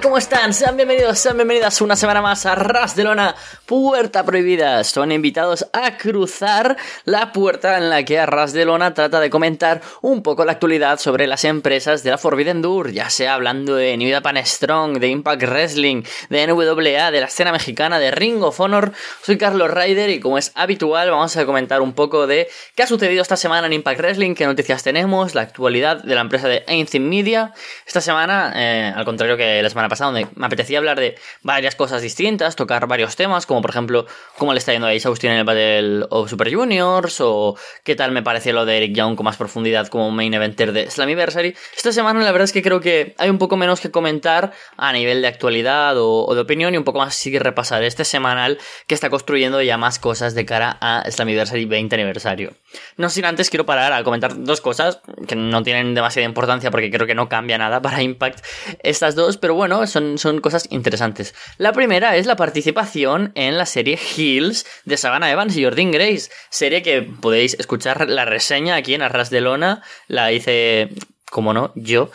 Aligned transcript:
¿cómo 0.00 0.16
están? 0.16 0.54
Sean 0.54 0.76
bienvenidos, 0.76 1.18
sean 1.18 1.36
bienvenidas 1.36 1.80
una 1.82 1.96
semana 1.96 2.22
más 2.22 2.46
a 2.46 2.54
Ras 2.54 2.96
de 2.96 3.04
Lona, 3.04 3.34
Puerta 3.66 4.24
Prohibida. 4.24 4.84
Son 4.84 5.12
invitados 5.12 5.66
a 5.72 5.98
cruzar 5.98 6.78
la 7.04 7.32
puerta 7.32 7.76
en 7.76 7.90
la 7.90 8.02
que 8.02 8.18
a 8.18 8.24
Ras 8.24 8.54
de 8.54 8.64
Lona 8.64 8.94
trata 8.94 9.20
de 9.20 9.28
comentar 9.28 9.82
un 10.00 10.22
poco 10.22 10.46
la 10.46 10.52
actualidad 10.52 10.98
sobre 10.98 11.26
las 11.26 11.44
empresas 11.44 12.02
de 12.02 12.10
la 12.10 12.16
Forbidden 12.16 12.62
Door, 12.62 12.92
ya 12.92 13.10
sea 13.10 13.34
hablando 13.34 13.74
de 13.74 13.96
New 13.98 14.10
Japan 14.10 14.38
Strong, 14.42 14.98
de 14.98 15.08
Impact 15.08 15.42
Wrestling, 15.42 16.04
de 16.30 16.46
NWA, 16.46 17.10
de 17.10 17.20
la 17.20 17.26
escena 17.26 17.52
mexicana, 17.52 17.98
de 17.98 18.12
Ring 18.12 18.42
of 18.42 18.58
Honor. 18.60 18.92
Soy 19.22 19.36
Carlos 19.36 19.70
Ryder 19.70 20.08
y 20.08 20.20
como 20.20 20.38
es 20.38 20.52
habitual 20.54 21.10
vamos 21.10 21.36
a 21.36 21.44
comentar 21.44 21.82
un 21.82 21.92
poco 21.92 22.26
de 22.26 22.48
qué 22.74 22.84
ha 22.84 22.86
sucedido 22.86 23.20
esta 23.20 23.36
semana 23.36 23.66
en 23.66 23.74
Impact 23.74 23.98
Wrestling, 23.98 24.34
qué 24.34 24.46
noticias 24.46 24.82
tenemos, 24.82 25.34
la 25.34 25.42
actualidad 25.42 26.02
de 26.02 26.14
la 26.14 26.22
empresa 26.22 26.48
de 26.48 26.64
Ainzin 26.66 27.08
Media. 27.08 27.52
Esta 27.86 28.00
semana, 28.00 28.52
eh, 28.56 28.92
al 28.96 29.04
contrario 29.04 29.36
que 29.36 29.62
la 29.62 29.68
semana 29.68 29.81
pasada, 29.88 30.12
donde 30.12 30.28
me 30.34 30.46
apetecía 30.46 30.78
hablar 30.78 30.98
de 30.98 31.16
varias 31.42 31.74
cosas 31.74 32.02
distintas, 32.02 32.56
tocar 32.56 32.86
varios 32.86 33.16
temas, 33.16 33.46
como 33.46 33.62
por 33.62 33.70
ejemplo 33.70 34.06
cómo 34.38 34.52
le 34.52 34.58
está 34.58 34.72
yendo 34.72 34.86
a 34.86 34.90
Ace 34.90 35.08
Austin 35.08 35.30
en 35.30 35.38
el 35.38 35.44
Battle 35.44 36.06
of 36.10 36.30
Super 36.30 36.54
Juniors, 36.54 37.20
o 37.20 37.56
qué 37.84 37.96
tal 37.96 38.12
me 38.12 38.22
pareció 38.22 38.52
lo 38.52 38.64
de 38.64 38.76
Eric 38.76 38.94
Young 38.94 39.16
con 39.16 39.24
más 39.24 39.36
profundidad 39.36 39.88
como 39.88 40.10
main 40.10 40.34
eventer 40.34 40.72
de 40.72 40.90
Slammiversary. 40.90 41.54
Esta 41.76 41.92
semana 41.92 42.20
la 42.20 42.32
verdad 42.32 42.44
es 42.44 42.52
que 42.52 42.62
creo 42.62 42.80
que 42.80 43.14
hay 43.18 43.30
un 43.30 43.38
poco 43.38 43.56
menos 43.56 43.80
que 43.80 43.90
comentar 43.90 44.52
a 44.76 44.92
nivel 44.92 45.22
de 45.22 45.28
actualidad 45.28 45.94
o, 45.96 46.34
de 46.34 46.40
opinión 46.40 46.74
y 46.74 46.76
un 46.76 46.84
poco 46.84 46.98
más 46.98 47.14
sí 47.14 47.30
que 47.30 47.38
repasar 47.38 47.82
este 47.82 48.04
semanal 48.04 48.58
que 48.86 48.94
está 48.94 49.10
construyendo 49.10 49.62
ya 49.62 49.78
más 49.78 49.98
cosas 49.98 50.34
de 50.34 50.44
cara 50.44 50.78
a 50.80 51.04
Slammiversary 51.10 51.64
20 51.64 51.94
aniversario. 51.94 52.52
No 52.96 53.10
sin 53.10 53.24
antes 53.24 53.50
quiero 53.50 53.66
parar 53.66 53.92
a 53.92 54.02
comentar 54.04 54.42
dos 54.42 54.60
cosas 54.60 55.00
que 55.26 55.36
no 55.36 55.62
tienen 55.62 55.94
demasiada 55.94 56.26
importancia 56.26 56.70
porque 56.70 56.90
creo 56.90 57.06
que 57.06 57.14
no 57.14 57.28
cambia 57.28 57.58
nada 57.58 57.80
para 57.82 58.02
Impact 58.02 58.44
estas 58.82 59.14
dos, 59.14 59.36
pero 59.36 59.54
bueno, 59.54 59.71
son, 59.86 60.18
son 60.18 60.40
cosas 60.40 60.66
interesantes. 60.70 61.34
La 61.58 61.72
primera 61.72 62.16
es 62.16 62.26
la 62.26 62.36
participación 62.36 63.32
en 63.34 63.58
la 63.58 63.66
serie 63.66 63.98
Hills 64.16 64.66
de 64.84 64.96
Savannah 64.96 65.30
Evans 65.30 65.56
y 65.56 65.64
Jordan 65.64 65.90
Grace, 65.90 66.30
serie 66.50 66.82
que 66.82 67.02
podéis 67.02 67.54
escuchar 67.54 68.08
la 68.08 68.24
reseña 68.24 68.76
aquí 68.76 68.94
en 68.94 69.02
Arras 69.02 69.30
de 69.30 69.40
Lona, 69.40 69.82
la 70.08 70.32
hice, 70.32 70.90
como 71.30 71.52
no, 71.52 71.72
yo, 71.74 72.10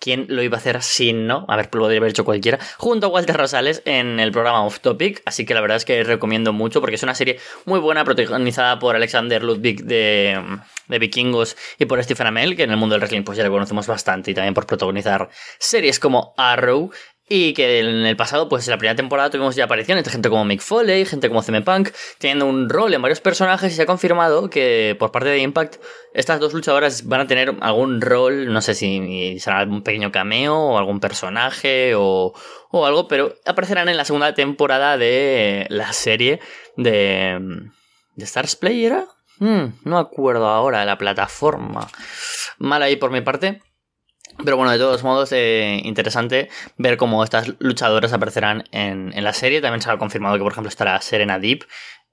¿Quién 0.00 0.26
lo 0.28 0.42
iba 0.42 0.56
a 0.56 0.60
hacer 0.60 0.80
sin 0.82 1.26
no? 1.26 1.44
A 1.48 1.56
ver, 1.56 1.68
lo 1.72 1.80
podría 1.80 1.98
haber 1.98 2.10
hecho 2.10 2.24
cualquiera. 2.24 2.58
Junto 2.76 3.06
a 3.06 3.10
Walter 3.10 3.36
Rosales 3.36 3.82
en 3.84 4.20
el 4.20 4.30
programa 4.30 4.64
Off 4.64 4.78
Topic. 4.80 5.22
Así 5.24 5.44
que 5.44 5.54
la 5.54 5.60
verdad 5.60 5.76
es 5.76 5.84
que 5.84 6.04
recomiendo 6.04 6.52
mucho 6.52 6.80
porque 6.80 6.94
es 6.94 7.02
una 7.02 7.14
serie 7.14 7.40
muy 7.64 7.80
buena, 7.80 8.04
protagonizada 8.04 8.78
por 8.78 8.94
Alexander 8.94 9.42
Ludwig 9.42 9.84
de, 9.84 10.40
de 10.86 10.98
Vikingos 10.98 11.56
y 11.78 11.86
por 11.86 12.02
Stephen 12.02 12.28
Amell, 12.28 12.56
que 12.56 12.62
en 12.62 12.70
el 12.70 12.76
mundo 12.76 12.94
del 12.94 13.00
wrestling 13.00 13.24
pues 13.24 13.36
ya 13.38 13.44
le 13.44 13.50
conocemos 13.50 13.88
bastante. 13.88 14.30
Y 14.30 14.34
también 14.34 14.54
por 14.54 14.66
protagonizar 14.66 15.30
series 15.58 15.98
como 15.98 16.32
Arrow 16.36 16.92
y 17.28 17.52
que 17.52 17.80
en 17.80 18.06
el 18.06 18.16
pasado, 18.16 18.48
pues 18.48 18.66
en 18.66 18.72
la 18.72 18.78
primera 18.78 18.96
temporada 18.96 19.30
tuvimos 19.30 19.54
ya 19.54 19.64
apariciones 19.64 20.04
de 20.04 20.10
gente 20.10 20.28
como 20.30 20.44
Mick 20.44 20.60
Foley, 20.60 21.04
gente 21.04 21.28
como 21.28 21.42
CM 21.42 21.62
Punk, 21.62 21.90
teniendo 22.18 22.46
un 22.46 22.68
rol 22.68 22.94
en 22.94 23.02
varios 23.02 23.20
personajes 23.20 23.72
y 23.72 23.76
se 23.76 23.82
ha 23.82 23.86
confirmado 23.86 24.48
que 24.48 24.96
por 24.98 25.12
parte 25.12 25.28
de 25.28 25.38
Impact 25.38 25.76
estas 26.14 26.40
dos 26.40 26.54
luchadoras 26.54 27.06
van 27.06 27.20
a 27.20 27.26
tener 27.26 27.54
algún 27.60 28.00
rol, 28.00 28.52
no 28.52 28.60
sé 28.62 28.74
si 28.74 29.38
será 29.40 29.58
algún 29.58 29.82
pequeño 29.82 30.10
cameo 30.10 30.56
o 30.56 30.78
algún 30.78 31.00
personaje 31.00 31.94
o, 31.94 32.32
o 32.70 32.86
algo, 32.86 33.08
pero 33.08 33.34
aparecerán 33.44 33.88
en 33.88 33.96
la 33.96 34.04
segunda 34.04 34.34
temporada 34.34 34.96
de 34.96 35.66
la 35.68 35.92
serie 35.92 36.40
de... 36.76 37.68
¿De 38.18 38.24
Stars 38.24 38.56
Play 38.56 38.84
era? 38.84 39.06
Hmm, 39.38 39.66
no 39.84 39.98
acuerdo 39.98 40.48
ahora 40.48 40.80
de 40.80 40.86
la 40.86 40.98
plataforma. 40.98 41.86
Mal 42.58 42.82
ahí 42.82 42.96
por 42.96 43.12
mi 43.12 43.20
parte. 43.20 43.62
Pero 44.44 44.56
bueno, 44.56 44.70
de 44.70 44.78
todos 44.78 45.02
modos, 45.02 45.32
eh, 45.32 45.80
interesante 45.84 46.48
ver 46.76 46.96
cómo 46.96 47.24
estas 47.24 47.54
luchadoras 47.58 48.12
aparecerán 48.12 48.64
en, 48.70 49.12
la 49.22 49.32
serie. 49.32 49.60
También 49.60 49.82
se 49.82 49.90
ha 49.90 49.98
confirmado 49.98 50.36
que, 50.36 50.42
por 50.42 50.52
ejemplo, 50.52 50.68
estará 50.68 51.00
Serena 51.00 51.38
Deep. 51.38 51.64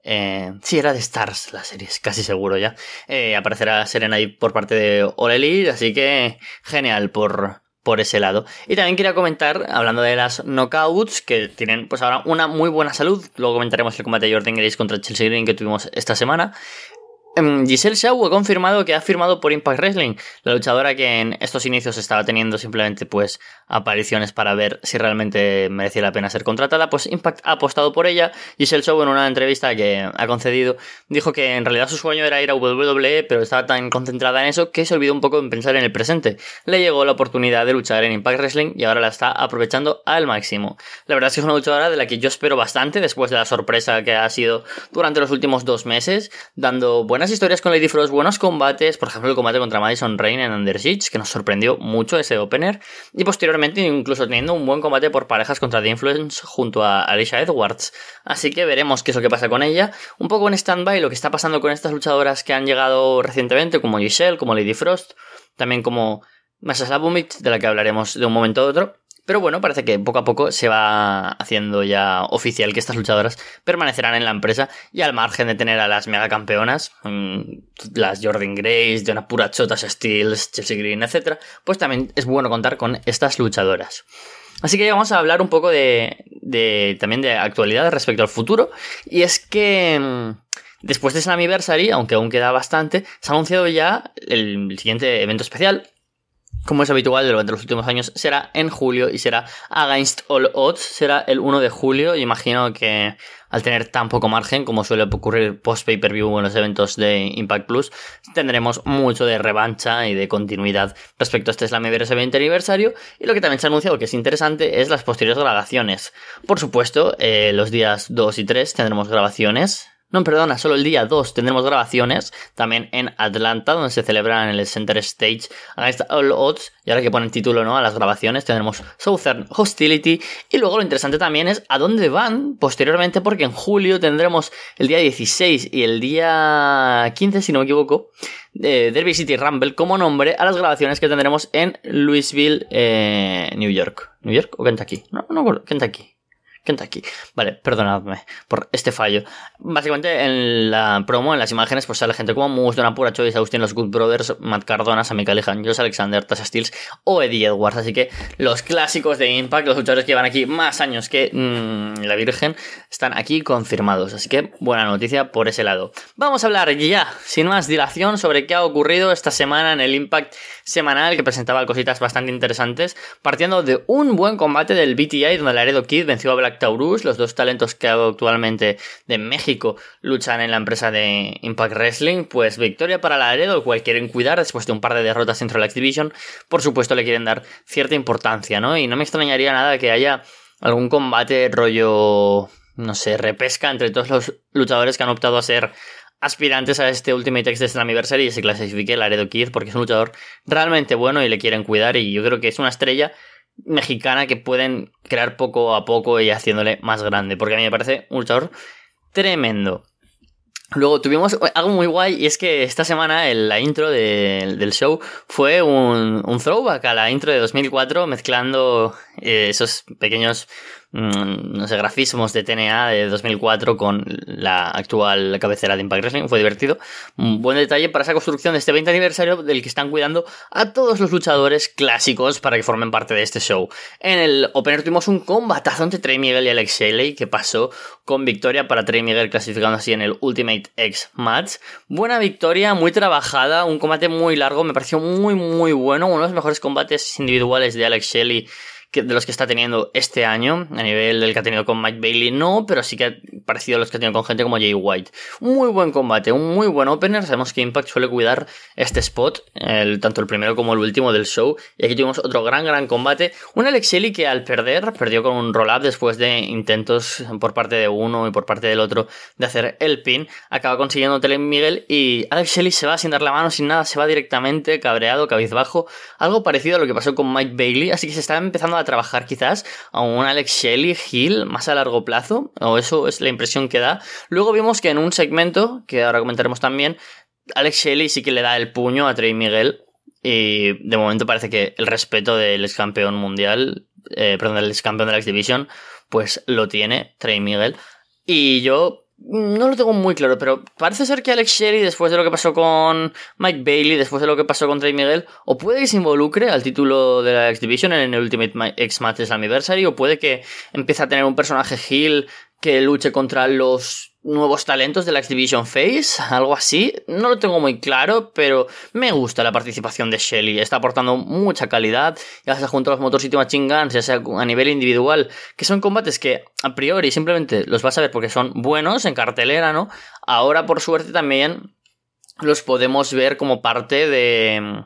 Eh, 0.02 0.52
sí, 0.62 0.78
era 0.78 0.92
de 0.92 1.00
Stars 1.00 1.52
la 1.52 1.64
serie, 1.64 1.88
es 1.88 1.98
casi 2.00 2.22
seguro 2.22 2.56
ya. 2.56 2.74
Eh, 3.08 3.34
aparecerá 3.36 3.84
Serena 3.86 4.16
Deep 4.16 4.38
por 4.38 4.52
parte 4.52 4.74
de 4.74 5.10
All 5.16 5.68
así 5.68 5.92
que 5.92 6.38
genial 6.62 7.10
por, 7.10 7.62
por 7.82 8.00
ese 8.00 8.18
lado. 8.18 8.44
Y 8.66 8.74
también 8.74 8.96
quería 8.96 9.14
comentar, 9.14 9.64
hablando 9.68 10.02
de 10.02 10.16
las 10.16 10.44
knockouts, 10.44 11.22
que 11.22 11.46
tienen 11.46 11.86
pues 11.88 12.02
ahora 12.02 12.22
una 12.24 12.48
muy 12.48 12.68
buena 12.68 12.92
salud. 12.92 13.24
Luego 13.36 13.54
comentaremos 13.54 13.96
el 13.96 14.02
combate 14.02 14.26
de 14.26 14.34
Jordan 14.34 14.56
Grace 14.56 14.76
contra 14.76 15.00
Chelsea 15.00 15.28
Green 15.28 15.46
que 15.46 15.54
tuvimos 15.54 15.88
esta 15.92 16.16
semana. 16.16 16.52
Em, 17.38 17.66
Giselle 17.66 17.96
Shaw 17.96 18.24
ha 18.24 18.30
confirmado 18.30 18.86
que 18.86 18.94
ha 18.94 19.00
firmado 19.02 19.40
por 19.40 19.52
Impact 19.52 19.78
Wrestling, 19.78 20.14
la 20.42 20.54
luchadora 20.54 20.94
que 20.96 21.20
en 21.20 21.36
estos 21.40 21.66
inicios 21.66 21.98
estaba 21.98 22.24
teniendo 22.24 22.56
simplemente 22.56 23.04
pues 23.04 23.38
apariciones 23.66 24.32
para 24.32 24.54
ver 24.54 24.80
si 24.82 24.98
realmente 24.98 25.68
merecía 25.70 26.02
la 26.02 26.12
pena 26.12 26.30
ser 26.30 26.44
contratada, 26.44 26.88
pues 26.90 27.06
Impact 27.06 27.40
ha 27.44 27.52
apostado 27.52 27.92
por 27.92 28.06
ella. 28.06 28.32
Giselle 28.58 28.82
Shaw 28.82 29.02
en 29.02 29.08
una 29.08 29.26
entrevista 29.26 29.74
que 29.74 30.08
ha 30.12 30.26
concedido 30.26 30.76
dijo 31.08 31.32
que 31.32 31.56
en 31.56 31.64
realidad 31.64 31.88
su 31.88 31.96
sueño 31.96 32.24
era 32.24 32.40
ir 32.42 32.50
a 32.50 32.54
WWE, 32.54 33.24
pero 33.24 33.42
estaba 33.42 33.66
tan 33.66 33.90
concentrada 33.90 34.42
en 34.42 34.48
eso 34.48 34.70
que 34.70 34.84
se 34.86 34.94
olvidó 34.94 35.12
un 35.12 35.20
poco 35.20 35.38
en 35.38 35.50
pensar 35.50 35.76
en 35.76 35.84
el 35.84 35.92
presente. 35.92 36.36
Le 36.64 36.80
llegó 36.80 37.04
la 37.04 37.12
oportunidad 37.12 37.66
de 37.66 37.72
luchar 37.72 38.04
en 38.04 38.12
Impact 38.12 38.38
Wrestling 38.38 38.72
y 38.76 38.84
ahora 38.84 39.00
la 39.00 39.08
está 39.08 39.32
aprovechando 39.32 40.02
al 40.06 40.26
máximo. 40.26 40.76
La 41.06 41.16
verdad 41.16 41.28
es 41.28 41.34
que 41.34 41.40
es 41.40 41.44
una 41.44 41.54
luchadora 41.54 41.90
de 41.90 41.96
la 41.96 42.06
que 42.06 42.18
yo 42.18 42.28
espero 42.28 42.56
bastante 42.56 43.00
después 43.00 43.30
de 43.30 43.36
la 43.36 43.44
sorpresa 43.44 44.02
que 44.04 44.14
ha 44.14 44.28
sido 44.30 44.64
durante 44.92 45.20
los 45.20 45.30
últimos 45.30 45.64
dos 45.64 45.86
meses, 45.86 46.30
dando 46.54 47.04
buenas 47.04 47.30
historias 47.30 47.60
con 47.60 47.72
Lady 47.72 47.88
Frost, 47.88 48.12
buenos 48.12 48.38
combates, 48.38 48.98
por 48.98 49.08
ejemplo 49.08 49.30
el 49.30 49.36
combate 49.36 49.58
contra 49.58 49.80
Madison 49.80 50.18
Rain 50.18 50.40
en 50.40 50.52
Under 50.52 50.76
que 50.76 51.18
nos 51.18 51.30
sorprendió 51.30 51.78
mucho 51.78 52.18
ese 52.18 52.38
opener, 52.38 52.80
y 53.14 53.24
posteriormente 53.24 53.55
incluso 53.64 54.24
teniendo 54.24 54.54
un 54.54 54.66
buen 54.66 54.80
combate 54.80 55.10
por 55.10 55.26
parejas 55.26 55.60
contra 55.60 55.82
The 55.82 55.88
Influence 55.88 56.42
junto 56.44 56.84
a 56.84 57.02
Alicia 57.02 57.40
Edwards. 57.40 57.92
Así 58.24 58.50
que 58.50 58.64
veremos 58.64 59.02
qué 59.02 59.10
es 59.10 59.16
lo 59.16 59.22
que 59.22 59.30
pasa 59.30 59.48
con 59.48 59.62
ella. 59.62 59.92
Un 60.18 60.28
poco 60.28 60.48
en 60.48 60.54
stand-by 60.54 61.00
lo 61.00 61.08
que 61.08 61.14
está 61.14 61.30
pasando 61.30 61.60
con 61.60 61.70
estas 61.70 61.92
luchadoras 61.92 62.44
que 62.44 62.54
han 62.54 62.66
llegado 62.66 63.22
recientemente, 63.22 63.80
como 63.80 63.98
Giselle, 63.98 64.38
como 64.38 64.54
Lady 64.54 64.74
Frost, 64.74 65.12
también 65.56 65.82
como 65.82 66.22
Masha 66.60 66.86
Slavumic, 66.86 67.38
de 67.38 67.50
la 67.50 67.58
que 67.58 67.66
hablaremos 67.66 68.14
de 68.14 68.26
un 68.26 68.32
momento 68.32 68.62
a 68.62 68.64
otro. 68.64 68.96
Pero 69.26 69.40
bueno, 69.40 69.60
parece 69.60 69.84
que 69.84 69.98
poco 69.98 70.20
a 70.20 70.24
poco 70.24 70.52
se 70.52 70.68
va 70.68 71.30
haciendo 71.32 71.82
ya 71.82 72.22
oficial 72.30 72.72
que 72.72 72.80
estas 72.80 72.96
luchadoras 72.96 73.38
permanecerán 73.64 74.14
en 74.14 74.24
la 74.24 74.30
empresa 74.30 74.70
y 74.92 75.02
al 75.02 75.12
margen 75.12 75.48
de 75.48 75.56
tener 75.56 75.80
a 75.80 75.88
las 75.88 76.06
mega 76.06 76.28
campeonas, 76.28 76.92
mm, 77.02 77.40
las 77.94 78.20
Jordan 78.22 78.54
Grace, 78.54 79.02
Jonah 79.04 79.26
Purachotas 79.26 79.80
Steels, 79.80 80.52
Chelsea 80.52 80.78
Green, 80.78 81.02
etc., 81.02 81.38
pues 81.64 81.76
también 81.76 82.12
es 82.14 82.24
bueno 82.24 82.48
contar 82.48 82.76
con 82.76 83.00
estas 83.04 83.38
luchadoras. 83.38 84.04
Así 84.62 84.78
que 84.78 84.90
vamos 84.90 85.12
a 85.12 85.18
hablar 85.18 85.42
un 85.42 85.48
poco 85.48 85.68
de, 85.68 86.24
de 86.30 86.96
también 87.00 87.20
de 87.20 87.32
actualidad 87.32 87.90
respecto 87.90 88.22
al 88.22 88.28
futuro. 88.28 88.70
Y 89.04 89.22
es 89.22 89.38
que 89.38 89.98
mm, 90.00 90.30
después 90.82 91.14
de 91.14 91.20
Slammiversary, 91.20 91.90
aunque 91.90 92.14
aún 92.14 92.30
queda 92.30 92.52
bastante, 92.52 93.04
se 93.20 93.32
ha 93.32 93.34
anunciado 93.34 93.66
ya 93.66 94.12
el 94.16 94.78
siguiente 94.78 95.22
evento 95.22 95.42
especial, 95.42 95.90
como 96.64 96.82
es 96.82 96.90
habitual 96.90 97.26
durante 97.26 97.52
los 97.52 97.60
últimos 97.60 97.86
años, 97.86 98.12
será 98.14 98.50
en 98.54 98.68
julio 98.70 99.08
y 99.08 99.18
será 99.18 99.46
Against 99.70 100.22
All 100.28 100.50
Odds, 100.54 100.80
será 100.80 101.20
el 101.20 101.38
1 101.38 101.60
de 101.60 101.70
julio. 101.70 102.16
Imagino 102.16 102.72
que 102.72 103.16
al 103.48 103.62
tener 103.62 103.86
tan 103.86 104.08
poco 104.08 104.28
margen, 104.28 104.64
como 104.64 104.84
suele 104.84 105.04
ocurrir 105.04 105.60
post 105.60 105.86
pay-per-view 105.86 106.38
en 106.38 106.44
los 106.44 106.54
eventos 106.56 106.96
de 106.96 107.30
Impact 107.34 107.66
Plus, 107.66 107.92
tendremos 108.34 108.82
mucho 108.84 109.24
de 109.26 109.38
revancha 109.38 110.08
y 110.08 110.14
de 110.14 110.28
continuidad 110.28 110.96
respecto 111.18 111.50
a 111.50 111.52
este 111.52 111.68
Slammiversary 111.68 112.16
20 112.16 112.36
aniversario. 112.36 112.94
Y 113.18 113.26
lo 113.26 113.34
que 113.34 113.40
también 113.40 113.60
se 113.60 113.66
ha 113.66 113.68
anunciado 113.68 113.98
que 113.98 114.06
es 114.06 114.14
interesante 114.14 114.80
es 114.80 114.88
las 114.88 115.04
posteriores 115.04 115.42
grabaciones. 115.42 116.12
Por 116.46 116.58
supuesto, 116.58 117.16
eh, 117.18 117.52
los 117.54 117.70
días 117.70 118.06
2 118.08 118.38
y 118.38 118.44
3 118.44 118.74
tendremos 118.74 119.08
grabaciones 119.08 119.88
no, 120.10 120.22
perdona, 120.22 120.56
solo 120.56 120.76
el 120.76 120.84
día 120.84 121.04
2 121.04 121.34
tendremos 121.34 121.64
grabaciones 121.64 122.32
también 122.54 122.88
en 122.92 123.12
Atlanta, 123.18 123.72
donde 123.72 123.90
se 123.90 124.04
celebran 124.04 124.48
en 124.48 124.58
el 124.58 124.66
Center 124.66 124.96
Stage 124.98 125.48
Against 125.74 126.02
All 126.08 126.30
Odds. 126.30 126.72
Y 126.84 126.90
ahora 126.90 127.02
que 127.02 127.10
ponen 127.10 127.30
título 127.30 127.64
¿no? 127.64 127.76
a 127.76 127.82
las 127.82 127.94
grabaciones, 127.96 128.44
tendremos 128.44 128.84
Southern 128.98 129.46
Hostility. 129.50 130.20
Y 130.48 130.58
luego 130.58 130.76
lo 130.76 130.84
interesante 130.84 131.18
también 131.18 131.48
es 131.48 131.64
a 131.68 131.78
dónde 131.78 132.08
van 132.08 132.56
posteriormente, 132.56 133.20
porque 133.20 133.44
en 133.44 133.50
julio 133.50 133.98
tendremos 133.98 134.52
el 134.76 134.86
día 134.86 134.98
16 134.98 135.70
y 135.72 135.82
el 135.82 135.98
día 135.98 137.12
15, 137.16 137.42
si 137.42 137.52
no 137.52 137.58
me 137.58 137.64
equivoco, 137.64 138.10
de 138.52 138.92
Derby 138.92 139.12
City 139.12 139.36
Rumble 139.36 139.74
como 139.74 139.98
nombre 139.98 140.36
a 140.38 140.44
las 140.44 140.56
grabaciones 140.56 141.00
que 141.00 141.08
tendremos 141.08 141.50
en 141.52 141.78
Louisville, 141.82 142.66
eh, 142.70 143.50
New 143.56 143.70
York. 143.70 144.12
¿New 144.22 144.32
York 144.32 144.54
o 144.56 144.64
Kentucky? 144.64 145.02
No, 145.10 145.26
no, 145.30 145.64
Kentucky. 145.64 146.15
Kentucky. 146.66 147.02
Vale, 147.34 147.52
perdonadme 147.52 148.24
por 148.48 148.68
este 148.72 148.92
fallo. 148.92 149.24
Básicamente 149.58 150.24
en 150.24 150.70
la 150.70 151.04
promo, 151.06 151.32
en 151.32 151.40
las 151.40 151.50
imágenes, 151.52 151.86
pues 151.86 151.98
sale 151.98 152.12
gente 152.12 152.34
como 152.34 152.48
Moose, 152.50 152.76
Dona 152.76 152.94
Pura 152.94 153.12
Choice, 153.12 153.38
Austin, 153.38 153.60
los 153.60 153.72
Good 153.72 153.88
Brothers, 153.88 154.36
Matt 154.40 154.64
Cardona, 154.64 155.04
Sammy 155.04 155.24
Callihan, 155.24 155.64
Josh 155.64 155.80
Alexander, 155.80 156.24
Tasha 156.24 156.44
Steels 156.44 156.72
o 157.04 157.22
Eddie 157.22 157.46
Edwards. 157.46 157.78
Así 157.78 157.92
que 157.92 158.10
los 158.36 158.62
clásicos 158.62 159.16
de 159.18 159.30
Impact, 159.30 159.66
los 159.66 159.76
luchadores 159.76 160.04
que 160.04 160.12
llevan 160.12 160.26
aquí 160.26 160.44
más 160.44 160.80
años 160.80 161.08
que 161.08 161.30
mmm, 161.32 162.02
la 162.02 162.16
Virgen, 162.16 162.56
están 162.90 163.16
aquí 163.16 163.40
confirmados. 163.40 164.12
Así 164.12 164.28
que 164.28 164.52
buena 164.60 164.84
noticia 164.84 165.32
por 165.32 165.48
ese 165.48 165.64
lado. 165.64 165.92
Vamos 166.16 166.44
a 166.44 166.48
hablar 166.48 166.70
ya, 166.76 167.08
sin 167.24 167.46
más 167.46 167.68
dilación, 167.68 168.18
sobre 168.18 168.46
qué 168.46 168.54
ha 168.54 168.64
ocurrido 168.64 169.12
esta 169.12 169.30
semana 169.30 169.72
en 169.72 169.80
el 169.80 169.94
Impact 169.94 170.34
semanal 170.66 171.16
que 171.16 171.22
presentaba 171.22 171.64
cositas 171.64 172.00
bastante 172.00 172.32
interesantes, 172.32 172.96
partiendo 173.22 173.62
de 173.62 173.84
un 173.86 174.16
buen 174.16 174.36
combate 174.36 174.74
del 174.74 174.96
BTI 174.96 175.36
donde 175.36 175.54
Laredo 175.54 175.84
Kid 175.84 176.06
venció 176.06 176.32
a 176.32 176.34
Black 176.34 176.58
Taurus, 176.58 177.04
los 177.04 177.16
dos 177.16 177.36
talentos 177.36 177.76
que 177.76 177.88
actualmente 177.88 178.76
de 179.06 179.18
México 179.18 179.76
luchan 180.02 180.40
en 180.40 180.50
la 180.50 180.56
empresa 180.56 180.90
de 180.90 181.38
Impact 181.40 181.74
Wrestling, 181.74 182.24
pues 182.24 182.58
victoria 182.58 183.00
para 183.00 183.16
Laredo, 183.16 183.56
el 183.56 183.62
cual 183.62 183.82
quieren 183.84 184.08
cuidar 184.08 184.38
después 184.38 184.66
de 184.66 184.72
un 184.72 184.80
par 184.80 184.94
de 184.94 185.04
derrotas 185.04 185.38
dentro 185.38 185.54
de 185.54 185.60
la 185.60 185.66
X-Division, 185.66 186.12
por 186.48 186.62
supuesto 186.62 186.96
le 186.96 187.04
quieren 187.04 187.24
dar 187.24 187.44
cierta 187.64 187.94
importancia, 187.94 188.60
¿no? 188.60 188.76
Y 188.76 188.88
no 188.88 188.96
me 188.96 189.04
extrañaría 189.04 189.52
nada 189.52 189.78
que 189.78 189.92
haya 189.92 190.24
algún 190.60 190.88
combate 190.88 191.48
rollo 191.52 192.50
no 192.76 192.94
sé, 192.94 193.16
repesca 193.16 193.70
entre 193.70 193.90
todos 193.90 194.10
los 194.10 194.34
luchadores 194.52 194.96
que 194.96 195.02
han 195.02 195.08
optado 195.08 195.38
a 195.38 195.42
ser 195.42 195.72
aspirantes 196.20 196.80
a 196.80 196.88
este 196.88 197.14
Ultimate 197.14 197.50
X 197.50 197.58
de 197.58 197.68
Slammiversary 197.68 198.26
y 198.26 198.30
se 198.30 198.42
clasifique 198.42 198.96
Laredo 198.96 199.28
Kid 199.28 199.50
porque 199.50 199.70
es 199.70 199.74
un 199.74 199.82
luchador 199.82 200.12
realmente 200.46 200.94
bueno 200.94 201.22
y 201.22 201.28
le 201.28 201.38
quieren 201.38 201.64
cuidar 201.64 201.96
y 201.96 202.12
yo 202.12 202.24
creo 202.24 202.40
que 202.40 202.48
es 202.48 202.58
una 202.58 202.68
estrella 202.68 203.12
mexicana 203.64 204.26
que 204.26 204.36
pueden 204.36 204.92
crear 205.02 205.36
poco 205.36 205.74
a 205.74 205.84
poco 205.84 206.20
y 206.20 206.30
haciéndole 206.30 206.78
más 206.82 207.02
grande 207.02 207.36
porque 207.36 207.54
a 207.54 207.58
mí 207.58 207.64
me 207.64 207.70
parece 207.70 208.06
un 208.10 208.20
luchador 208.20 208.50
tremendo. 209.12 209.84
Luego 210.74 211.00
tuvimos 211.00 211.38
algo 211.54 211.70
muy 211.70 211.86
guay 211.86 212.16
y 212.16 212.26
es 212.26 212.38
que 212.38 212.64
esta 212.64 212.84
semana 212.84 213.32
la 213.32 213.60
intro 213.60 213.88
del 213.88 214.72
show 214.72 214.98
fue 215.28 215.62
un, 215.62 216.22
un, 216.26 216.38
throwback 216.40 216.84
a 216.86 216.94
la 216.94 217.08
intro 217.08 217.30
de 217.30 217.38
2004 217.38 218.08
mezclando 218.08 218.92
eh, 219.20 219.46
esos 219.50 219.84
pequeños 220.00 220.48
Mm, 220.92 221.58
no 221.58 221.68
sé, 221.68 221.76
grafismos 221.76 222.32
de 222.32 222.44
TNA 222.44 222.88
de 222.88 223.08
2004 223.08 223.76
con 223.76 224.04
la 224.26 224.70
actual 224.70 225.36
cabecera 225.40 225.74
de 225.74 225.82
Impact 225.82 226.02
Wrestling. 226.02 226.28
Fue 226.28 226.38
divertido. 226.38 226.78
Un 227.16 227.42
buen 227.42 227.58
detalle 227.58 227.88
para 227.88 228.02
esa 228.02 228.12
construcción 228.12 228.54
de 228.54 228.58
este 228.58 228.72
20 228.72 228.90
aniversario 228.90 229.42
del 229.42 229.62
que 229.62 229.68
están 229.68 229.90
cuidando 229.90 230.24
a 230.50 230.72
todos 230.72 231.00
los 231.00 231.10
luchadores 231.10 231.68
clásicos 231.68 232.40
para 232.40 232.56
que 232.56 232.62
formen 232.62 232.90
parte 232.90 233.14
de 233.14 233.22
este 233.22 233.40
show. 233.40 233.68
En 234.00 234.18
el 234.18 234.50
opener 234.54 234.82
tuvimos 234.82 235.08
un 235.08 235.20
combatazo 235.20 235.82
entre 235.82 235.98
Trey 235.98 236.18
Miguel 236.18 236.46
y 236.46 236.50
Alex 236.50 236.78
Shelley 236.78 237.14
que 237.14 237.26
pasó 237.26 237.70
con 238.04 238.24
victoria 238.24 238.68
para 238.68 238.84
Trey 238.84 239.02
Miguel 239.02 239.28
clasificando 239.28 239.76
así 239.76 239.92
en 239.92 240.02
el 240.02 240.16
Ultimate 240.20 240.70
X 240.76 241.10
Match. 241.14 241.56
Buena 241.88 242.18
victoria, 242.18 242.74
muy 242.74 242.92
trabajada, 242.92 243.64
un 243.64 243.78
combate 243.78 244.08
muy 244.08 244.36
largo, 244.36 244.62
me 244.62 244.72
pareció 244.72 245.00
muy 245.00 245.34
muy 245.34 245.72
bueno, 245.72 246.06
uno 246.06 246.18
de 246.18 246.22
los 246.22 246.32
mejores 246.32 246.60
combates 246.60 247.18
individuales 247.18 247.74
de 247.74 247.84
Alex 247.84 248.06
Shelley 248.06 248.48
de 248.92 249.14
los 249.14 249.26
que 249.26 249.32
está 249.32 249.46
teniendo 249.46 249.90
este 249.94 250.24
año, 250.24 250.68
a 250.70 250.82
nivel 250.82 251.20
del 251.20 251.32
que 251.32 251.38
ha 251.38 251.42
tenido 251.42 251.64
con 251.64 251.80
Mike 251.80 251.98
Bailey, 252.00 252.30
no, 252.30 252.64
pero 252.66 252.82
sí 252.82 252.96
que 252.96 253.04
ha 253.04 253.14
parecido 253.44 253.76
a 253.76 253.78
los 253.78 253.90
que 253.90 253.98
ha 253.98 254.00
tenido 254.00 254.12
con 254.12 254.24
gente 254.24 254.42
como 254.42 254.56
Jay 254.56 254.74
White. 254.74 255.10
muy 255.40 255.68
buen 255.68 255.92
combate, 255.92 256.32
un 256.32 256.54
muy 256.54 256.66
buen 256.66 256.88
opener. 256.88 257.24
Sabemos 257.24 257.52
que 257.52 257.60
Impact 257.60 257.88
suele 257.88 258.08
cuidar 258.08 258.46
este 258.74 259.00
spot, 259.00 259.44
tanto 260.00 260.20
el 260.20 260.26
primero 260.26 260.56
como 260.56 260.72
el 260.72 260.78
último 260.78 261.12
del 261.12 261.26
show. 261.26 261.56
Y 261.76 261.84
aquí 261.84 261.94
tuvimos 261.94 262.18
otro 262.18 262.42
gran, 262.42 262.64
gran 262.64 262.86
combate. 262.86 263.32
Un 263.54 263.66
Alex 263.66 263.90
Shelley 263.90 264.12
que 264.12 264.26
al 264.26 264.44
perder, 264.44 264.92
perdió 264.92 265.22
con 265.22 265.34
un 265.36 265.52
roll-up 265.52 265.82
después 265.82 266.16
de 266.16 266.38
intentos 266.38 267.24
por 267.40 267.54
parte 267.54 267.76
de 267.76 267.88
uno 267.88 268.26
y 268.26 268.30
por 268.30 268.46
parte 268.46 268.66
del 268.66 268.80
otro 268.80 269.08
de 269.36 269.46
hacer 269.46 269.76
el 269.80 270.02
pin. 270.02 270.28
Acaba 270.50 270.76
consiguiendo 270.76 271.20
Tele 271.20 271.38
Miguel 271.38 271.84
y 271.88 272.26
Alex 272.30 272.56
Shelley 272.56 272.72
se 272.72 272.86
va 272.86 272.98
sin 272.98 273.10
dar 273.10 273.22
la 273.22 273.32
mano, 273.32 273.50
sin 273.50 273.66
nada, 273.66 273.84
se 273.84 273.98
va 273.98 274.06
directamente, 274.06 274.80
cabreado, 274.80 275.28
cabizbajo. 275.28 275.86
Algo 276.18 276.42
parecido 276.42 276.76
a 276.76 276.78
lo 276.78 276.86
que 276.86 276.94
pasó 276.94 277.14
con 277.14 277.32
Mike 277.32 277.52
Bailey, 277.54 277.90
así 277.90 278.06
que 278.06 278.12
se 278.14 278.20
está 278.20 278.36
empezando 278.36 278.75
a 278.80 278.84
trabajar 278.84 279.26
quizás 279.26 279.64
a 279.92 280.00
un 280.00 280.24
Alex 280.24 280.62
Shelley 280.62 280.96
Hill 281.10 281.46
más 281.46 281.68
a 281.68 281.74
largo 281.74 282.04
plazo, 282.04 282.52
o 282.60 282.78
eso 282.78 283.08
es 283.08 283.20
la 283.20 283.28
impresión 283.28 283.68
que 283.68 283.78
da. 283.78 284.00
Luego 284.28 284.52
vimos 284.52 284.80
que 284.80 284.90
en 284.90 284.98
un 284.98 285.12
segmento, 285.12 285.82
que 285.86 286.04
ahora 286.04 286.20
comentaremos 286.20 286.60
también, 286.60 286.96
Alex 287.54 287.84
Shelley 287.84 288.08
sí 288.08 288.22
que 288.22 288.32
le 288.32 288.42
da 288.42 288.56
el 288.56 288.72
puño 288.72 289.06
a 289.08 289.14
Trey 289.14 289.34
Miguel. 289.34 289.82
Y 290.22 290.72
de 290.88 290.96
momento 290.96 291.26
parece 291.26 291.50
que 291.50 291.74
el 291.78 291.86
respeto 291.86 292.36
del 292.36 292.64
ex 292.64 292.74
campeón 292.74 293.14
mundial, 293.14 293.86
eh, 294.10 294.36
perdón, 294.38 294.56
del 294.56 294.70
ex 294.70 294.82
campeón 294.82 295.06
de 295.06 295.12
la 295.12 295.18
X 295.18 295.26
Division, 295.26 295.68
pues 296.08 296.42
lo 296.46 296.66
tiene 296.66 297.14
Trey 297.18 297.38
Miguel. 297.38 297.76
Y 298.24 298.62
yo 298.62 299.05
no 299.18 299.68
lo 299.68 299.76
tengo 299.76 299.92
muy 299.92 300.14
claro, 300.14 300.38
pero 300.38 300.62
parece 300.78 301.06
ser 301.06 301.22
que 301.22 301.32
Alex 301.32 301.50
Sherry, 301.50 301.80
después 301.80 302.10
de 302.10 302.18
lo 302.18 302.24
que 302.24 302.30
pasó 302.30 302.52
con 302.52 303.12
Mike 303.38 303.62
Bailey, 303.64 303.96
después 303.96 304.20
de 304.20 304.26
lo 304.26 304.36
que 304.36 304.44
pasó 304.44 304.66
con 304.66 304.78
Trey 304.78 304.92
Miguel, 304.92 305.26
o 305.46 305.56
puede 305.56 305.80
que 305.80 305.86
se 305.86 305.96
involucre 305.96 306.50
al 306.50 306.62
título 306.62 307.22
de 307.22 307.32
la 307.32 307.48
X 307.50 307.60
Division 307.60 307.92
en 307.92 308.14
el 308.14 308.20
Ultimate 308.20 308.52
X 308.76 309.00
Match 309.00 309.20
Slammiversary, 309.20 309.86
o 309.86 309.96
puede 309.96 310.18
que 310.18 310.42
empiece 310.72 311.02
a 311.02 311.08
tener 311.08 311.24
un 311.24 311.34
personaje 311.34 311.76
heel 311.88 312.28
que 312.60 312.80
luche 312.80 313.12
contra 313.12 313.48
los 313.48 314.16
nuevos 314.22 314.64
talentos 314.64 315.06
de 315.06 315.12
la 315.12 315.20
X-Division 315.20 315.66
Face, 315.66 316.20
algo 316.30 316.54
así. 316.54 316.92
No 317.06 317.28
lo 317.28 317.38
tengo 317.38 317.60
muy 317.60 317.78
claro, 317.80 318.32
pero 318.34 318.66
me 318.92 319.12
gusta 319.12 319.44
la 319.44 319.52
participación 319.52 320.10
de 320.10 320.18
Shelly. 320.18 320.58
Está 320.58 320.76
aportando 320.76 321.16
mucha 321.16 321.68
calidad, 321.68 322.18
ya 322.44 322.56
sea 322.56 322.66
junto 322.66 322.90
a 322.90 322.94
los 322.94 323.00
Motor 323.00 323.20
City 323.20 323.36
Machine 323.36 323.72
Guns, 323.72 323.94
ya 323.94 324.02
sea 324.02 324.20
a 324.38 324.44
nivel 324.44 324.68
individual, 324.68 325.30
que 325.56 325.64
son 325.64 325.80
combates 325.80 326.18
que 326.18 326.44
a 326.62 326.74
priori 326.74 327.10
simplemente 327.10 327.64
los 327.66 327.82
vas 327.82 327.96
a 327.98 328.00
ver 328.00 328.10
porque 328.10 328.28
son 328.28 328.52
buenos 328.54 329.04
en 329.04 329.14
cartelera, 329.14 329.72
¿no? 329.72 329.88
Ahora, 330.26 330.66
por 330.66 330.80
suerte, 330.80 331.12
también 331.12 331.76
los 332.40 332.62
podemos 332.62 333.12
ver 333.12 333.36
como 333.36 333.62
parte 333.62 334.08
de 334.08 334.84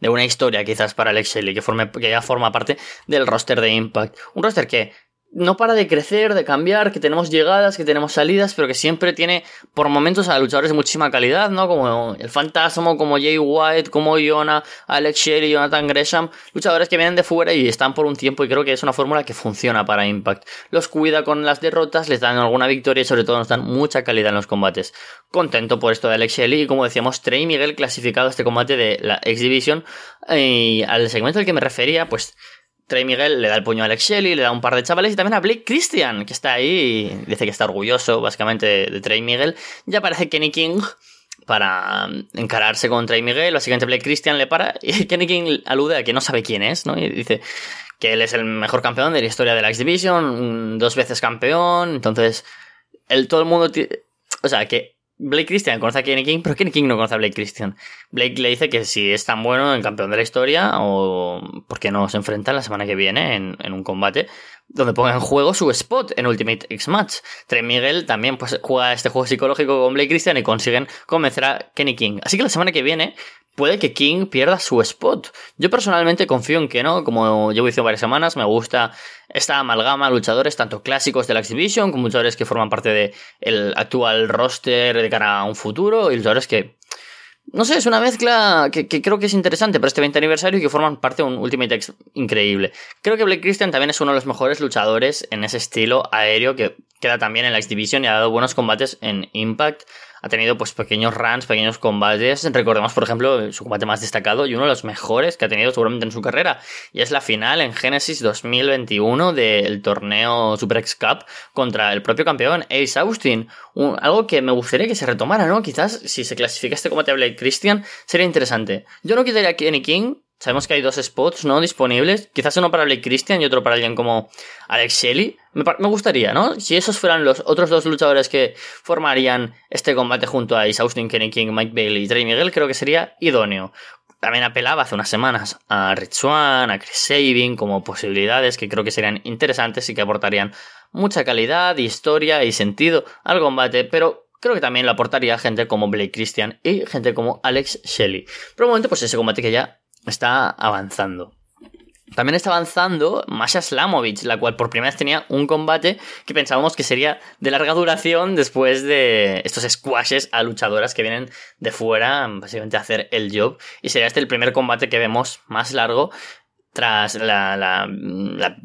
de 0.00 0.08
una 0.08 0.24
historia 0.24 0.64
quizás 0.64 0.94
para 0.94 1.10
Alex 1.10 1.34
Shelley, 1.34 1.54
que, 1.54 1.62
que 2.00 2.10
ya 2.10 2.22
forma 2.22 2.50
parte 2.50 2.78
del 3.06 3.26
roster 3.26 3.60
de 3.60 3.70
Impact. 3.70 4.16
Un 4.34 4.42
roster 4.42 4.66
que 4.66 4.92
no 5.32 5.56
para 5.56 5.74
de 5.74 5.86
crecer, 5.86 6.34
de 6.34 6.44
cambiar, 6.44 6.90
que 6.90 6.98
tenemos 6.98 7.30
llegadas, 7.30 7.76
que 7.76 7.84
tenemos 7.84 8.12
salidas, 8.12 8.54
pero 8.54 8.66
que 8.66 8.74
siempre 8.74 9.12
tiene 9.12 9.44
por 9.74 9.88
momentos 9.88 10.28
a 10.28 10.38
luchadores 10.38 10.70
de 10.70 10.74
muchísima 10.74 11.10
calidad, 11.10 11.50
¿no? 11.50 11.68
Como 11.68 12.16
el 12.18 12.28
Fantasma, 12.28 12.96
como 12.96 13.16
Jay 13.16 13.38
White, 13.38 13.90
como 13.90 14.18
Iona, 14.18 14.64
Alex 14.88 15.18
Shelley, 15.18 15.50
Jonathan 15.52 15.86
Gresham, 15.86 16.30
luchadores 16.52 16.88
que 16.88 16.96
vienen 16.96 17.14
de 17.14 17.22
fuera 17.22 17.52
y 17.52 17.68
están 17.68 17.94
por 17.94 18.06
un 18.06 18.16
tiempo 18.16 18.44
y 18.44 18.48
creo 18.48 18.64
que 18.64 18.72
es 18.72 18.82
una 18.82 18.92
fórmula 18.92 19.24
que 19.24 19.34
funciona 19.34 19.84
para 19.84 20.06
Impact. 20.06 20.46
Los 20.70 20.88
cuida 20.88 21.22
con 21.22 21.44
las 21.44 21.60
derrotas, 21.60 22.08
les 22.08 22.20
dan 22.20 22.36
alguna 22.36 22.66
victoria 22.66 23.02
y 23.02 23.04
sobre 23.04 23.24
todo 23.24 23.38
nos 23.38 23.48
dan 23.48 23.64
mucha 23.64 24.02
calidad 24.02 24.30
en 24.30 24.36
los 24.36 24.48
combates. 24.48 24.92
Contento 25.30 25.78
por 25.78 25.92
esto 25.92 26.08
de 26.08 26.14
Alex 26.14 26.38
Shelley 26.38 26.62
y 26.62 26.66
como 26.66 26.84
decíamos, 26.84 27.22
Trey 27.22 27.46
Miguel 27.46 27.76
clasificado 27.76 28.26
a 28.26 28.30
este 28.30 28.42
combate 28.42 28.76
de 28.76 28.98
la 29.00 29.20
X 29.22 29.40
Division 29.40 29.84
y 30.28 30.82
al 30.88 31.08
segmento 31.08 31.38
al 31.38 31.44
que 31.44 31.52
me 31.52 31.60
refería, 31.60 32.08
pues 32.08 32.34
Trey 32.90 33.04
Miguel 33.04 33.40
le 33.40 33.48
da 33.48 33.54
el 33.54 33.62
puño 33.62 33.84
a 33.84 33.86
Alex 33.86 34.02
Shelley, 34.02 34.34
le 34.34 34.42
da 34.42 34.50
un 34.50 34.60
par 34.60 34.74
de 34.74 34.82
chavales 34.82 35.12
y 35.12 35.16
también 35.16 35.34
a 35.34 35.40
Blake 35.40 35.62
Christian, 35.64 36.26
que 36.26 36.32
está 36.32 36.54
ahí 36.54 37.08
y 37.24 37.30
dice 37.30 37.44
que 37.44 37.52
está 37.52 37.64
orgulloso 37.64 38.20
básicamente 38.20 38.66
de, 38.90 39.00
Trey 39.00 39.22
Miguel. 39.22 39.54
Ya 39.86 40.00
aparece 40.00 40.28
Kenny 40.28 40.50
King 40.50 40.80
para 41.46 42.08
encararse 42.34 42.88
con 42.88 43.06
Trey 43.06 43.22
Miguel. 43.22 43.54
Básicamente 43.54 43.86
Blake 43.86 44.02
Christian 44.02 44.38
le 44.38 44.48
para 44.48 44.74
y 44.82 45.04
Kenny 45.06 45.28
King 45.28 45.60
alude 45.66 45.98
a 45.98 46.02
que 46.02 46.12
no 46.12 46.20
sabe 46.20 46.42
quién 46.42 46.64
es, 46.64 46.84
¿no? 46.84 46.98
Y 46.98 47.08
dice 47.08 47.40
que 48.00 48.12
él 48.14 48.22
es 48.22 48.32
el 48.32 48.44
mejor 48.44 48.82
campeón 48.82 49.12
de 49.12 49.20
la 49.20 49.26
historia 49.28 49.54
de 49.54 49.62
la 49.62 49.68
X 49.68 49.78
Division, 49.78 50.78
dos 50.80 50.96
veces 50.96 51.20
campeón. 51.20 51.94
Entonces, 51.94 52.44
el, 53.08 53.28
todo 53.28 53.40
el 53.40 53.46
mundo. 53.46 53.70
O 54.42 54.48
sea, 54.48 54.66
que 54.66 54.96
Blake 55.22 55.46
Christian 55.46 55.78
conoce 55.80 55.98
a 55.98 56.02
Kenny 56.02 56.24
King, 56.24 56.40
pero 56.42 56.56
Kenny 56.56 56.70
King 56.70 56.84
no 56.86 56.96
conoce 56.96 57.14
a 57.14 57.18
Blake 57.18 57.34
Christian. 57.34 57.76
Blake 58.10 58.40
le 58.40 58.48
dice 58.48 58.70
que 58.70 58.86
si 58.86 59.12
es 59.12 59.24
tan 59.26 59.42
bueno 59.42 59.74
en 59.74 59.82
campeón 59.82 60.10
de 60.10 60.16
la 60.16 60.22
historia, 60.22 60.70
o 60.80 61.62
por 61.68 61.78
qué 61.78 61.90
no 61.90 62.08
se 62.08 62.16
enfrentan 62.16 62.56
la 62.56 62.62
semana 62.62 62.86
que 62.86 62.94
viene 62.94 63.36
en, 63.36 63.56
en, 63.60 63.72
un 63.74 63.84
combate 63.84 64.28
donde 64.68 64.94
ponga 64.94 65.12
en 65.12 65.20
juego 65.20 65.52
su 65.52 65.70
spot 65.70 66.12
en 66.16 66.26
Ultimate 66.26 66.66
X 66.70 66.88
Match. 66.88 67.16
Trey 67.46 67.62
Miguel 67.62 68.06
también 68.06 68.38
pues, 68.38 68.58
juega 68.62 68.94
este 68.94 69.10
juego 69.10 69.26
psicológico 69.26 69.84
con 69.84 69.92
Blake 69.92 70.08
Christian 70.08 70.38
y 70.38 70.42
consiguen 70.42 70.88
convencer 71.06 71.44
a 71.44 71.70
Kenny 71.74 71.96
King. 71.96 72.20
Así 72.22 72.38
que 72.38 72.42
la 72.42 72.48
semana 72.48 72.72
que 72.72 72.82
viene 72.82 73.14
puede 73.56 73.78
que 73.78 73.92
King 73.92 74.26
pierda 74.26 74.58
su 74.58 74.80
spot. 74.80 75.34
Yo 75.58 75.68
personalmente 75.68 76.26
confío 76.26 76.58
en 76.58 76.68
que 76.68 76.82
no, 76.82 77.04
como 77.04 77.52
llevo 77.52 77.66
diciendo 77.66 77.84
varias 77.84 78.00
semanas, 78.00 78.36
me 78.36 78.44
gusta 78.44 78.92
esta 79.32 79.58
amalgama 79.58 80.08
de 80.08 80.14
luchadores, 80.14 80.56
tanto 80.56 80.82
clásicos 80.82 81.26
de 81.26 81.34
la 81.34 81.40
Exhibition, 81.40 81.90
como 81.90 82.04
luchadores 82.04 82.36
que 82.36 82.44
forman 82.44 82.70
parte 82.70 83.14
del 83.40 83.74
actual 83.76 84.28
roster 84.28 84.96
de 84.96 85.10
cara 85.10 85.40
a 85.40 85.44
un 85.44 85.56
futuro, 85.56 86.10
y 86.12 86.16
luchadores 86.16 86.46
que 86.46 86.76
no 87.52 87.64
sé, 87.64 87.76
es 87.76 87.86
una 87.86 88.00
mezcla 88.00 88.70
que, 88.72 88.86
creo 88.86 89.18
que 89.18 89.26
es 89.26 89.34
interesante 89.34 89.80
para 89.80 89.88
este 89.88 90.00
20 90.00 90.18
aniversario 90.18 90.58
y 90.58 90.62
que 90.62 90.68
forman 90.68 91.00
parte 91.00 91.22
de 91.22 91.28
un 91.28 91.38
Ultimate 91.38 91.74
X 91.74 91.92
increíble. 92.14 92.72
Creo 93.02 93.16
que 93.16 93.24
Blake 93.24 93.40
Christian 93.40 93.72
también 93.72 93.90
es 93.90 94.00
uno 94.00 94.12
de 94.12 94.16
los 94.16 94.26
mejores 94.26 94.60
luchadores 94.60 95.26
en 95.32 95.42
ese 95.42 95.56
estilo 95.56 96.04
aéreo 96.12 96.54
que 96.54 96.76
queda 97.00 97.18
también 97.18 97.46
en 97.46 97.52
la 97.52 97.58
X 97.58 97.68
Division 97.68 98.04
y 98.04 98.06
ha 98.06 98.12
dado 98.12 98.30
buenos 98.30 98.54
combates 98.54 98.98
en 99.00 99.28
Impact. 99.32 99.82
Ha 100.22 100.28
tenido 100.28 100.56
pues 100.58 100.72
pequeños 100.72 101.14
runs, 101.14 101.46
pequeños 101.46 101.78
combates. 101.78 102.50
Recordemos, 102.52 102.92
por 102.92 103.04
ejemplo, 103.04 103.52
su 103.52 103.64
combate 103.64 103.86
más 103.86 104.00
destacado 104.00 104.46
y 104.46 104.54
uno 104.54 104.64
de 104.64 104.70
los 104.70 104.84
mejores 104.84 105.36
que 105.36 105.44
ha 105.44 105.48
tenido 105.48 105.70
seguramente 105.70 106.06
en 106.06 106.12
su 106.12 106.20
carrera. 106.20 106.60
Y 106.92 107.02
es 107.02 107.10
la 107.10 107.20
final 107.20 107.60
en 107.60 107.72
Genesis 107.72 108.20
2021 108.22 109.32
del 109.32 109.82
torneo 109.82 110.56
Super 110.56 110.78
X 110.78 110.96
Cup 110.96 111.24
contra 111.52 111.92
el 111.92 112.02
propio 112.02 112.24
campeón 112.24 112.64
Ace 112.70 112.98
Austin. 112.98 113.48
algo 113.74 114.26
que 114.26 114.42
me 114.42 114.52
gustaría 114.52 114.86
que 114.86 114.94
se 114.94 115.06
retomara, 115.06 115.46
¿no? 115.46 115.62
Quizás 115.62 116.00
si 116.04 116.24
se 116.24 116.36
clasifica 116.36 116.74
este 116.74 116.88
combate 116.88 117.10
a 117.10 117.14
Blake 117.14 117.36
Christian 117.36 117.84
sería 118.06 118.26
interesante. 118.26 118.84
Yo 119.02 119.16
no 119.16 119.24
quitaría 119.24 119.50
a 119.50 119.54
Kenny 119.54 119.82
King, 119.82 120.16
Sabemos 120.40 120.66
que 120.66 120.72
hay 120.72 120.80
dos 120.80 120.96
spots, 120.96 121.44
¿no? 121.44 121.60
Disponibles. 121.60 122.30
Quizás 122.32 122.56
uno 122.56 122.70
para 122.70 122.84
Blake 122.84 123.02
Christian 123.02 123.42
y 123.42 123.44
otro 123.44 123.62
para 123.62 123.74
alguien 123.74 123.94
como 123.94 124.30
Alex 124.68 125.02
Shelley. 125.02 125.36
Me, 125.52 125.88
gustaría, 125.88 126.32
¿no? 126.32 126.58
Si 126.58 126.78
esos 126.78 126.98
fueran 126.98 127.26
los 127.26 127.42
otros 127.44 127.68
dos 127.68 127.84
luchadores 127.84 128.30
que 128.30 128.54
formarían 128.56 129.52
este 129.68 129.94
combate 129.94 130.26
junto 130.26 130.56
a 130.56 130.66
Is 130.66 130.80
Austin, 130.80 131.08
Kenny 131.08 131.28
King, 131.28 131.48
Mike 131.52 131.72
Bailey 131.74 132.04
y 132.04 132.08
Trey 132.08 132.24
Miguel, 132.24 132.52
creo 132.52 132.66
que 132.66 132.72
sería 132.72 133.16
idóneo. 133.20 133.74
También 134.18 134.42
apelaba 134.44 134.82
hace 134.82 134.94
unas 134.94 135.10
semanas 135.10 135.58
a 135.68 135.94
Rich 135.94 136.14
Swan, 136.14 136.70
a 136.70 136.78
Chris 136.78 136.96
Sabin 136.96 137.54
como 137.54 137.84
posibilidades 137.84 138.56
que 138.56 138.70
creo 138.70 138.82
que 138.82 138.92
serían 138.92 139.20
interesantes 139.24 139.90
y 139.90 139.94
que 139.94 140.00
aportarían 140.00 140.54
mucha 140.90 141.22
calidad, 141.22 141.76
historia 141.76 142.44
y 142.44 142.52
sentido 142.52 143.04
al 143.24 143.40
combate, 143.40 143.84
pero 143.84 144.30
creo 144.40 144.54
que 144.54 144.62
también 144.62 144.86
lo 144.86 144.92
aportaría 144.92 145.36
gente 145.36 145.68
como 145.68 145.88
Blake 145.88 146.12
Christian 146.12 146.60
y 146.62 146.86
gente 146.86 147.12
como 147.12 147.40
Alex 147.42 147.82
Shelley. 147.82 148.24
Momento, 148.58 148.88
pues 148.88 149.02
ese 149.02 149.18
combate 149.18 149.42
que 149.42 149.50
ya 149.50 149.80
está 150.10 150.50
avanzando. 150.50 151.32
También 152.14 152.34
está 152.34 152.50
avanzando 152.50 153.24
Masha 153.28 153.62
Slamovich, 153.62 154.24
la 154.24 154.38
cual 154.38 154.56
por 154.56 154.68
primera 154.68 154.90
vez 154.90 154.98
tenía 154.98 155.24
un 155.28 155.46
combate 155.46 155.98
que 156.26 156.34
pensábamos 156.34 156.74
que 156.74 156.82
sería 156.82 157.20
de 157.38 157.52
larga 157.52 157.72
duración 157.72 158.34
después 158.34 158.82
de 158.82 159.42
estos 159.44 159.62
squashes 159.64 160.28
a 160.32 160.42
luchadoras 160.42 160.94
que 160.94 161.02
vienen 161.02 161.30
de 161.58 161.70
fuera, 161.70 162.26
básicamente 162.28 162.76
a 162.76 162.80
hacer 162.80 163.08
el 163.12 163.30
job. 163.32 163.58
Y 163.80 163.90
sería 163.90 164.08
este 164.08 164.18
el 164.18 164.26
primer 164.26 164.52
combate 164.52 164.88
que 164.88 164.98
vemos 164.98 165.40
más 165.46 165.72
largo 165.72 166.10
tras 166.72 167.14
la, 167.14 167.88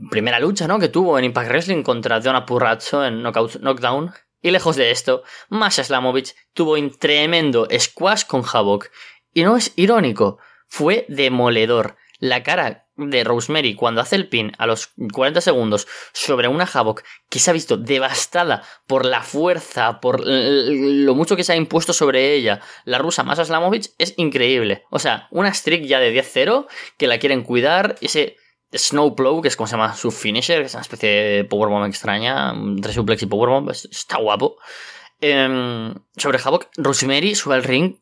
primera 0.10 0.40
lucha 0.40 0.68
¿no? 0.68 0.80
que 0.80 0.90
tuvo 0.90 1.18
en 1.18 1.26
Impact 1.26 1.50
Wrestling 1.50 1.84
contra 1.84 2.20
Donna 2.20 2.46
Purrazzo 2.46 3.06
en 3.06 3.22
Knockout, 3.22 3.58
Knockdown. 3.58 4.12
Y 4.42 4.52
lejos 4.52 4.76
de 4.76 4.92
esto, 4.92 5.24
Masha 5.50 5.84
Slamovich 5.84 6.36
tuvo 6.54 6.74
un 6.74 6.92
tremendo 6.98 7.68
squash 7.80 8.26
con 8.26 8.44
Havok. 8.44 8.90
Y 9.34 9.44
no 9.44 9.58
es 9.58 9.74
irónico, 9.76 10.40
fue 10.76 11.06
demoledor. 11.08 11.96
La 12.20 12.44
cara 12.44 12.88
de 12.98 13.24
Rosemary 13.24 13.76
cuando 13.76 14.02
hace 14.02 14.18
el 14.18 14.28
pin 14.28 14.52
a 14.58 14.68
los 14.68 14.90
40 15.14 15.40
segundos 15.40 15.88
sobre 16.12 16.50
una 16.50 16.66
Havok 16.66 17.02
que 17.30 17.40
se 17.40 17.50
ha 17.50 17.54
visto 17.54 17.78
devastada 17.78 18.62
por 18.86 19.06
la 19.06 19.22
fuerza, 19.22 20.02
por 20.02 20.22
lo 20.26 21.16
mucho 21.16 21.38
que 21.38 21.46
se 21.46 21.54
ha 21.54 21.56
impuesto 21.56 21.94
sobre 21.94 22.34
ella, 22.34 22.60
la 22.84 22.98
rusa 22.98 23.24
Masa 23.24 23.46
Slamovich, 23.46 23.92
es 24.00 24.16
increíble. 24.18 24.84
O 24.90 25.00
sea, 25.00 25.30
una 25.32 25.54
streak 25.54 25.86
ya 25.86 26.02
de 26.02 26.14
10-0 26.14 26.68
que 26.98 27.08
la 27.08 27.20
quieren 27.20 27.44
cuidar, 27.44 27.96
ese 28.02 28.36
Snowplow, 28.74 29.42
que 29.42 29.48
es 29.48 29.56
como 29.56 29.68
se 29.68 29.78
llama 29.78 29.96
su 29.96 30.12
finisher, 30.12 30.60
que 30.60 30.66
es 30.66 30.74
una 30.74 30.82
especie 30.82 31.10
de 31.10 31.44
powerbomb 31.46 31.86
extraña, 31.86 32.52
entre 32.52 32.92
suplex 32.92 33.24
y 33.24 33.28
powerbomb, 33.28 33.70
está 33.70 34.18
guapo. 34.18 34.58
Em, 35.22 35.94
sobre 36.18 36.40
Havok, 36.44 36.68
Rosemary 36.76 37.34
sube 37.34 37.56
al 37.56 37.64
ring 37.64 37.96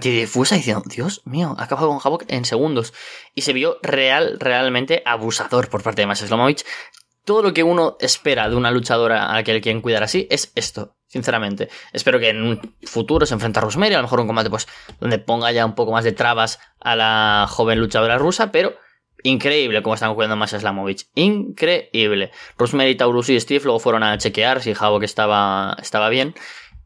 difusa 0.00 0.56
diciendo, 0.56 0.82
Dios 0.86 1.22
mío, 1.24 1.54
ha 1.58 1.64
acabado 1.64 1.88
con 1.88 2.00
Havok 2.02 2.24
en 2.28 2.44
segundos. 2.44 2.92
Y 3.34 3.42
se 3.42 3.52
vio 3.52 3.78
real, 3.82 4.38
realmente 4.40 5.02
abusador 5.04 5.68
por 5.68 5.82
parte 5.82 6.02
de 6.02 6.06
Masha. 6.06 6.26
Todo 7.24 7.42
lo 7.42 7.54
que 7.54 7.62
uno 7.62 7.96
espera 8.00 8.50
de 8.50 8.56
una 8.56 8.70
luchadora 8.70 9.30
a 9.30 9.34
la 9.34 9.42
que 9.44 9.54
le 9.54 9.62
quieren 9.62 9.80
cuidar 9.80 10.02
así 10.02 10.26
es 10.30 10.52
esto, 10.56 10.94
sinceramente. 11.06 11.70
Espero 11.92 12.18
que 12.18 12.28
en 12.28 12.42
un 12.42 12.76
futuro 12.82 13.24
se 13.24 13.32
enfrente 13.32 13.58
a 13.58 13.62
Rosemary, 13.62 13.94
a 13.94 13.98
lo 13.98 14.02
mejor 14.02 14.20
un 14.20 14.26
combate 14.26 14.50
pues 14.50 14.68
donde 15.00 15.18
ponga 15.18 15.50
ya 15.50 15.64
un 15.64 15.74
poco 15.74 15.92
más 15.92 16.04
de 16.04 16.12
trabas 16.12 16.60
a 16.80 16.96
la 16.96 17.46
joven 17.48 17.80
luchadora 17.80 18.18
rusa, 18.18 18.52
pero 18.52 18.76
increíble 19.22 19.82
como 19.82 19.94
están 19.94 20.14
cuidando 20.14 20.36
Masha 20.36 20.60
Slamovich. 20.60 21.08
Increíble. 21.14 22.30
Rosemary, 22.58 22.94
Taurus 22.94 23.30
y 23.30 23.40
Steve 23.40 23.64
luego 23.64 23.80
fueron 23.80 24.02
a 24.02 24.18
chequear 24.18 24.62
si 24.62 24.74
Havok 24.78 25.02
estaba, 25.02 25.78
estaba 25.80 26.10
bien. 26.10 26.34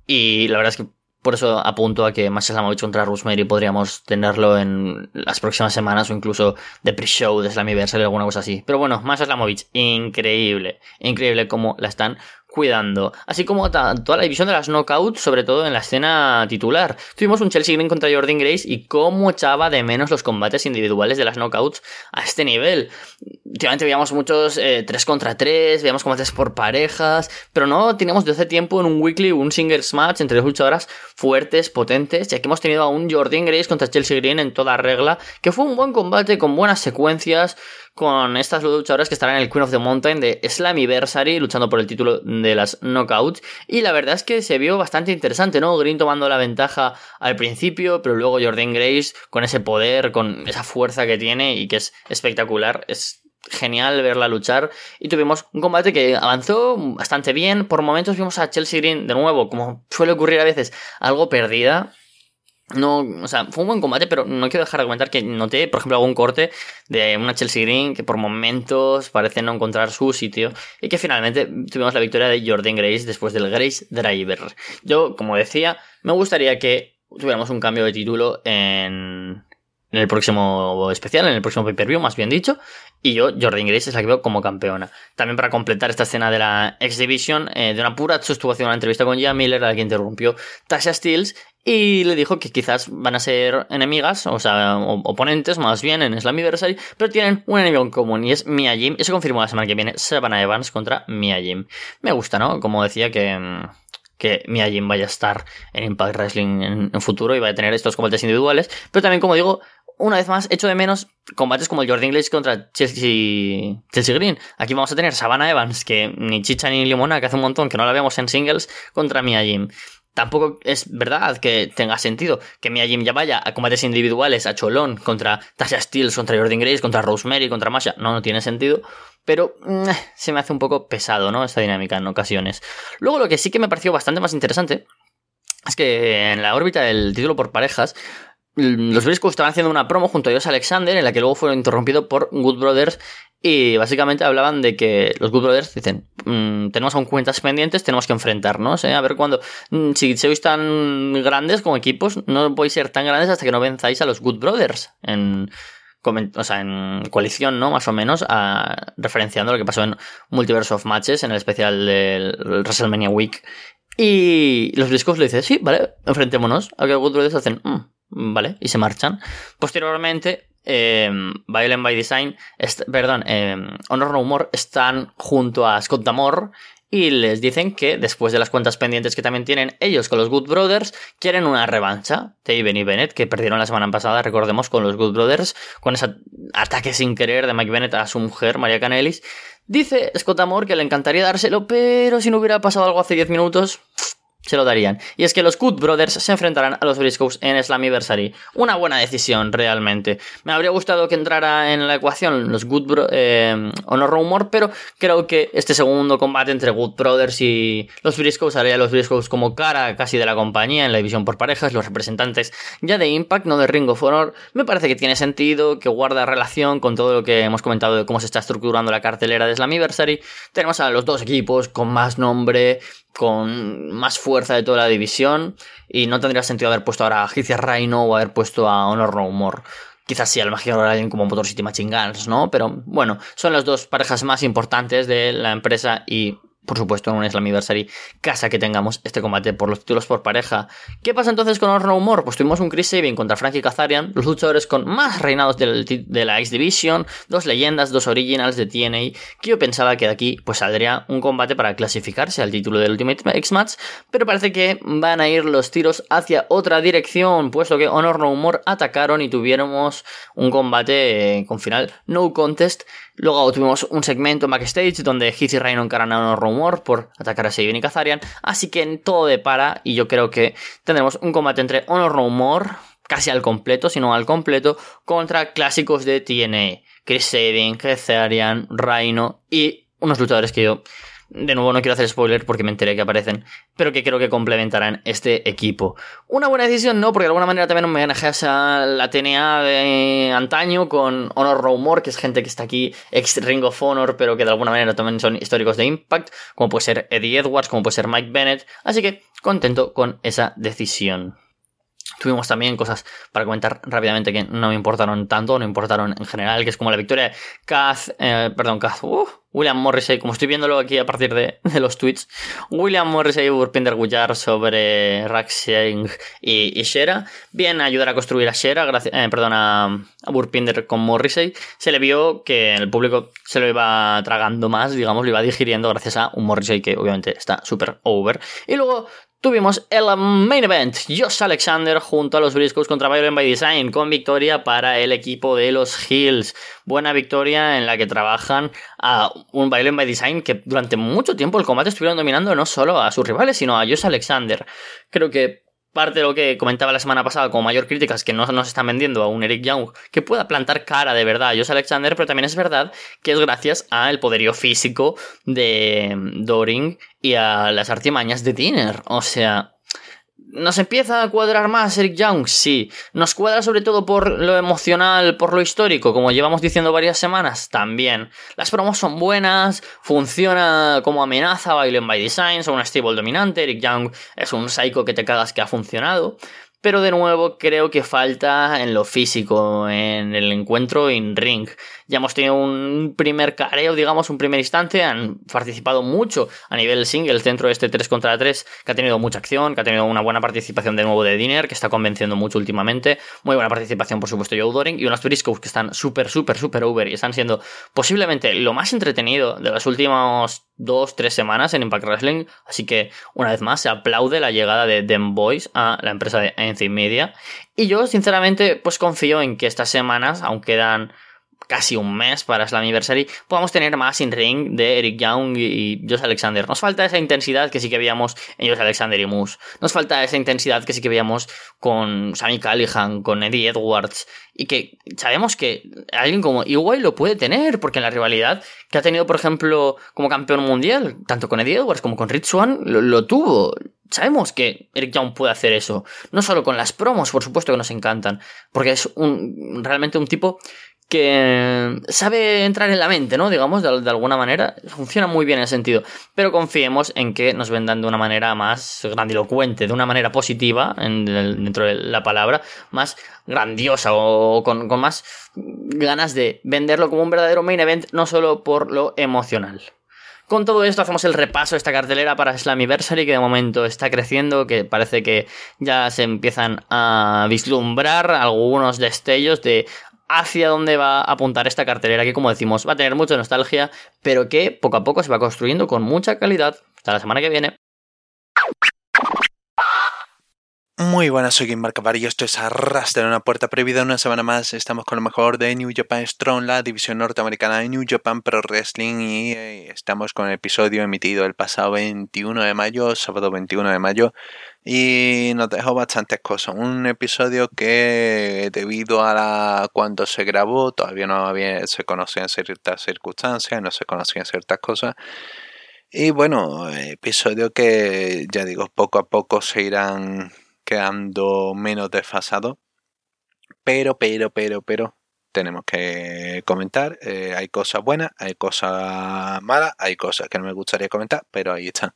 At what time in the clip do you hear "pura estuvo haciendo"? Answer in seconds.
87.94-88.68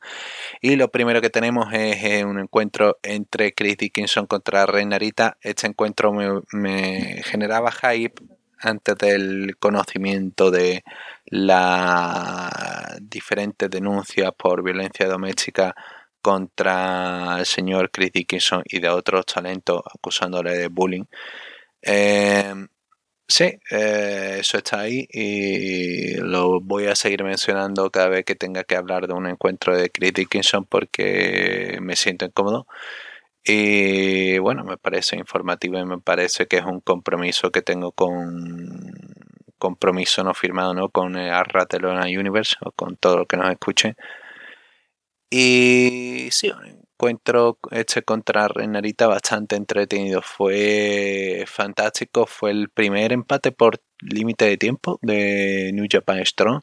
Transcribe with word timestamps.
Y 0.60 0.76
lo 0.76 0.90
primero 0.90 1.20
que 1.20 1.30
tenemos 1.30 1.72
es 1.72 2.24
un 2.24 2.38
encuentro 2.38 2.98
entre 3.02 3.52
Chris 3.52 3.76
Dickinson 3.76 4.26
contra 4.26 4.66
Reinarita. 4.66 5.38
Este 5.40 5.66
encuentro 5.66 6.12
me, 6.12 6.28
me 6.52 7.22
generaba 7.24 7.72
hype 7.72 8.22
antes 8.62 8.96
del 8.96 9.56
conocimiento 9.58 10.50
de 10.50 10.84
las 11.26 12.98
diferentes 13.02 13.68
denuncias 13.68 14.32
por 14.36 14.62
violencia 14.62 15.08
doméstica 15.08 15.74
contra 16.20 17.38
el 17.40 17.46
señor 17.46 17.90
Chris 17.90 18.12
Dickinson 18.12 18.62
y 18.64 18.78
de 18.78 18.88
otros 18.88 19.26
talentos 19.26 19.82
acusándole 19.92 20.56
de 20.56 20.68
bullying. 20.68 21.04
Eh, 21.82 22.54
sí, 23.32 23.58
eh, 23.70 24.38
eso 24.40 24.58
está 24.58 24.80
ahí 24.80 25.06
y 25.10 26.16
lo 26.16 26.60
voy 26.60 26.86
a 26.86 26.96
seguir 26.96 27.24
mencionando 27.24 27.90
cada 27.90 28.08
vez 28.08 28.24
que 28.24 28.34
tenga 28.34 28.64
que 28.64 28.76
hablar 28.76 29.06
de 29.08 29.14
un 29.14 29.26
encuentro 29.26 29.76
de 29.76 29.90
Chris 29.90 30.12
Dickinson 30.12 30.64
porque 30.66 31.78
me 31.80 31.96
siento 31.96 32.24
incómodo. 32.26 32.66
Y 33.44 34.38
bueno, 34.38 34.64
me 34.64 34.76
parece 34.76 35.16
informativo 35.16 35.78
y 35.78 35.84
me 35.84 35.98
parece 35.98 36.46
que 36.46 36.58
es 36.58 36.64
un 36.64 36.80
compromiso 36.80 37.50
que 37.50 37.62
tengo 37.62 37.92
con 37.92 38.92
compromiso 39.58 40.24
no 40.24 40.34
firmado 40.34 40.74
¿no? 40.74 40.90
con 40.90 41.16
Arratelona 41.16 42.06
Universe 42.06 42.56
o 42.62 42.72
con 42.72 42.96
todo 42.96 43.18
lo 43.18 43.26
que 43.26 43.36
nos 43.36 43.50
escuche 43.50 43.96
y 45.34 46.28
sí, 46.30 46.52
encuentro 47.02 47.58
este 47.72 48.02
contra 48.02 48.46
Renarita 48.46 49.08
bastante 49.08 49.56
entretenido. 49.56 50.22
Fue 50.22 51.44
fantástico. 51.48 52.26
Fue 52.26 52.52
el 52.52 52.68
primer 52.70 53.12
empate 53.12 53.50
por 53.50 53.80
límite 54.00 54.44
de 54.44 54.56
tiempo 54.56 55.00
de 55.02 55.72
New 55.74 55.86
Japan 55.90 56.24
Strong. 56.24 56.62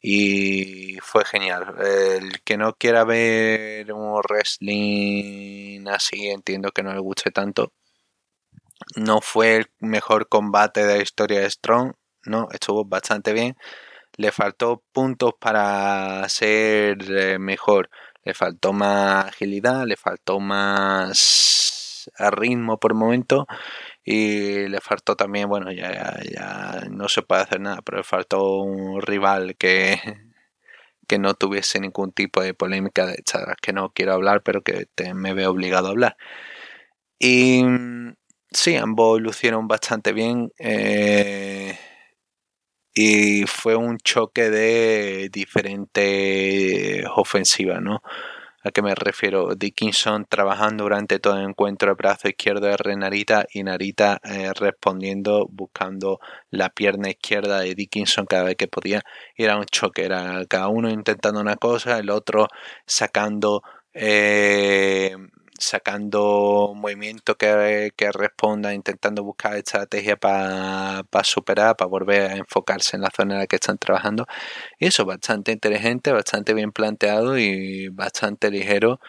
Y 0.00 0.98
fue 1.02 1.24
genial. 1.24 1.74
El 1.80 2.42
que 2.42 2.56
no 2.56 2.74
quiera 2.74 3.04
ver 3.04 3.92
un 3.92 4.20
wrestling 4.22 5.86
así, 5.88 6.28
entiendo 6.28 6.70
que 6.70 6.82
no 6.84 6.94
le 6.94 7.00
guste 7.00 7.30
tanto. 7.32 7.72
No 8.96 9.20
fue 9.20 9.56
el 9.56 9.66
mejor 9.80 10.28
combate 10.28 10.86
de 10.86 10.96
la 10.98 11.02
historia 11.02 11.40
de 11.40 11.50
Strong. 11.50 11.94
No, 12.26 12.48
estuvo 12.52 12.84
bastante 12.84 13.32
bien 13.32 13.56
le 14.16 14.30
faltó 14.32 14.82
puntos 14.92 15.32
para 15.38 16.28
ser 16.28 16.98
eh, 17.10 17.38
mejor. 17.38 17.90
Le 18.24 18.34
faltó 18.34 18.72
más 18.72 19.26
agilidad, 19.26 19.84
le 19.86 19.96
faltó 19.96 20.38
más 20.40 22.10
ritmo 22.30 22.78
por 22.78 22.94
momento 22.94 23.46
y 24.04 24.68
le 24.68 24.80
faltó 24.80 25.16
también, 25.16 25.48
bueno, 25.48 25.72
ya, 25.72 26.20
ya 26.24 26.82
no 26.90 27.08
se 27.08 27.22
puede 27.22 27.42
hacer 27.42 27.60
nada, 27.60 27.82
pero 27.82 27.98
le 27.98 28.04
faltó 28.04 28.44
un 28.62 29.02
rival 29.02 29.56
que, 29.56 30.00
que 31.08 31.18
no 31.18 31.34
tuviese 31.34 31.80
ningún 31.80 32.12
tipo 32.12 32.40
de 32.42 32.54
polémica 32.54 33.06
de 33.06 33.14
estas 33.14 33.56
que 33.60 33.72
no 33.72 33.90
quiero 33.92 34.14
hablar, 34.14 34.42
pero 34.42 34.62
que 34.62 34.86
me 35.14 35.34
veo 35.34 35.50
obligado 35.50 35.88
a 35.88 35.90
hablar. 35.90 36.16
Y 37.18 37.62
sí, 38.50 38.76
ambos 38.76 39.20
lucieron 39.20 39.68
bastante 39.68 40.12
bien. 40.12 40.50
Eh, 40.58 41.78
y 42.94 43.44
fue 43.46 43.76
un 43.76 43.98
choque 43.98 44.50
de 44.50 45.28
diferentes 45.30 47.04
ofensivas, 47.16 47.80
¿no? 47.82 48.02
¿A 48.64 48.70
qué 48.70 48.80
me 48.80 48.94
refiero? 48.94 49.56
Dickinson 49.56 50.24
trabajando 50.28 50.84
durante 50.84 51.18
todo 51.18 51.36
el 51.36 51.48
encuentro 51.48 51.90
el 51.90 51.96
brazo 51.96 52.28
izquierdo 52.28 52.68
de 52.68 52.96
Narita 52.96 53.44
y 53.52 53.64
Narita 53.64 54.20
eh, 54.22 54.52
respondiendo, 54.54 55.48
buscando 55.50 56.20
la 56.50 56.68
pierna 56.70 57.10
izquierda 57.10 57.60
de 57.60 57.74
Dickinson 57.74 58.24
cada 58.26 58.44
vez 58.44 58.56
que 58.56 58.68
podía. 58.68 59.02
era 59.36 59.56
un 59.56 59.64
choque, 59.64 60.04
era 60.04 60.44
cada 60.46 60.68
uno 60.68 60.90
intentando 60.90 61.40
una 61.40 61.56
cosa, 61.56 61.98
el 61.98 62.10
otro 62.10 62.46
sacando 62.86 63.62
eh, 63.94 65.16
sacando 65.62 66.72
movimiento 66.74 67.36
que, 67.36 67.92
que 67.96 68.12
responda, 68.12 68.74
intentando 68.74 69.24
buscar 69.24 69.56
estrategia 69.56 70.16
para 70.16 71.04
superar, 71.24 71.76
para 71.76 71.88
volver 71.88 72.30
a 72.30 72.36
enfocarse 72.36 72.96
en 72.96 73.02
la 73.02 73.10
zona 73.14 73.34
en 73.34 73.40
la 73.40 73.46
que 73.46 73.56
están 73.56 73.78
trabajando. 73.78 74.26
Y 74.78 74.86
eso, 74.88 75.04
bastante 75.06 75.52
inteligente, 75.52 76.12
bastante 76.12 76.54
bien 76.54 76.72
planteado 76.72 77.38
y 77.38 77.88
bastante 77.88 78.50
ligero. 78.50 79.00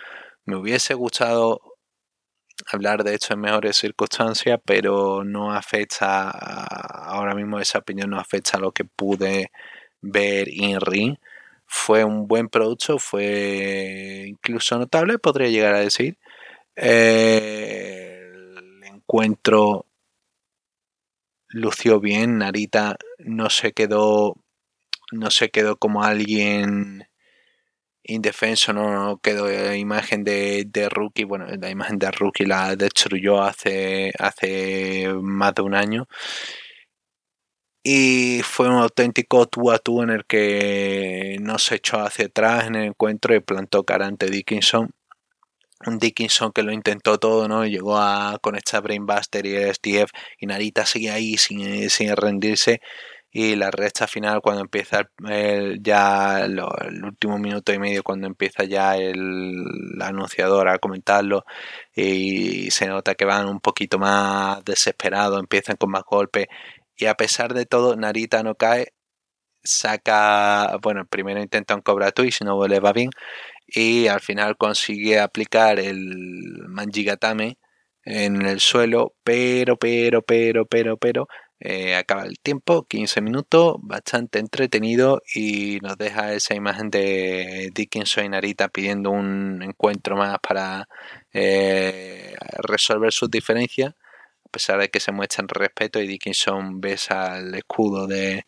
Me 0.46 0.58
hubiese 0.58 0.94
gustado 0.96 1.62
hablar 2.72 3.04
de 3.04 3.16
esto 3.16 3.34
en 3.34 3.42
mejores 3.42 3.78
circunstancias, 3.78 4.60
pero 4.66 5.24
no 5.24 5.52
afecta, 5.54 6.30
ahora 6.30 7.36
mismo 7.36 7.60
esa 7.60 7.80
opinión 7.80 8.10
no 8.10 8.20
afecta 8.20 8.58
a 8.58 8.62
lo 8.62 8.72
que 8.72 8.86
pude 8.86 9.52
ver 10.02 10.48
en 10.50 10.80
ring. 10.82 11.18
Fue 11.66 12.04
un 12.04 12.28
buen 12.28 12.50
producto, 12.50 13.00
fue 13.00 14.26
incluso 14.28 14.78
notable, 14.78 15.18
podría 15.20 15.50
llegar 15.50 15.76
a 15.76 15.80
decir. 15.80 16.18
El 16.76 18.54
encuentro 18.84 19.86
lució 21.50 22.00
bien. 22.00 22.38
Narita 22.40 22.98
no 23.20 23.50
se 23.50 23.74
quedó. 23.74 24.36
No 25.12 25.30
se 25.32 25.50
quedó 25.50 25.78
como 25.78 26.04
alguien 26.04 27.08
indefenso, 28.04 28.74
no, 28.74 29.20
quedó 29.22 29.48
la 29.50 29.78
imagen 29.78 30.24
de, 30.24 30.66
de, 30.68 30.90
Rookie. 30.90 31.24
Bueno, 31.24 31.46
la 31.48 31.70
imagen 31.70 32.00
de 32.00 32.12
Rookie 32.12 32.46
la 32.46 32.76
destruyó 32.76 33.42
hace, 33.42 34.12
hace 34.20 35.10
más 35.22 35.56
de 35.56 35.62
un 35.62 35.76
año. 35.76 36.08
Y 37.86 38.42
fue 38.44 38.70
un 38.70 38.76
auténtico 38.76 39.46
tú 39.48 39.70
a 39.72 39.78
tú 39.78 40.02
en 40.04 40.10
el 40.10 40.26
que 40.26 41.38
no 41.42 41.58
se 41.60 41.76
echó 41.76 42.00
hacia 42.00 42.26
atrás 42.26 42.68
en 42.68 42.76
el 42.76 42.86
encuentro 42.86 43.36
y 43.36 43.42
plantó 43.42 43.84
cara 43.84 44.08
ante 44.08 44.28
Dickinson 44.28 44.92
Dickinson 46.00 46.52
que 46.52 46.64
lo 46.64 46.72
intentó 46.72 47.18
todo, 47.20 47.48
¿no? 47.48 47.66
Llegó 47.66 47.98
a 47.98 48.40
conectar 48.42 48.82
Brainbuster 48.82 49.46
y 49.46 49.56
el 49.56 49.74
STF 49.74 50.12
y 50.40 50.46
Narita 50.48 50.86
sigue 50.86 51.12
ahí 51.12 51.38
sin, 51.38 51.90
sin 51.90 52.16
rendirse 52.16 52.82
y 53.34 53.56
la 53.56 53.72
recta 53.72 54.08
final 54.08 54.42
cuando 54.42 54.62
empieza 54.62 55.10
ya 55.82 56.42
el 56.46 56.60
último 57.04 57.40
minuto 57.40 57.74
y 57.74 57.80
medio 57.80 58.04
cuando 58.04 58.28
empieza 58.28 58.64
ya 58.64 58.96
el, 58.96 59.56
anunciador 60.02 60.70
a 60.70 60.78
comentarlo 60.78 61.44
y 61.96 62.70
se 62.72 62.88
nota 62.88 63.16
que 63.16 63.26
van 63.26 63.48
un 63.48 63.60
poquito 63.60 63.98
más 64.00 64.64
desesperados, 64.66 65.40
empiezan 65.40 65.78
con 65.78 65.92
más 65.92 66.04
golpes 66.04 66.48
y 66.96 67.06
a 67.06 67.16
pesar 67.16 67.54
de 67.56 67.66
todo 67.66 67.96
Narita 67.96 68.44
no 68.44 68.56
cae 68.56 68.94
saca, 69.64 70.78
bueno, 70.82 71.06
primero 71.06 71.42
intenta 71.42 71.76
un 71.76 71.82
Cobra 71.82 72.12
Twitch, 72.12 72.42
no 72.42 72.68
le 72.68 72.80
va 72.80 72.92
bien, 72.94 73.10
y 73.68 74.08
al 74.08 74.22
final 74.22 74.58
consigue 74.58 75.20
aplicar 75.20 75.80
el 75.80 76.68
Manjigatame 76.68 77.58
en 78.06 78.46
el 78.46 78.60
suelo, 78.60 79.16
pero, 79.24 79.78
pero, 79.78 80.22
pero, 80.22 80.66
pero, 80.66 80.98
pero, 80.98 81.28
eh, 81.66 81.96
acaba 81.96 82.24
el 82.26 82.40
tiempo, 82.40 82.86
15 82.88 83.22
minutos, 83.22 83.78
bastante 83.82 84.40
entretenido 84.40 85.22
y 85.34 85.80
nos 85.82 85.98
deja 85.98 86.34
esa 86.34 86.56
imagen 86.56 86.90
de 86.90 87.70
Dickinson 87.74 88.26
y 88.26 88.30
Narita 88.30 88.68
pidiendo 88.68 89.12
un 89.12 89.62
encuentro 89.64 90.18
más 90.18 90.40
para 90.40 90.90
eh, 91.32 92.36
resolver 92.58 93.14
sus 93.14 93.32
diferencias, 93.32 93.94
a 94.46 94.50
pesar 94.52 94.80
de 94.80 94.90
que 94.90 95.00
se 95.00 95.14
muestran 95.14 95.48
respeto 95.48 96.02
y 96.02 96.08
Dickinson 96.08 96.82
besa 96.82 97.38
el 97.40 97.56
escudo 97.56 98.08
de, 98.08 98.46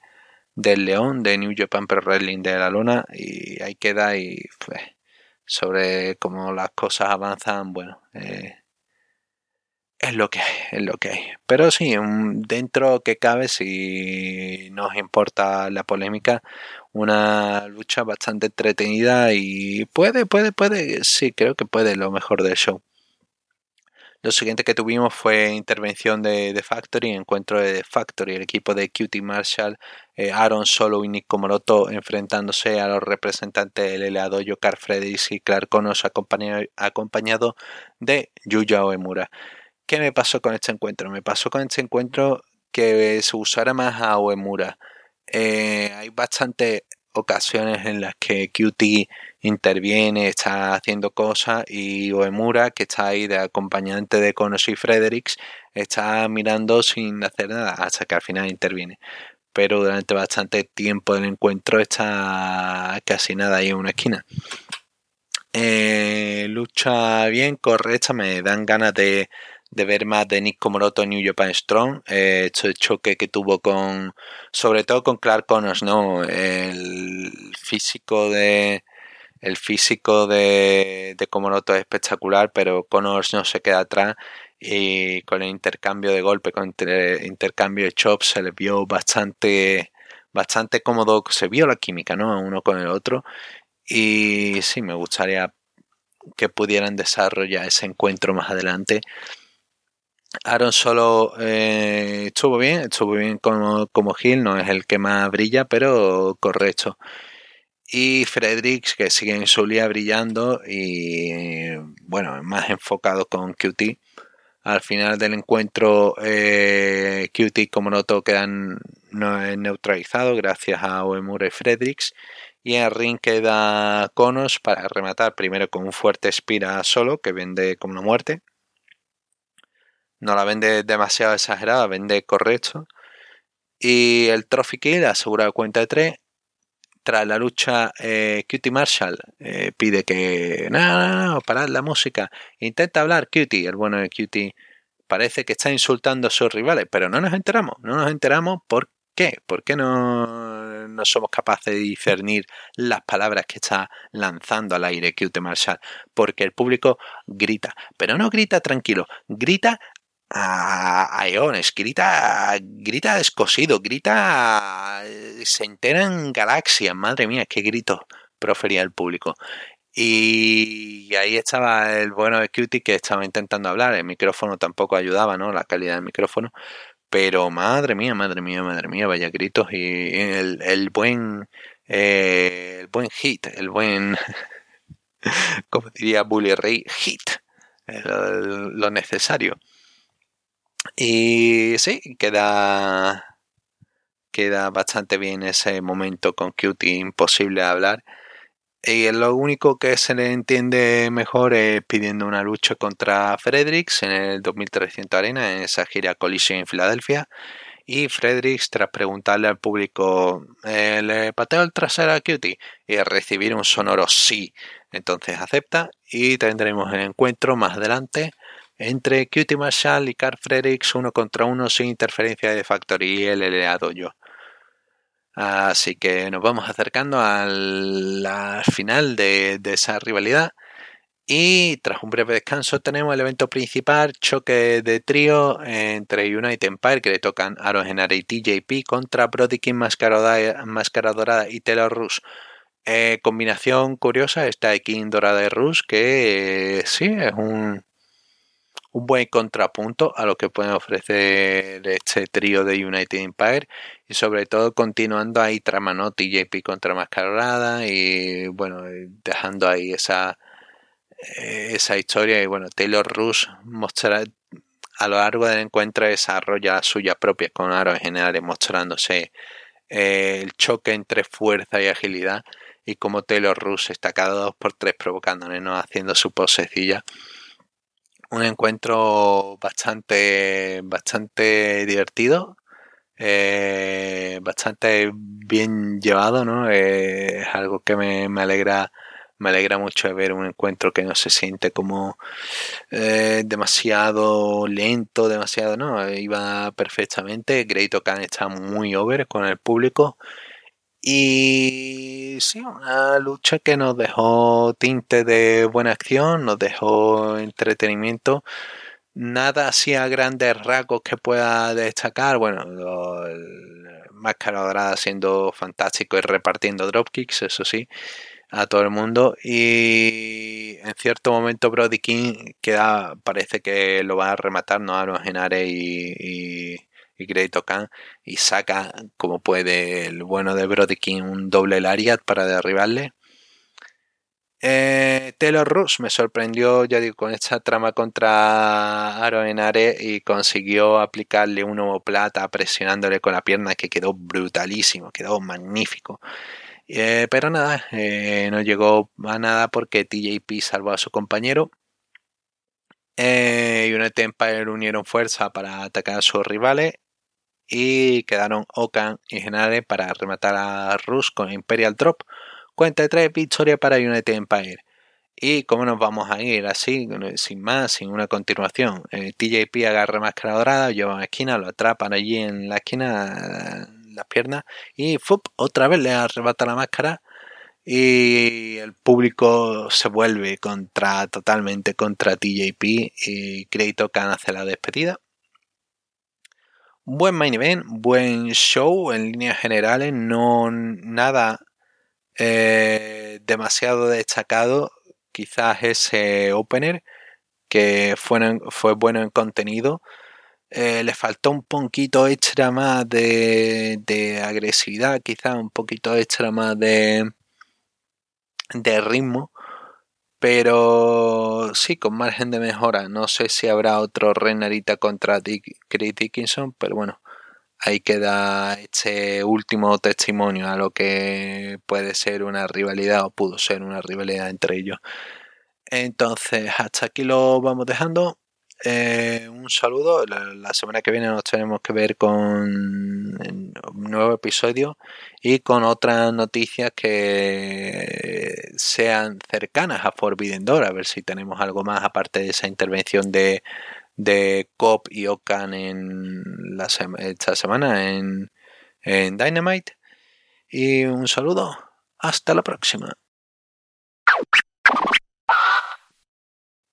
del 0.55 0.85
León 0.85 1.23
de 1.23 1.37
New 1.37 1.53
Japan 1.55 1.87
Pro 1.87 2.01
Wrestling 2.01 2.41
de 2.41 2.57
la 2.57 2.69
Luna 2.69 3.05
y 3.13 3.61
ahí 3.63 3.75
queda 3.75 4.17
y 4.17 4.37
pues, 4.65 4.81
sobre 5.45 6.15
cómo 6.17 6.53
las 6.53 6.69
cosas 6.75 7.09
avanzan, 7.09 7.73
bueno, 7.73 8.01
eh, 8.13 8.55
es 9.99 10.15
lo 10.15 10.29
que 10.29 10.39
hay, 10.39 10.53
es 10.71 10.81
lo 10.83 10.93
que 10.93 11.09
hay. 11.09 11.19
Pero 11.45 11.71
sí, 11.71 11.95
dentro 12.47 13.01
que 13.01 13.17
cabe, 13.17 13.47
si 13.47 14.69
nos 14.71 14.95
importa 14.95 15.69
la 15.69 15.83
polémica, 15.83 16.41
una 16.91 17.67
lucha 17.67 18.03
bastante 18.03 18.47
entretenida 18.47 19.33
y 19.33 19.85
puede, 19.85 20.25
puede, 20.25 20.51
puede, 20.51 21.03
sí, 21.03 21.31
creo 21.31 21.55
que 21.55 21.65
puede 21.65 21.95
lo 21.95 22.11
mejor 22.11 22.43
del 22.43 22.55
show. 22.55 22.81
Lo 24.25 24.31
siguiente 24.31 24.63
que 24.63 24.73
tuvimos 24.73 25.13
fue 25.13 25.49
intervención 25.49 26.23
de, 26.23 26.51
The 26.51 26.63
Factory, 26.63 27.11
encuentro 27.11 27.61
de 27.61 27.75
The 27.75 27.83
Factory, 27.87 28.33
el 28.33 28.41
equipo 28.41 28.73
de 28.73 28.89
Cutie 28.89 29.21
Marshall, 29.21 29.77
eh, 30.15 30.31
Aaron 30.31 30.65
Solo 30.65 31.03
y 31.05 31.09
Nick 31.09 31.27
Komoroto 31.27 31.91
enfrentándose 31.91 32.79
a 32.81 32.87
los 32.87 33.03
representantes 33.03 33.91
del 33.91 34.11
LA 34.11 34.29
Dojo, 34.29 34.57
Carl 34.59 34.77
Fredericks 34.77 35.31
y 35.31 35.41
Clark 35.41 35.69
Connors 35.69 36.05
acompañado, 36.05 37.55
de 37.99 38.31
Yuya 38.45 38.83
Oemura. 38.83 39.29
¿Qué 39.85 39.99
me 39.99 40.11
pasó 40.11 40.41
con 40.41 40.55
este 40.55 40.71
encuentro? 40.71 41.11
Me 41.11 41.21
pasó 41.21 41.51
con 41.51 41.61
este 41.61 41.81
encuentro 41.81 42.41
que 42.71 43.21
se 43.21 43.37
usara 43.37 43.75
más 43.75 44.01
a 44.01 44.17
Oemura. 44.17 44.79
Eh, 45.27 45.91
hay 45.95 46.09
bastantes 46.09 46.81
ocasiones 47.13 47.85
en 47.85 48.01
las 48.01 48.13
que 48.19 48.49
QT 48.49 49.07
interviene, 49.47 50.27
está 50.27 50.73
haciendo 50.75 51.11
cosas 51.11 51.63
y 51.67 52.11
Oemura, 52.11 52.71
que 52.71 52.83
está 52.83 53.07
ahí 53.07 53.27
de 53.27 53.37
acompañante 53.37 54.19
de 54.19 54.33
Konos 54.33 54.67
y 54.69 54.75
Fredericks, 54.75 55.37
está 55.73 56.27
mirando 56.29 56.81
sin 56.83 57.23
hacer 57.23 57.49
nada 57.49 57.71
hasta 57.71 58.05
que 58.05 58.15
al 58.15 58.21
final 58.21 58.49
interviene. 58.49 58.99
Pero 59.53 59.79
durante 59.83 60.13
bastante 60.15 60.63
tiempo 60.63 61.15
del 61.15 61.25
encuentro 61.25 61.79
está 61.79 62.99
casi 63.05 63.35
nada 63.35 63.57
ahí 63.57 63.69
en 63.69 63.77
una 63.77 63.89
esquina. 63.89 64.25
Eh, 65.53 66.47
lucha 66.49 67.27
bien, 67.27 67.55
correcta, 67.55 68.13
me 68.13 68.41
dan 68.41 68.65
ganas 68.65 68.93
de, 68.93 69.29
de 69.71 69.85
ver 69.85 70.05
más 70.05 70.27
de 70.27 70.41
Nick 70.41 70.57
Komoroto 70.59 71.03
en 71.03 71.11
New 71.11 71.21
Japan 71.25 71.53
Strong. 71.53 72.01
Eh, 72.07 72.49
este 72.53 72.73
choque 72.73 73.15
que 73.15 73.27
tuvo 73.27 73.59
con, 73.59 74.13
sobre 74.51 74.83
todo 74.83 75.03
con 75.03 75.17
Clark 75.17 75.45
Connors, 75.45 75.83
¿no? 75.83 76.23
El 76.23 77.31
físico 77.57 78.29
de, 78.29 78.83
el 79.45 79.57
físico 79.57 80.25
de, 80.25 81.15
de 81.17 81.27
es 81.75 81.79
espectacular, 81.79 82.51
pero 82.51 82.83
Connors 82.85 83.33
no 83.33 83.45
se 83.45 83.61
queda 83.61 83.79
atrás 83.81 84.15
y 84.59 85.21
con 85.21 85.43
el 85.43 85.49
intercambio 85.49 86.11
de 86.11 86.21
golpe, 86.21 86.51
con 86.51 86.73
el 86.75 87.25
intercambio 87.25 87.85
de 87.85 87.91
chops 87.91 88.29
se 88.29 88.41
le 88.41 88.51
vio 88.51 88.87
bastante, 88.87 89.91
bastante 90.33 90.81
cómodo, 90.81 91.23
se 91.29 91.47
vio 91.47 91.67
la 91.67 91.75
química, 91.75 92.15
¿no? 92.15 92.41
Uno 92.41 92.63
con 92.63 92.79
el 92.79 92.87
otro. 92.87 93.23
Y 93.87 94.61
sí, 94.63 94.81
me 94.81 94.95
gustaría 94.95 95.53
que 96.37 96.49
pudieran 96.49 96.95
desarrollar 96.95 97.67
ese 97.67 97.85
encuentro 97.85 98.33
más 98.33 98.49
adelante. 98.49 99.01
Aaron 100.43 100.71
solo 100.71 101.33
eh, 101.39 102.25
estuvo 102.27 102.57
bien, 102.57 102.81
estuvo 102.81 103.13
bien 103.13 103.37
como, 103.37 103.87
como 103.87 104.13
Gil, 104.15 104.43
no 104.43 104.57
es 104.57 104.69
el 104.69 104.85
que 104.87 104.97
más 104.97 105.29
brilla, 105.29 105.65
pero 105.65 106.35
correcto. 106.39 106.97
Y 107.87 108.25
Fredericks, 108.25 108.95
que 108.95 109.09
sigue 109.09 109.35
en 109.35 109.47
su 109.47 109.65
lía 109.65 109.87
brillando 109.87 110.61
y 110.67 111.75
bueno, 112.01 112.41
más 112.43 112.69
enfocado 112.69 113.25
con 113.27 113.53
QT. 113.53 113.99
Al 114.63 114.81
final 114.81 115.17
del 115.19 115.33
encuentro, 115.35 116.15
eh, 116.21 117.29
QT 117.33 117.69
como 117.71 117.89
noto 117.91 118.23
quedan 118.23 118.79
neutralizados 119.11 120.35
gracias 120.37 120.83
a 120.83 121.05
Oemura 121.05 121.47
y 121.47 121.51
Fredericks. 121.51 122.13
Y 122.63 122.75
en 122.75 122.89
ring 122.91 123.19
queda 123.21 124.09
Conos 124.15 124.59
para 124.59 124.87
rematar 124.87 125.35
primero 125.35 125.69
con 125.69 125.85
un 125.85 125.93
fuerte 125.93 126.29
espira 126.29 126.83
solo 126.83 127.19
que 127.19 127.31
vende 127.31 127.77
como 127.77 127.93
una 127.93 128.01
muerte 128.01 128.41
no 130.25 130.35
la 130.35 130.43
vende 130.43 130.83
demasiado 130.83 131.33
exagerada, 131.33 131.87
vende 131.87 132.23
correcto. 132.25 132.87
Y 133.79 134.27
el 134.29 134.47
Trophy 134.47 134.77
Kill 134.77 135.05
asegura 135.05 135.51
cuenta 135.51 135.81
de 135.81 135.87
3. 135.87 136.13
Tras 137.05 137.27
la 137.27 137.37
lucha, 137.37 137.91
eh, 137.99 138.45
Cutie 138.49 138.71
Marshall 138.71 139.15
eh, 139.37 139.71
pide 139.77 140.03
que. 140.03 140.69
No, 140.71 141.33
no, 141.35 141.41
parad 141.41 141.67
la 141.69 141.83
música. 141.83 142.31
Intenta 142.57 143.01
hablar 143.01 143.29
Cutie, 143.31 143.67
el 143.67 143.75
bueno 143.75 143.97
de 143.99 144.09
Cutie. 144.09 144.55
Parece 145.07 145.45
que 145.45 145.53
está 145.53 145.71
insultando 145.71 146.27
a 146.27 146.31
sus 146.31 146.51
rivales, 146.51 146.87
pero 146.89 147.07
no 147.07 147.21
nos 147.21 147.31
enteramos. 147.33 147.75
No 147.83 147.95
nos 147.95 148.09
enteramos 148.09 148.61
por 148.67 148.89
qué. 149.13 149.37
¿Por 149.45 149.63
qué 149.63 149.75
no, 149.75 150.87
no 150.87 151.05
somos 151.05 151.29
capaces 151.29 151.75
de 151.75 151.79
discernir 151.79 152.45
las 152.75 153.01
palabras 153.05 153.45
que 153.47 153.57
está 153.57 153.87
lanzando 154.11 154.75
al 154.75 154.83
aire 154.85 155.13
Cutie 155.13 155.41
Marshall? 155.43 155.77
Porque 156.11 156.43
el 156.43 156.53
público 156.53 156.97
grita, 157.27 157.75
pero 157.97 158.17
no 158.17 158.31
grita 158.31 158.61
tranquilo, 158.61 159.05
grita 159.27 159.79
a, 160.29 161.27
Eones, 161.27 161.73
grita, 161.75 162.57
grita 162.61 163.15
descosido, 163.15 163.79
grita, 163.79 165.03
se 165.43 165.65
entera 165.65 166.03
en 166.03 166.33
galaxias, 166.33 166.95
madre 166.95 167.27
mía, 167.27 167.45
qué 167.45 167.61
grito 167.61 168.05
profería 168.39 168.81
el 168.81 168.91
público. 168.91 169.33
Y 169.93 171.15
ahí 171.15 171.37
estaba 171.37 171.97
el 171.99 172.11
bueno 172.11 172.39
de 172.39 172.49
Cutie 172.49 172.81
que 172.81 172.95
estaba 172.95 173.23
intentando 173.25 173.69
hablar, 173.69 173.93
el 173.95 174.03
micrófono 174.03 174.57
tampoco 174.57 174.95
ayudaba, 174.97 175.37
¿no? 175.37 175.53
La 175.53 175.63
calidad 175.63 175.95
del 175.95 176.03
micrófono. 176.03 176.51
Pero 177.09 177.49
madre 177.51 177.95
mía, 177.95 178.13
madre 178.15 178.41
mía, 178.41 178.63
madre 178.63 178.89
mía, 178.89 179.07
vaya 179.07 179.29
gritos 179.29 179.67
y 179.71 180.13
el, 180.13 180.89
buen 180.91 181.47
eh, 181.87 182.79
el 182.81 182.87
buen 182.87 183.09
hit, 183.09 183.47
el 183.47 183.69
buen 183.69 184.17
como 185.69 185.89
diría 185.91 186.23
Bully 186.23 186.53
hit, 186.87 187.21
lo 187.87 188.89
necesario. 188.91 189.57
Y 190.95 191.77
sí, 191.79 191.99
queda, 192.19 193.25
queda 194.31 194.69
bastante 194.69 195.17
bien 195.17 195.43
ese 195.43 195.81
momento 195.81 196.33
con 196.33 196.51
Cutie, 196.51 196.97
imposible 196.97 197.63
hablar. 197.63 198.03
Y 198.83 199.11
lo 199.11 199.35
único 199.35 199.77
que 199.77 199.97
se 199.97 200.15
le 200.15 200.31
entiende 200.33 201.09
mejor 201.11 201.53
es 201.55 201.81
pidiendo 201.87 202.27
una 202.27 202.43
lucha 202.43 202.75
contra 202.75 203.37
Fredericks 203.39 204.03
en 204.03 204.11
el 204.11 204.41
2300 204.43 205.17
Arena, 205.19 205.53
en 205.53 205.63
esa 205.63 205.85
gira 205.87 206.15
Collision 206.15 206.59
en 206.59 206.67
Filadelfia. 206.67 207.27
Y 207.85 208.09
Fredericks, 208.09 208.69
tras 208.71 208.89
preguntarle 208.91 209.47
al 209.49 209.59
público, 209.59 210.45
eh, 210.65 211.01
¿le 211.03 211.33
pateo 211.33 211.63
el 211.63 211.73
trasero 211.73 212.13
a 212.13 212.21
Cutie? 212.21 212.57
Y 212.87 212.97
recibir 212.99 213.55
un 213.55 213.65
sonoro 213.65 214.07
sí. 214.07 214.53
Entonces 214.91 215.39
acepta 215.39 215.89
y 216.11 216.37
tendremos 216.37 216.93
el 216.93 217.01
encuentro 217.01 217.55
más 217.57 217.77
adelante 217.77 218.31
entre 218.77 219.27
Cutie 219.27 219.57
Marshall 219.57 220.09
y 220.09 220.15
Carl 220.15 220.37
Fredericks 220.41 220.95
uno 220.95 221.11
contra 221.11 221.45
uno 221.45 221.69
sin 221.69 221.87
interferencia 221.87 222.53
de 222.53 222.63
Factory 222.63 223.23
y 223.23 223.25
el 223.25 223.39
LA 223.39 223.77
yo. 223.93 224.11
Así 225.35 225.95
que 225.95 226.31
nos 226.31 226.41
vamos 226.41 226.69
acercando 226.69 227.19
al, 227.19 228.63
final 228.71 229.15
de, 229.17 229.59
esa 229.65 229.99
rivalidad. 229.99 230.51
Y 231.27 231.77
tras 231.77 232.03
un 232.03 232.09
breve 232.11 232.35
descanso 232.35 232.79
tenemos 232.81 233.13
el 233.13 233.21
evento 233.21 233.49
principal, 233.49 234.13
choque 234.13 234.81
de 234.83 234.99
trío 234.99 235.59
entre 235.63 236.35
United 236.37 236.67
Empire 236.67 237.01
que 237.01 237.11
le 237.11 237.19
tocan 237.19 237.55
Aaron 237.59 237.87
Henare 237.87 238.15
y 238.15 238.23
TJP 238.23 238.83
contra 238.87 239.27
Brody 239.27 239.59
King 239.59 239.75
Máscara 239.75 240.19
Dorada 241.13 241.49
y 241.49 241.61
Taylor 241.61 241.91
Rush. 241.91 242.19
Eh, 242.85 243.19
combinación 243.23 243.97
curiosa 243.97 244.47
está 244.47 244.77
King 244.79 245.09
Dorada 245.09 245.43
y 245.45 245.49
Rush 245.49 245.81
que 245.87 246.79
eh, 246.79 246.83
sí 246.85 247.05
es 247.05 247.33
un, 247.33 247.84
un 248.95 249.05
buen 249.07 249.25
contrapunto 249.25 250.13
a 250.15 250.25
lo 250.25 250.37
que 250.37 250.49
pueden 250.49 250.71
ofrecer 250.71 251.85
este 251.85 252.27
trío 252.27 252.63
de 252.63 252.85
United 252.85 253.19
Empire 253.19 253.67
y 254.07 254.13
sobre 254.13 254.45
todo 254.45 254.73
continuando 254.73 255.41
ahí 255.41 255.59
trama 255.59 255.93
no 255.93 256.11
TJP 256.11 256.63
contra 256.63 256.95
Mascarada 256.95 257.85
y 257.85 258.47
bueno 258.47 258.83
dejando 259.21 259.67
ahí 259.67 259.91
esa 259.91 260.37
eh, 261.35 261.71
esa 261.73 261.97
historia 261.97 262.41
y 262.41 262.45
bueno 262.45 262.69
Taylor 262.73 263.05
Rush 263.05 263.47
mostrará 263.65 264.23
a 264.99 265.07
lo 265.09 265.17
largo 265.17 265.45
del 265.45 265.59
encuentro 265.59 266.07
desarrolla 266.07 266.75
la 266.75 266.83
suya 266.83 267.15
propia 267.15 267.49
con 267.49 267.73
aros 267.73 267.99
generales 267.99 268.41
mostrándose 268.41 269.33
eh, 269.89 270.39
el 270.41 270.53
choque 270.53 270.93
entre 270.93 271.25
fuerza 271.25 271.81
y 271.81 271.87
agilidad 271.87 272.45
y 272.85 272.95
como 272.95 273.23
Taylor 273.23 273.59
Rush 273.59 273.91
está 273.91 274.13
cada 274.13 274.35
dos 274.35 274.55
por 274.57 274.71
tres 274.71 274.93
provocándole 274.97 275.59
no 275.59 275.75
haciendo 275.75 276.15
su 276.15 276.31
posecilla 276.31 277.03
un 278.35 278.43
encuentro 278.43 279.57
bastante, 279.61 280.81
bastante 280.83 281.85
divertido, 281.85 282.57
eh, 283.17 284.39
bastante 284.41 285.11
bien 285.13 286.01
llevado, 286.01 286.45
¿no? 286.45 286.69
Es 286.69 287.47
algo 287.53 287.79
que 287.81 287.95
me, 287.95 288.25
alegra 288.41 288.91
me 289.37 289.49
alegra 289.49 289.77
mucho 289.77 290.13
ver 290.15 290.33
un 290.33 290.45
encuentro 290.45 290.93
que 290.93 291.03
no 291.03 291.13
se 291.15 291.29
siente 291.29 291.71
como 291.71 292.17
eh, 292.91 293.43
demasiado 293.45 294.67
lento, 294.67 295.29
demasiado, 295.29 295.77
no, 295.77 296.09
iba 296.09 296.71
perfectamente. 296.73 297.63
Great 297.65 297.93
Khan 298.03 298.21
está 298.21 298.47
muy 298.49 298.95
over 298.95 299.27
con 299.27 299.45
el 299.45 299.57
público 299.57 300.17
Y 301.07 302.37
sí, 302.41 302.59
una 302.61 303.19
lucha 303.19 303.59
que 303.59 303.77
nos 303.77 303.95
dejó 303.95 304.73
tinte 304.73 305.23
de 305.23 305.65
buena 305.65 305.91
acción, 305.91 306.45
nos 306.45 306.57
dejó 306.57 307.37
entretenimiento. 307.37 308.43
Nada 309.13 309.67
así 309.69 309.93
a 309.95 310.07
grandes 310.07 310.57
rasgos 310.63 311.01
que 311.03 311.17
pueda 311.17 311.75
destacar. 311.75 312.39
Bueno, 312.39 312.63
el 313.27 314.01
Máscara 314.13 314.61
Dorada 314.61 314.97
siendo 314.97 315.51
fantástico 315.53 316.17
y 316.17 316.21
repartiendo 316.21 316.87
dropkicks, 316.87 317.43
eso 317.43 317.63
sí, 317.65 317.87
a 318.51 318.67
todo 318.67 318.81
el 318.81 318.89
mundo. 318.91 319.35
Y 319.43 320.77
en 320.81 320.93
cierto 320.97 321.31
momento 321.31 321.69
Brody 321.71 321.99
King 321.99 322.33
queda, 322.61 323.15
parece 323.23 323.61
que 323.61 324.03
lo 324.03 324.17
va 324.17 324.31
a 324.31 324.35
rematar, 324.37 324.81
¿no? 324.81 324.97
A 324.97 325.05
los 325.05 325.19
y 325.23 326.75
Great 327.17 327.55
Khan 327.65 327.89
y 328.23 328.37
saca 328.37 328.93
como 329.17 329.39
puede 329.39 330.07
el 330.07 330.23
bueno 330.23 330.55
de 330.55 330.67
Brody 330.67 330.95
King 330.95 331.21
un 331.23 331.49
doble 331.49 331.81
Lariat 331.81 332.21
para 332.25 332.45
derribarle. 332.45 333.13
Eh, 334.61 335.33
Taylor 335.37 335.67
Rush 335.67 335.99
me 335.99 336.09
sorprendió, 336.09 336.85
ya 336.85 336.99
digo, 336.99 337.15
con 337.15 337.31
esta 337.31 337.59
trama 337.59 337.91
contra 337.91 339.17
Aro 339.23 339.43
Enare 339.45 339.95
y 339.99 340.21
consiguió 340.21 340.99
aplicarle 340.99 341.63
un 341.63 342.01
plata 342.03 342.47
presionándole 342.49 343.19
con 343.19 343.33
la 343.33 343.41
pierna 343.43 343.75
que 343.75 343.89
quedó 343.89 344.13
brutalísimo, 344.13 345.11
quedó 345.11 345.39
magnífico. 345.39 346.19
Eh, 346.87 347.27
pero 347.31 347.49
nada, 347.49 347.85
eh, 347.91 348.49
no 348.51 348.61
llegó 348.61 349.11
a 349.25 349.39
nada 349.39 349.67
porque 349.69 350.05
TJP 350.05 350.61
salvó 350.61 350.91
a 350.91 350.97
su 350.97 351.11
compañero. 351.11 351.71
y 353.17 353.93
una 353.93 354.09
Empire 354.15 354.69
unieron 354.69 355.05
fuerza 355.05 355.51
para 355.51 355.83
atacar 355.83 356.19
a 356.19 356.21
sus 356.21 356.45
rivales 356.45 356.93
y 357.67 358.23
quedaron 358.23 358.65
Okan 358.73 359.19
y 359.29 359.41
Genare 359.41 359.83
para 359.83 360.13
rematar 360.13 360.55
a 360.55 360.97
Rus 360.97 361.31
con 361.31 361.51
Imperial 361.51 361.95
Drop. 361.95 362.21
Cuenta 362.75 363.03
de 363.03 363.09
tres 363.09 363.31
victorias 363.33 363.79
para 363.79 363.97
United 363.97 364.33
Empire. 364.33 364.77
¿Y 365.35 365.63
cómo 365.63 365.85
nos 365.85 365.99
vamos 365.99 366.29
a 366.31 366.41
ir 366.41 366.65
así, 366.65 367.07
sin 367.35 367.61
más, 367.61 367.91
sin 367.93 368.09
una 368.09 368.27
continuación? 368.27 369.03
TJP 369.37 369.85
agarra 369.87 370.19
máscara 370.19 370.55
dorada, 370.55 370.91
lleva 370.91 371.19
a 371.19 371.23
esquina, 371.23 371.57
lo 371.57 371.67
atrapan 371.67 372.13
allí 372.13 372.37
en 372.37 372.69
la 372.69 372.77
esquina, 372.77 373.87
las 374.13 374.25
piernas, 374.27 374.63
y 374.95 375.17
¡fup! 375.17 375.47
otra 375.57 375.87
vez 375.89 375.99
le 375.99 376.11
arrebata 376.13 376.65
la 376.65 376.75
máscara 376.75 377.21
y 377.85 378.77
el 378.77 378.93
público 378.93 379.89
se 379.91 380.09
vuelve 380.09 380.57
contra 380.57 381.27
totalmente 381.27 381.95
contra 381.95 382.35
TJP 382.37 382.83
y 383.27 383.65
Kratos 383.67 384.09
hace 384.15 384.53
la 384.53 384.65
despedida 384.65 385.19
buen 387.05 387.35
main 387.35 387.53
event, 387.53 387.85
buen 387.87 388.51
show 388.51 389.11
en 389.13 389.31
líneas 389.31 389.57
generales, 389.59 390.11
no 390.13 390.71
nada 390.71 391.59
eh, 392.39 393.39
demasiado 393.43 394.07
destacado. 394.09 394.91
Quizás 395.31 395.83
ese 395.83 396.53
opener 396.53 397.03
que 397.69 398.15
fue, 398.17 398.93
bueno 398.95 399.21
en 399.21 399.29
contenido. 399.29 400.01
Eh, 400.71 401.03
le 401.03 401.13
faltó 401.15 401.51
un 401.51 401.63
poquito 401.63 402.27
extra 402.27 402.71
más 402.71 403.07
de, 403.09 404.41
agresividad, 404.43 405.21
quizás 405.21 405.55
un 405.55 405.69
poquito 405.69 406.15
extra 406.15 406.51
más 406.51 406.77
de 406.79 407.31
ritmo 409.01 409.51
pero 410.39 411.71
sí, 411.73 411.97
con 411.97 412.15
margen 412.17 412.51
de 412.51 412.59
mejora. 412.59 413.09
No 413.09 413.27
sé 413.27 413.49
si 413.49 413.67
habrá 413.67 413.99
otro 413.99 414.33
Renarita 414.33 414.97
contra 414.97 415.39
Dick, 415.39 415.77
Chris 415.87 416.13
Dickinson, 416.15 416.73
pero 416.73 416.95
bueno, 416.95 417.21
ahí 417.79 417.99
queda 417.99 418.75
este 418.75 419.43
último 419.43 419.97
testimonio 419.99 420.67
a 420.69 420.75
lo 420.77 420.91
que 420.91 421.79
puede 421.85 422.15
ser 422.15 422.43
una 422.43 422.67
rivalidad 422.67 423.25
o 423.25 423.31
pudo 423.31 423.57
ser 423.57 423.83
una 423.83 424.01
rivalidad 424.01 424.49
entre 424.49 424.77
ellos. 424.77 424.97
Entonces, 425.87 426.71
hasta 426.77 427.07
aquí 427.07 427.23
lo 427.23 427.61
vamos 427.61 427.85
dejando. 427.85 428.39
Eh, 428.83 429.47
un 429.49 429.69
saludo. 429.69 430.25
La, 430.25 430.73
semana 430.73 431.01
que 431.01 431.11
viene 431.11 431.27
nos 431.27 431.43
tenemos 431.43 431.79
que 431.81 431.93
ver 431.93 432.17
con 432.17 432.33
un 432.33 433.73
nuevo 433.93 434.33
episodio 434.33 434.97
y 435.41 435.59
con 435.59 435.83
otras 435.83 436.33
noticias 436.33 436.91
que 436.95 438.71
sean 438.77 439.39
cercanas 439.49 440.05
a 440.05 440.11
Forbidden 440.11 440.65
Door. 440.65 440.85
A 440.85 440.91
ver 440.91 441.05
si 441.05 441.21
tenemos 441.21 441.59
algo 441.61 441.83
más 441.83 442.03
aparte 442.03 442.41
de 442.41 442.49
esa 442.49 442.67
intervención 442.67 443.31
de, 443.31 443.63
de 444.17 444.69
Cop 444.77 445.07
y 445.09 445.27
Okan 445.27 445.73
en 445.73 446.43
la 446.77 446.87
esta 447.19 447.55
semana 447.55 448.11
en, 448.11 448.51
en 449.01 449.37
Dynamite. 449.37 449.93
Y 450.69 451.05
un 451.05 451.27
saludo. 451.27 451.77
Hasta 452.19 452.53
la 452.55 452.63
próxima. 452.63 453.13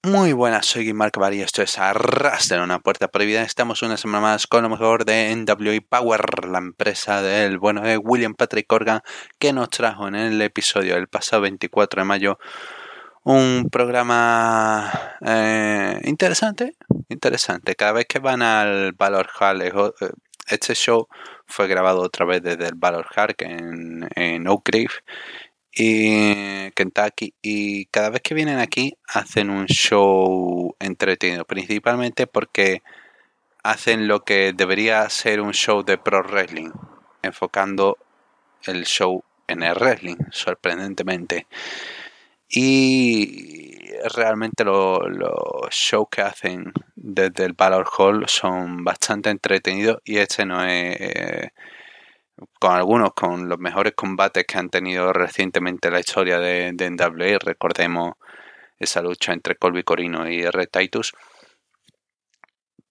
Muy 0.04 0.32
buenas, 0.32 0.66
soy 0.66 0.92
Mark 0.92 1.12
Bar 1.16 1.32
y 1.32 1.42
esto 1.42 1.62
es 1.62 1.78
Arras 1.78 2.48
de 2.48 2.60
una 2.60 2.80
puerta 2.80 3.06
prohibida. 3.06 3.42
Estamos 3.42 3.82
una 3.82 3.96
semana 3.96 4.20
más 4.20 4.48
con 4.48 4.64
lo 4.64 4.68
mejor 4.68 5.04
de 5.04 5.32
NWI 5.36 5.78
Power, 5.78 6.48
la 6.48 6.58
empresa 6.58 7.22
del 7.22 7.58
bueno 7.58 7.82
de 7.82 7.98
William 7.98 8.34
Patrick 8.34 8.66
Corgan, 8.66 9.02
que 9.38 9.52
nos 9.52 9.70
trajo 9.70 10.08
en 10.08 10.16
el 10.16 10.42
episodio 10.42 10.96
del 10.96 11.06
pasado 11.06 11.42
24 11.42 12.00
de 12.02 12.04
mayo 12.04 12.38
un 13.22 13.68
programa 13.70 14.92
eh, 15.24 16.00
interesante, 16.02 16.74
interesante. 17.08 17.76
Cada 17.76 17.92
vez 17.92 18.06
que 18.06 18.18
van 18.18 18.42
al 18.42 18.94
Valor 18.94 19.28
Hall, 19.38 19.62
eh, 19.62 19.72
este 20.48 20.74
show 20.74 21.06
fue 21.46 21.68
grabado 21.68 22.00
otra 22.00 22.26
vez 22.26 22.42
desde 22.42 22.66
el 22.66 22.74
Valor 22.74 23.06
Hall 23.14 23.36
en, 23.38 24.08
en 24.16 24.48
Oak 24.48 24.68
Grove 24.68 24.94
y 25.74 26.70
Kentucky 26.72 27.34
y 27.40 27.86
cada 27.86 28.10
vez 28.10 28.20
que 28.22 28.34
vienen 28.34 28.58
aquí 28.58 28.96
hacen 29.08 29.50
un 29.50 29.66
show 29.66 30.76
entretenido, 30.78 31.44
principalmente 31.44 32.26
porque 32.26 32.82
hacen 33.62 34.08
lo 34.08 34.24
que 34.24 34.52
debería 34.52 35.08
ser 35.08 35.40
un 35.40 35.52
show 35.52 35.82
de 35.82 35.98
pro 35.98 36.22
wrestling, 36.22 36.70
enfocando 37.22 37.96
el 38.64 38.84
show 38.84 39.24
en 39.46 39.62
el 39.62 39.74
wrestling, 39.74 40.16
sorprendentemente. 40.30 41.46
Y 42.48 43.88
realmente 44.14 44.64
los 44.64 45.70
shows 45.70 46.08
que 46.10 46.22
hacen 46.22 46.72
desde 46.94 47.46
el 47.46 47.54
Valor 47.54 47.88
Hall 47.96 48.24
son 48.28 48.84
bastante 48.84 49.30
entretenidos 49.30 49.98
y 50.04 50.18
este 50.18 50.44
no 50.44 50.62
es 50.64 51.50
con 52.58 52.72
algunos, 52.72 53.12
con 53.14 53.48
los 53.48 53.58
mejores 53.58 53.94
combates 53.94 54.44
que 54.46 54.58
han 54.58 54.70
tenido 54.70 55.12
recientemente 55.12 55.90
la 55.90 56.00
historia 56.00 56.38
de, 56.38 56.72
de 56.72 56.90
NWA. 56.90 57.38
Recordemos 57.38 58.14
esa 58.78 59.02
lucha 59.02 59.32
entre 59.32 59.56
Colby 59.56 59.82
Corino 59.82 60.28
y 60.28 60.42
R. 60.42 60.66
Titus. 60.66 61.12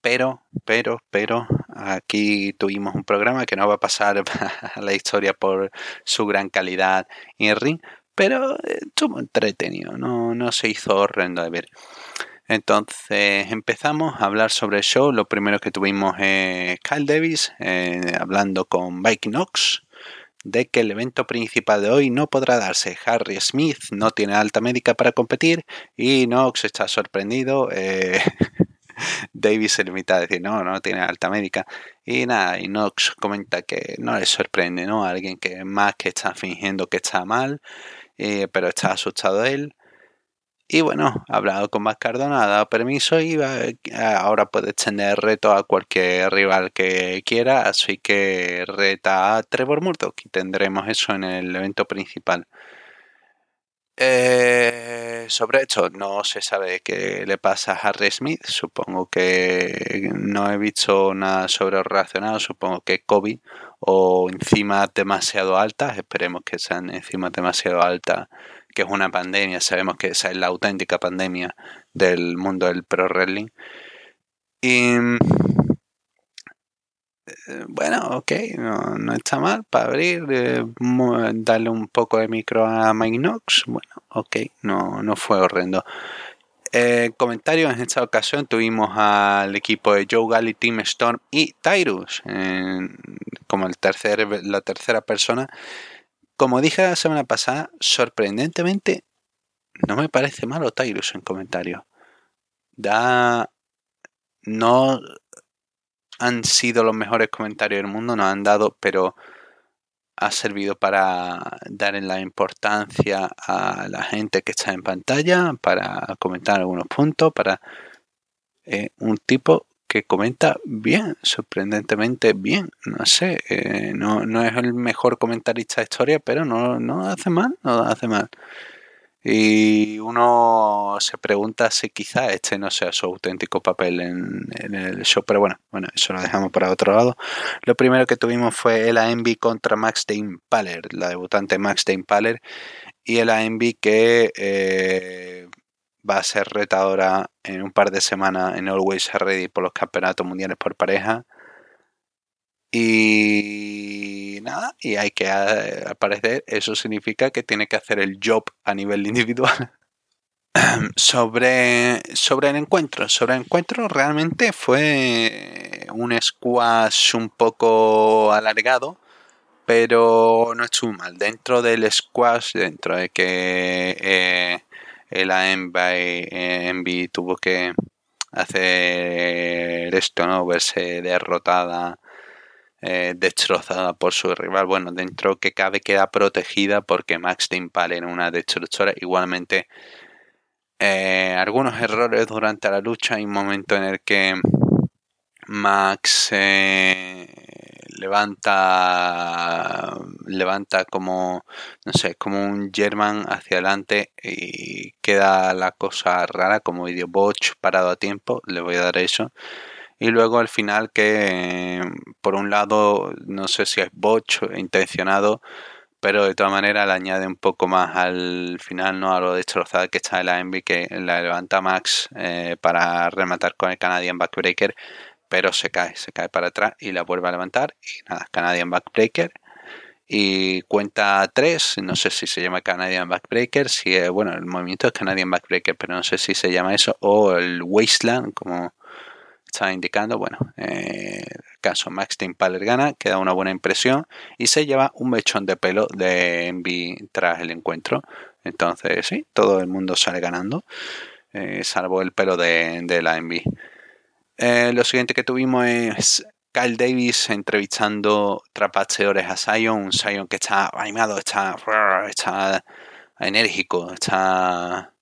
Pero, 0.00 0.42
pero, 0.64 0.98
pero, 1.10 1.46
aquí 1.68 2.52
tuvimos 2.54 2.94
un 2.94 3.04
programa 3.04 3.46
que 3.46 3.54
no 3.54 3.68
va 3.68 3.74
a 3.74 3.78
pasar 3.78 4.22
a 4.74 4.80
la 4.80 4.94
historia 4.94 5.32
por 5.32 5.70
su 6.04 6.26
gran 6.26 6.48
calidad 6.48 7.06
en 7.38 7.56
ring, 7.56 7.80
pero 8.14 8.56
estuvo 8.64 9.20
entretenido, 9.20 9.92
no, 9.96 10.34
no 10.34 10.50
se 10.50 10.68
hizo 10.68 10.96
horrendo 10.96 11.42
de 11.42 11.50
ver. 11.50 11.66
Entonces 12.52 13.50
empezamos 13.50 14.20
a 14.20 14.26
hablar 14.26 14.50
sobre 14.50 14.76
el 14.76 14.82
show. 14.82 15.10
Lo 15.10 15.26
primero 15.26 15.58
que 15.58 15.70
tuvimos 15.70 16.16
es 16.18 16.78
Kyle 16.80 17.06
Davis 17.06 17.50
eh, 17.58 18.12
hablando 18.20 18.66
con 18.66 19.00
Mike 19.00 19.30
Knox 19.30 19.84
de 20.44 20.68
que 20.68 20.80
el 20.80 20.90
evento 20.90 21.26
principal 21.26 21.80
de 21.80 21.88
hoy 21.88 22.10
no 22.10 22.26
podrá 22.26 22.58
darse. 22.58 22.98
Harry 23.06 23.40
Smith 23.40 23.78
no 23.90 24.10
tiene 24.10 24.34
alta 24.34 24.60
médica 24.60 24.92
para 24.92 25.12
competir 25.12 25.64
y 25.96 26.26
Knox 26.26 26.66
está 26.66 26.88
sorprendido. 26.88 27.70
Eh, 27.72 28.20
Davis 29.32 29.72
se 29.72 29.84
limita 29.84 30.16
a 30.16 30.20
decir 30.20 30.42
no, 30.42 30.62
no 30.62 30.78
tiene 30.82 31.00
alta 31.00 31.30
médica. 31.30 31.64
Y 32.04 32.26
nada, 32.26 32.60
y 32.60 32.66
Knox 32.66 33.14
comenta 33.18 33.62
que 33.62 33.94
no 33.96 34.18
le 34.18 34.26
sorprende, 34.26 34.84
¿no? 34.84 35.06
Alguien 35.06 35.38
que 35.38 35.64
más 35.64 35.94
que 35.96 36.10
está 36.10 36.34
fingiendo 36.34 36.86
que 36.86 36.98
está 36.98 37.24
mal, 37.24 37.62
eh, 38.18 38.46
pero 38.52 38.68
está 38.68 38.92
asustado 38.92 39.42
él. 39.46 39.74
Y 40.74 40.80
bueno, 40.80 41.22
ha 41.28 41.36
hablado 41.36 41.68
con 41.68 41.84
Cardona, 42.00 42.44
ha 42.44 42.46
dado 42.46 42.66
permiso 42.70 43.20
y 43.20 43.38
ahora 43.94 44.46
puede 44.46 44.70
extender 44.70 45.18
reto 45.18 45.52
a 45.52 45.64
cualquier 45.64 46.32
rival 46.32 46.72
que 46.72 47.22
quiera. 47.26 47.68
Así 47.68 47.98
que 47.98 48.64
reta 48.66 49.36
a 49.36 49.42
Trevor 49.42 49.82
Murdoch 49.82 50.14
y 50.24 50.30
tendremos 50.30 50.88
eso 50.88 51.12
en 51.12 51.24
el 51.24 51.54
evento 51.54 51.84
principal. 51.84 52.46
Eh, 53.96 55.26
sobre 55.28 55.60
esto, 55.60 55.90
no 55.90 56.24
se 56.24 56.40
sabe 56.40 56.80
qué 56.80 57.24
le 57.26 57.36
pasa 57.36 57.72
a 57.72 57.88
Harry 57.88 58.10
Smith. 58.10 58.40
Supongo 58.46 59.10
que 59.10 60.08
no 60.14 60.50
he 60.50 60.56
visto 60.56 61.12
nada 61.12 61.48
sobre 61.48 61.82
relacionado. 61.82 62.40
Supongo 62.40 62.80
que 62.80 63.02
COVID 63.04 63.38
o 63.80 64.30
encima 64.32 64.86
demasiado 64.94 65.58
altas. 65.58 65.98
Esperemos 65.98 66.42
que 66.46 66.58
sean 66.58 66.88
encima 66.88 67.28
demasiado 67.28 67.82
altas 67.82 68.28
que 68.72 68.82
es 68.82 68.88
una 68.88 69.10
pandemia, 69.10 69.60
sabemos 69.60 69.96
que 69.96 70.08
esa 70.08 70.30
es 70.30 70.36
la 70.36 70.48
auténtica 70.48 70.98
pandemia 70.98 71.54
del 71.94 72.36
mundo 72.36 72.66
del 72.66 72.84
pro 72.84 73.06
wrestling. 73.08 73.48
Y 74.60 74.94
eh, 77.26 77.64
bueno, 77.68 78.00
ok, 78.16 78.32
no, 78.58 79.12
está 79.14 79.38
mal 79.38 79.64
para 79.68 79.86
abrir, 79.86 80.24
eh, 80.30 80.64
darle 81.34 81.70
un 81.70 81.88
poco 81.88 82.18
de 82.18 82.28
micro 82.28 82.66
a 82.66 82.92
Mike 82.94 83.18
Knox, 83.18 83.64
bueno, 83.66 83.92
ok, 84.08 84.36
no, 84.62 85.02
no 85.02 85.16
fue 85.16 85.38
horrendo. 85.38 85.84
Eh, 86.72 87.10
comentarios 87.18 87.74
en 87.74 87.82
esta 87.82 88.02
ocasión 88.02 88.46
tuvimos 88.46 88.90
al 88.96 89.54
equipo 89.54 89.94
de 89.94 90.06
Joe 90.10 90.26
Gally, 90.30 90.54
Team 90.54 90.80
Storm 90.80 91.18
y 91.30 91.52
Tyrus 91.60 92.22
como 93.52 93.66
el 93.66 93.76
tercer, 93.76 94.26
la 94.44 94.62
tercera 94.62 95.02
persona. 95.02 95.46
Como 96.42 96.60
dije 96.60 96.82
la 96.82 96.96
semana 96.96 97.22
pasada, 97.22 97.70
sorprendentemente 97.78 99.04
no 99.86 99.94
me 99.94 100.08
parece 100.08 100.44
malo 100.44 100.72
Tyrus 100.72 101.14
en 101.14 101.20
comentarios. 101.20 101.82
Da. 102.72 103.48
No 104.42 104.98
han 106.18 106.42
sido 106.42 106.82
los 106.82 106.96
mejores 106.96 107.28
comentarios 107.28 107.78
del 107.78 107.92
mundo, 107.92 108.16
nos 108.16 108.26
han 108.26 108.42
dado, 108.42 108.76
pero 108.80 109.14
ha 110.16 110.32
servido 110.32 110.74
para 110.74 111.58
dar 111.70 111.94
la 112.02 112.18
importancia 112.18 113.30
a 113.36 113.86
la 113.88 114.02
gente 114.02 114.42
que 114.42 114.50
está 114.50 114.72
en 114.72 114.82
pantalla, 114.82 115.52
para 115.60 116.16
comentar 116.18 116.58
algunos 116.58 116.88
puntos, 116.88 117.32
para 117.32 117.60
eh, 118.64 118.90
un 118.98 119.16
tipo 119.16 119.68
que 119.92 120.04
comenta 120.04 120.56
bien, 120.64 121.18
sorprendentemente 121.22 122.32
bien. 122.32 122.70
No 122.86 123.04
sé, 123.04 123.40
eh, 123.50 123.92
no, 123.94 124.24
no, 124.24 124.42
es 124.42 124.56
el 124.56 124.72
mejor 124.72 125.18
comentarista 125.18 125.82
de 125.82 125.84
historia, 125.84 126.18
pero 126.18 126.46
no, 126.46 126.80
no 126.80 127.06
hace 127.06 127.28
mal, 127.28 127.58
no 127.62 127.82
hace 127.82 128.08
mal. 128.08 128.30
Y 129.22 129.98
uno 129.98 130.96
se 130.98 131.18
pregunta 131.18 131.70
si 131.70 131.90
quizá 131.90 132.32
este 132.32 132.56
no 132.58 132.70
sea 132.70 132.90
su 132.90 133.04
auténtico 133.04 133.60
papel 133.60 134.00
en, 134.00 134.74
el 134.74 135.02
show, 135.02 135.22
pero 135.26 135.40
bueno, 135.40 135.56
bueno, 135.70 135.88
eso 135.94 136.14
lo 136.14 136.22
dejamos 136.22 136.50
para 136.50 136.70
otro 136.70 136.94
lado. 136.96 137.18
Lo 137.64 137.74
primero 137.74 138.06
que 138.06 138.16
tuvimos 138.16 138.56
fue 138.56 138.88
el 138.88 138.96
AMB 138.96 139.36
contra 139.38 139.76
Max 139.76 140.06
Dane 140.08 140.38
Paller, 140.48 140.94
la 140.94 141.10
debutante 141.10 141.58
Max 141.58 141.84
Dane 141.84 142.04
Paller, 142.04 142.40
y 143.04 143.18
el 143.18 143.28
AMB 143.28 143.74
que 143.78 144.32
eh, 144.36 145.48
va 146.08 146.18
a 146.18 146.22
ser 146.22 146.48
retadora 146.48 147.30
en 147.42 147.62
un 147.62 147.72
par 147.72 147.90
de 147.90 148.00
semanas 148.00 148.56
en 148.56 148.68
Always 148.68 149.12
Ready 149.12 149.48
por 149.48 149.64
los 149.64 149.72
campeonatos 149.72 150.26
mundiales 150.26 150.56
por 150.56 150.76
pareja. 150.76 151.24
Y 152.70 154.40
nada, 154.42 154.74
y 154.80 154.96
hay 154.96 155.10
que 155.10 155.26
eh, 155.26 155.84
aparecer, 155.88 156.42
eso 156.46 156.74
significa 156.74 157.30
que 157.30 157.42
tiene 157.42 157.66
que 157.66 157.76
hacer 157.76 157.98
el 157.98 158.18
job 158.22 158.44
a 158.64 158.74
nivel 158.74 159.06
individual. 159.06 159.72
sobre, 160.96 162.02
sobre 162.14 162.50
el 162.50 162.56
encuentro, 162.56 163.08
sobre 163.08 163.34
el 163.34 163.42
encuentro 163.42 163.88
realmente 163.88 164.52
fue 164.52 165.86
un 165.92 166.14
squash 166.20 167.14
un 167.16 167.30
poco 167.30 168.32
alargado, 168.32 168.98
pero 169.66 170.52
no 170.56 170.64
estuvo 170.64 170.92
mal. 170.92 171.16
Dentro 171.16 171.62
del 171.62 171.90
squash, 171.90 172.52
dentro 172.54 172.96
de 172.96 173.08
que 173.08 173.96
eh, 174.00 174.64
el 175.12 175.30
AMB 175.30 175.76
eh, 175.76 177.08
tuvo 177.12 177.36
que 177.36 177.72
hacer 178.32 179.94
esto, 179.94 180.26
¿no? 180.26 180.46
Verse 180.46 181.02
derrotada 181.02 181.98
eh, 182.84 183.14
destrozada 183.16 183.92
por 183.94 184.12
su 184.12 184.34
rival. 184.34 184.66
Bueno, 184.66 184.90
dentro 184.92 185.36
que 185.38 185.52
cabe 185.52 185.80
queda 185.80 186.10
protegida 186.10 186.82
porque 186.82 187.18
Max 187.18 187.48
Timpal 187.48 187.92
era 187.92 188.08
una 188.08 188.30
destructora. 188.32 188.92
Igualmente, 188.96 189.68
eh, 190.78 191.36
algunos 191.38 191.80
errores 191.80 192.26
durante 192.26 192.70
la 192.70 192.80
lucha. 192.80 193.14
Hay 193.16 193.24
un 193.24 193.32
momento 193.32 193.76
en 193.76 193.84
el 193.84 194.00
que 194.00 194.34
Max 195.46 196.30
levanta 198.02 199.94
levanta 200.26 200.84
como 200.84 201.44
no 201.86 201.92
sé 201.92 202.14
como 202.16 202.44
un 202.44 202.70
German 202.72 203.24
hacia 203.28 203.58
adelante 203.58 204.12
y 204.22 204.92
queda 205.02 205.54
la 205.54 205.72
cosa 205.72 206.26
rara 206.26 206.60
como 206.60 206.84
video 206.84 207.06
botch 207.08 207.52
parado 207.60 207.90
a 207.90 207.96
tiempo 207.96 208.42
le 208.46 208.60
voy 208.60 208.76
a 208.76 208.82
dar 208.82 208.98
eso. 208.98 209.32
Y 209.98 210.08
luego 210.08 210.38
al 210.38 210.48
final 210.48 210.90
que 210.92 211.80
por 212.20 212.34
un 212.34 212.50
lado 212.50 213.12
no 213.26 213.48
sé 213.48 213.66
si 213.66 213.80
es 213.80 213.90
botch 213.92 214.42
intencionado 214.56 215.40
pero 216.02 216.24
de 216.26 216.34
todas 216.34 216.50
maneras 216.52 216.86
le 216.88 216.94
añade 216.94 217.26
un 217.28 217.36
poco 217.36 217.68
más 217.68 217.96
al 217.96 218.58
final 218.60 218.98
no 218.98 219.14
a 219.14 219.20
lo 219.20 219.34
destrozada 219.34 219.86
que 219.86 219.98
está 219.98 220.20
en 220.20 220.26
la 220.26 220.40
Envy 220.40 220.62
que 220.62 220.88
la 220.90 221.22
levanta 221.22 221.60
Max 221.60 222.08
eh, 222.16 222.56
para 222.60 223.08
rematar 223.10 223.54
con 223.56 223.70
el 223.70 223.78
Canadian 223.78 224.18
Backbreaker 224.18 224.74
pero 225.32 225.50
se 225.54 225.70
cae, 225.70 225.96
se 225.96 226.12
cae 226.12 226.28
para 226.28 226.48
atrás 226.48 226.74
y 226.78 226.92
la 226.92 227.04
vuelve 227.04 227.26
a 227.26 227.32
levantar 227.32 227.74
y 227.80 228.06
nada, 228.06 228.26
Canadian 228.30 228.68
Backbreaker 228.68 229.32
y 230.06 230.60
cuenta 230.60 231.26
3, 231.32 231.76
no 231.84 231.96
sé 231.96 232.10
si 232.10 232.26
se 232.26 232.42
llama 232.42 232.60
Canadian 232.60 233.08
Backbreaker, 233.08 233.70
si 233.70 233.98
bueno, 234.08 234.34
el 234.34 234.44
movimiento 234.44 234.88
es 234.88 234.92
Canadian 234.92 235.30
Backbreaker, 235.30 235.74
pero 235.74 235.94
no 235.94 236.02
sé 236.02 236.18
si 236.18 236.34
se 236.34 236.52
llama 236.52 236.74
eso 236.74 236.98
o 237.00 237.32
el 237.32 237.62
Wasteland 237.64 238.34
como 238.34 238.74
está 239.46 239.72
indicando, 239.72 240.18
bueno, 240.18 240.36
eh, 240.58 241.24
el 241.26 241.58
caso 241.62 241.88
Max 241.90 242.18
Timpaler 242.18 242.66
gana, 242.66 242.92
queda 242.92 243.16
una 243.16 243.32
buena 243.32 243.52
impresión 243.52 244.06
y 244.36 244.48
se 244.48 244.66
lleva 244.66 244.92
un 244.96 245.08
mechón 245.08 245.46
de 245.46 245.56
pelo 245.56 245.86
de 245.96 246.48
Envy 246.48 247.08
tras 247.10 247.40
el 247.40 247.50
encuentro. 247.50 248.02
Entonces, 248.44 249.06
sí, 249.06 249.24
todo 249.32 249.60
el 249.60 249.68
mundo 249.68 249.96
sale 249.96 250.20
ganando, 250.20 250.66
eh, 251.32 251.64
salvo 251.64 252.02
el 252.02 252.12
pelo 252.12 252.36
de, 252.36 253.00
la 253.02 253.16
Envy. 253.16 253.42
Eh, 254.44 254.72
lo 254.72 254.82
siguiente 254.82 255.14
que 255.14 255.22
tuvimos 255.22 255.64
es 255.66 256.26
Kyle 256.50 256.76
Davis 256.76 257.30
entrevistando 257.30 258.42
trapacheadores 258.52 259.26
a 259.28 259.36
Sion, 259.36 259.84
un 259.84 259.92
Sion 259.92 260.26
que 260.26 260.34
está 260.34 260.68
animado, 260.74 261.16
está, 261.16 261.54
está 262.08 262.64
enérgico, 263.20 263.92
está 263.92 264.92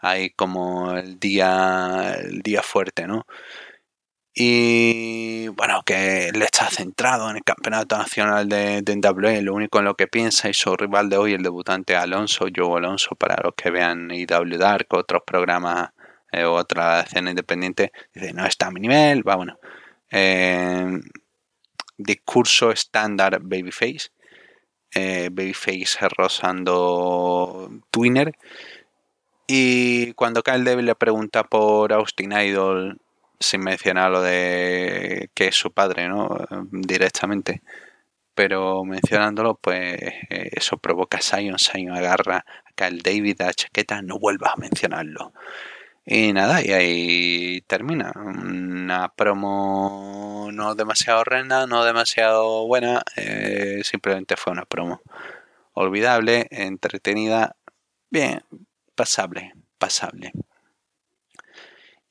ahí 0.00 0.30
como 0.30 0.90
el 0.96 1.20
día, 1.20 2.16
el 2.18 2.42
día 2.42 2.62
fuerte, 2.62 3.06
¿no? 3.06 3.26
Y 4.34 5.46
bueno, 5.50 5.82
que 5.86 6.30
él 6.30 6.42
está 6.42 6.68
centrado 6.68 7.30
en 7.30 7.36
el 7.36 7.44
campeonato 7.44 7.96
nacional 7.96 8.48
de, 8.48 8.82
de 8.82 9.42
lo 9.42 9.54
único 9.54 9.78
en 9.78 9.84
lo 9.84 9.94
que 9.94 10.08
piensa 10.08 10.48
y 10.48 10.54
su 10.54 10.74
rival 10.76 11.08
de 11.08 11.16
hoy, 11.16 11.34
el 11.34 11.44
debutante 11.44 11.94
Alonso, 11.94 12.46
Joe 12.52 12.78
Alonso, 12.78 13.14
para 13.14 13.40
los 13.40 13.54
que 13.54 13.70
vean 13.70 14.10
IW 14.10 14.58
Dark, 14.58 14.88
otros 14.90 15.22
programas 15.24 15.90
eh, 16.34 16.44
otra 16.44 17.00
escena 17.00 17.30
independiente, 17.30 17.92
dice, 18.14 18.32
no 18.32 18.46
está 18.46 18.66
a 18.66 18.70
mi 18.70 18.80
nivel, 18.80 19.26
va 19.26 19.36
bueno. 19.36 19.58
Eh, 20.10 21.00
discurso 21.96 22.70
estándar 22.70 23.38
Babyface, 23.40 24.10
eh, 24.94 25.28
Babyface 25.32 26.08
rozando 26.08 27.70
Twinner. 27.90 28.36
Y 29.46 30.12
cuando 30.14 30.42
Kyle 30.42 30.64
Devil 30.64 30.86
le 30.86 30.94
pregunta 30.94 31.44
por 31.44 31.92
Austin 31.92 32.32
Idol 32.32 32.98
sin 33.38 33.60
mencionar 33.60 34.10
lo 34.10 34.22
de 34.22 35.30
que 35.34 35.48
es 35.48 35.56
su 35.56 35.72
padre, 35.72 36.08
¿no? 36.08 36.28
Directamente. 36.70 37.62
Pero 38.34 38.84
mencionándolo, 38.84 39.56
pues 39.56 40.00
eh, 40.30 40.50
eso 40.52 40.78
provoca 40.78 41.18
a 41.18 41.20
Sion. 41.20 41.58
Sion 41.58 41.92
agarra 41.92 42.44
acá 42.64 42.88
el 42.88 43.02
David 43.02 43.42
a 43.42 43.52
chaqueta, 43.52 44.02
no 44.02 44.18
vuelvas 44.18 44.54
a 44.54 44.56
mencionarlo. 44.56 45.32
Y 46.06 46.32
nada, 46.34 46.62
y 46.62 46.72
ahí 46.72 47.60
termina. 47.62 48.12
Una 48.14 49.08
promo 49.14 50.50
no 50.52 50.74
demasiado 50.74 51.20
horrenda, 51.20 51.66
no 51.66 51.84
demasiado 51.84 52.66
buena, 52.66 53.02
eh, 53.16 53.80
simplemente 53.84 54.36
fue 54.36 54.52
una 54.52 54.66
promo 54.66 55.00
olvidable, 55.72 56.46
entretenida, 56.50 57.56
bien, 58.10 58.42
pasable, 58.94 59.54
pasable. 59.78 60.32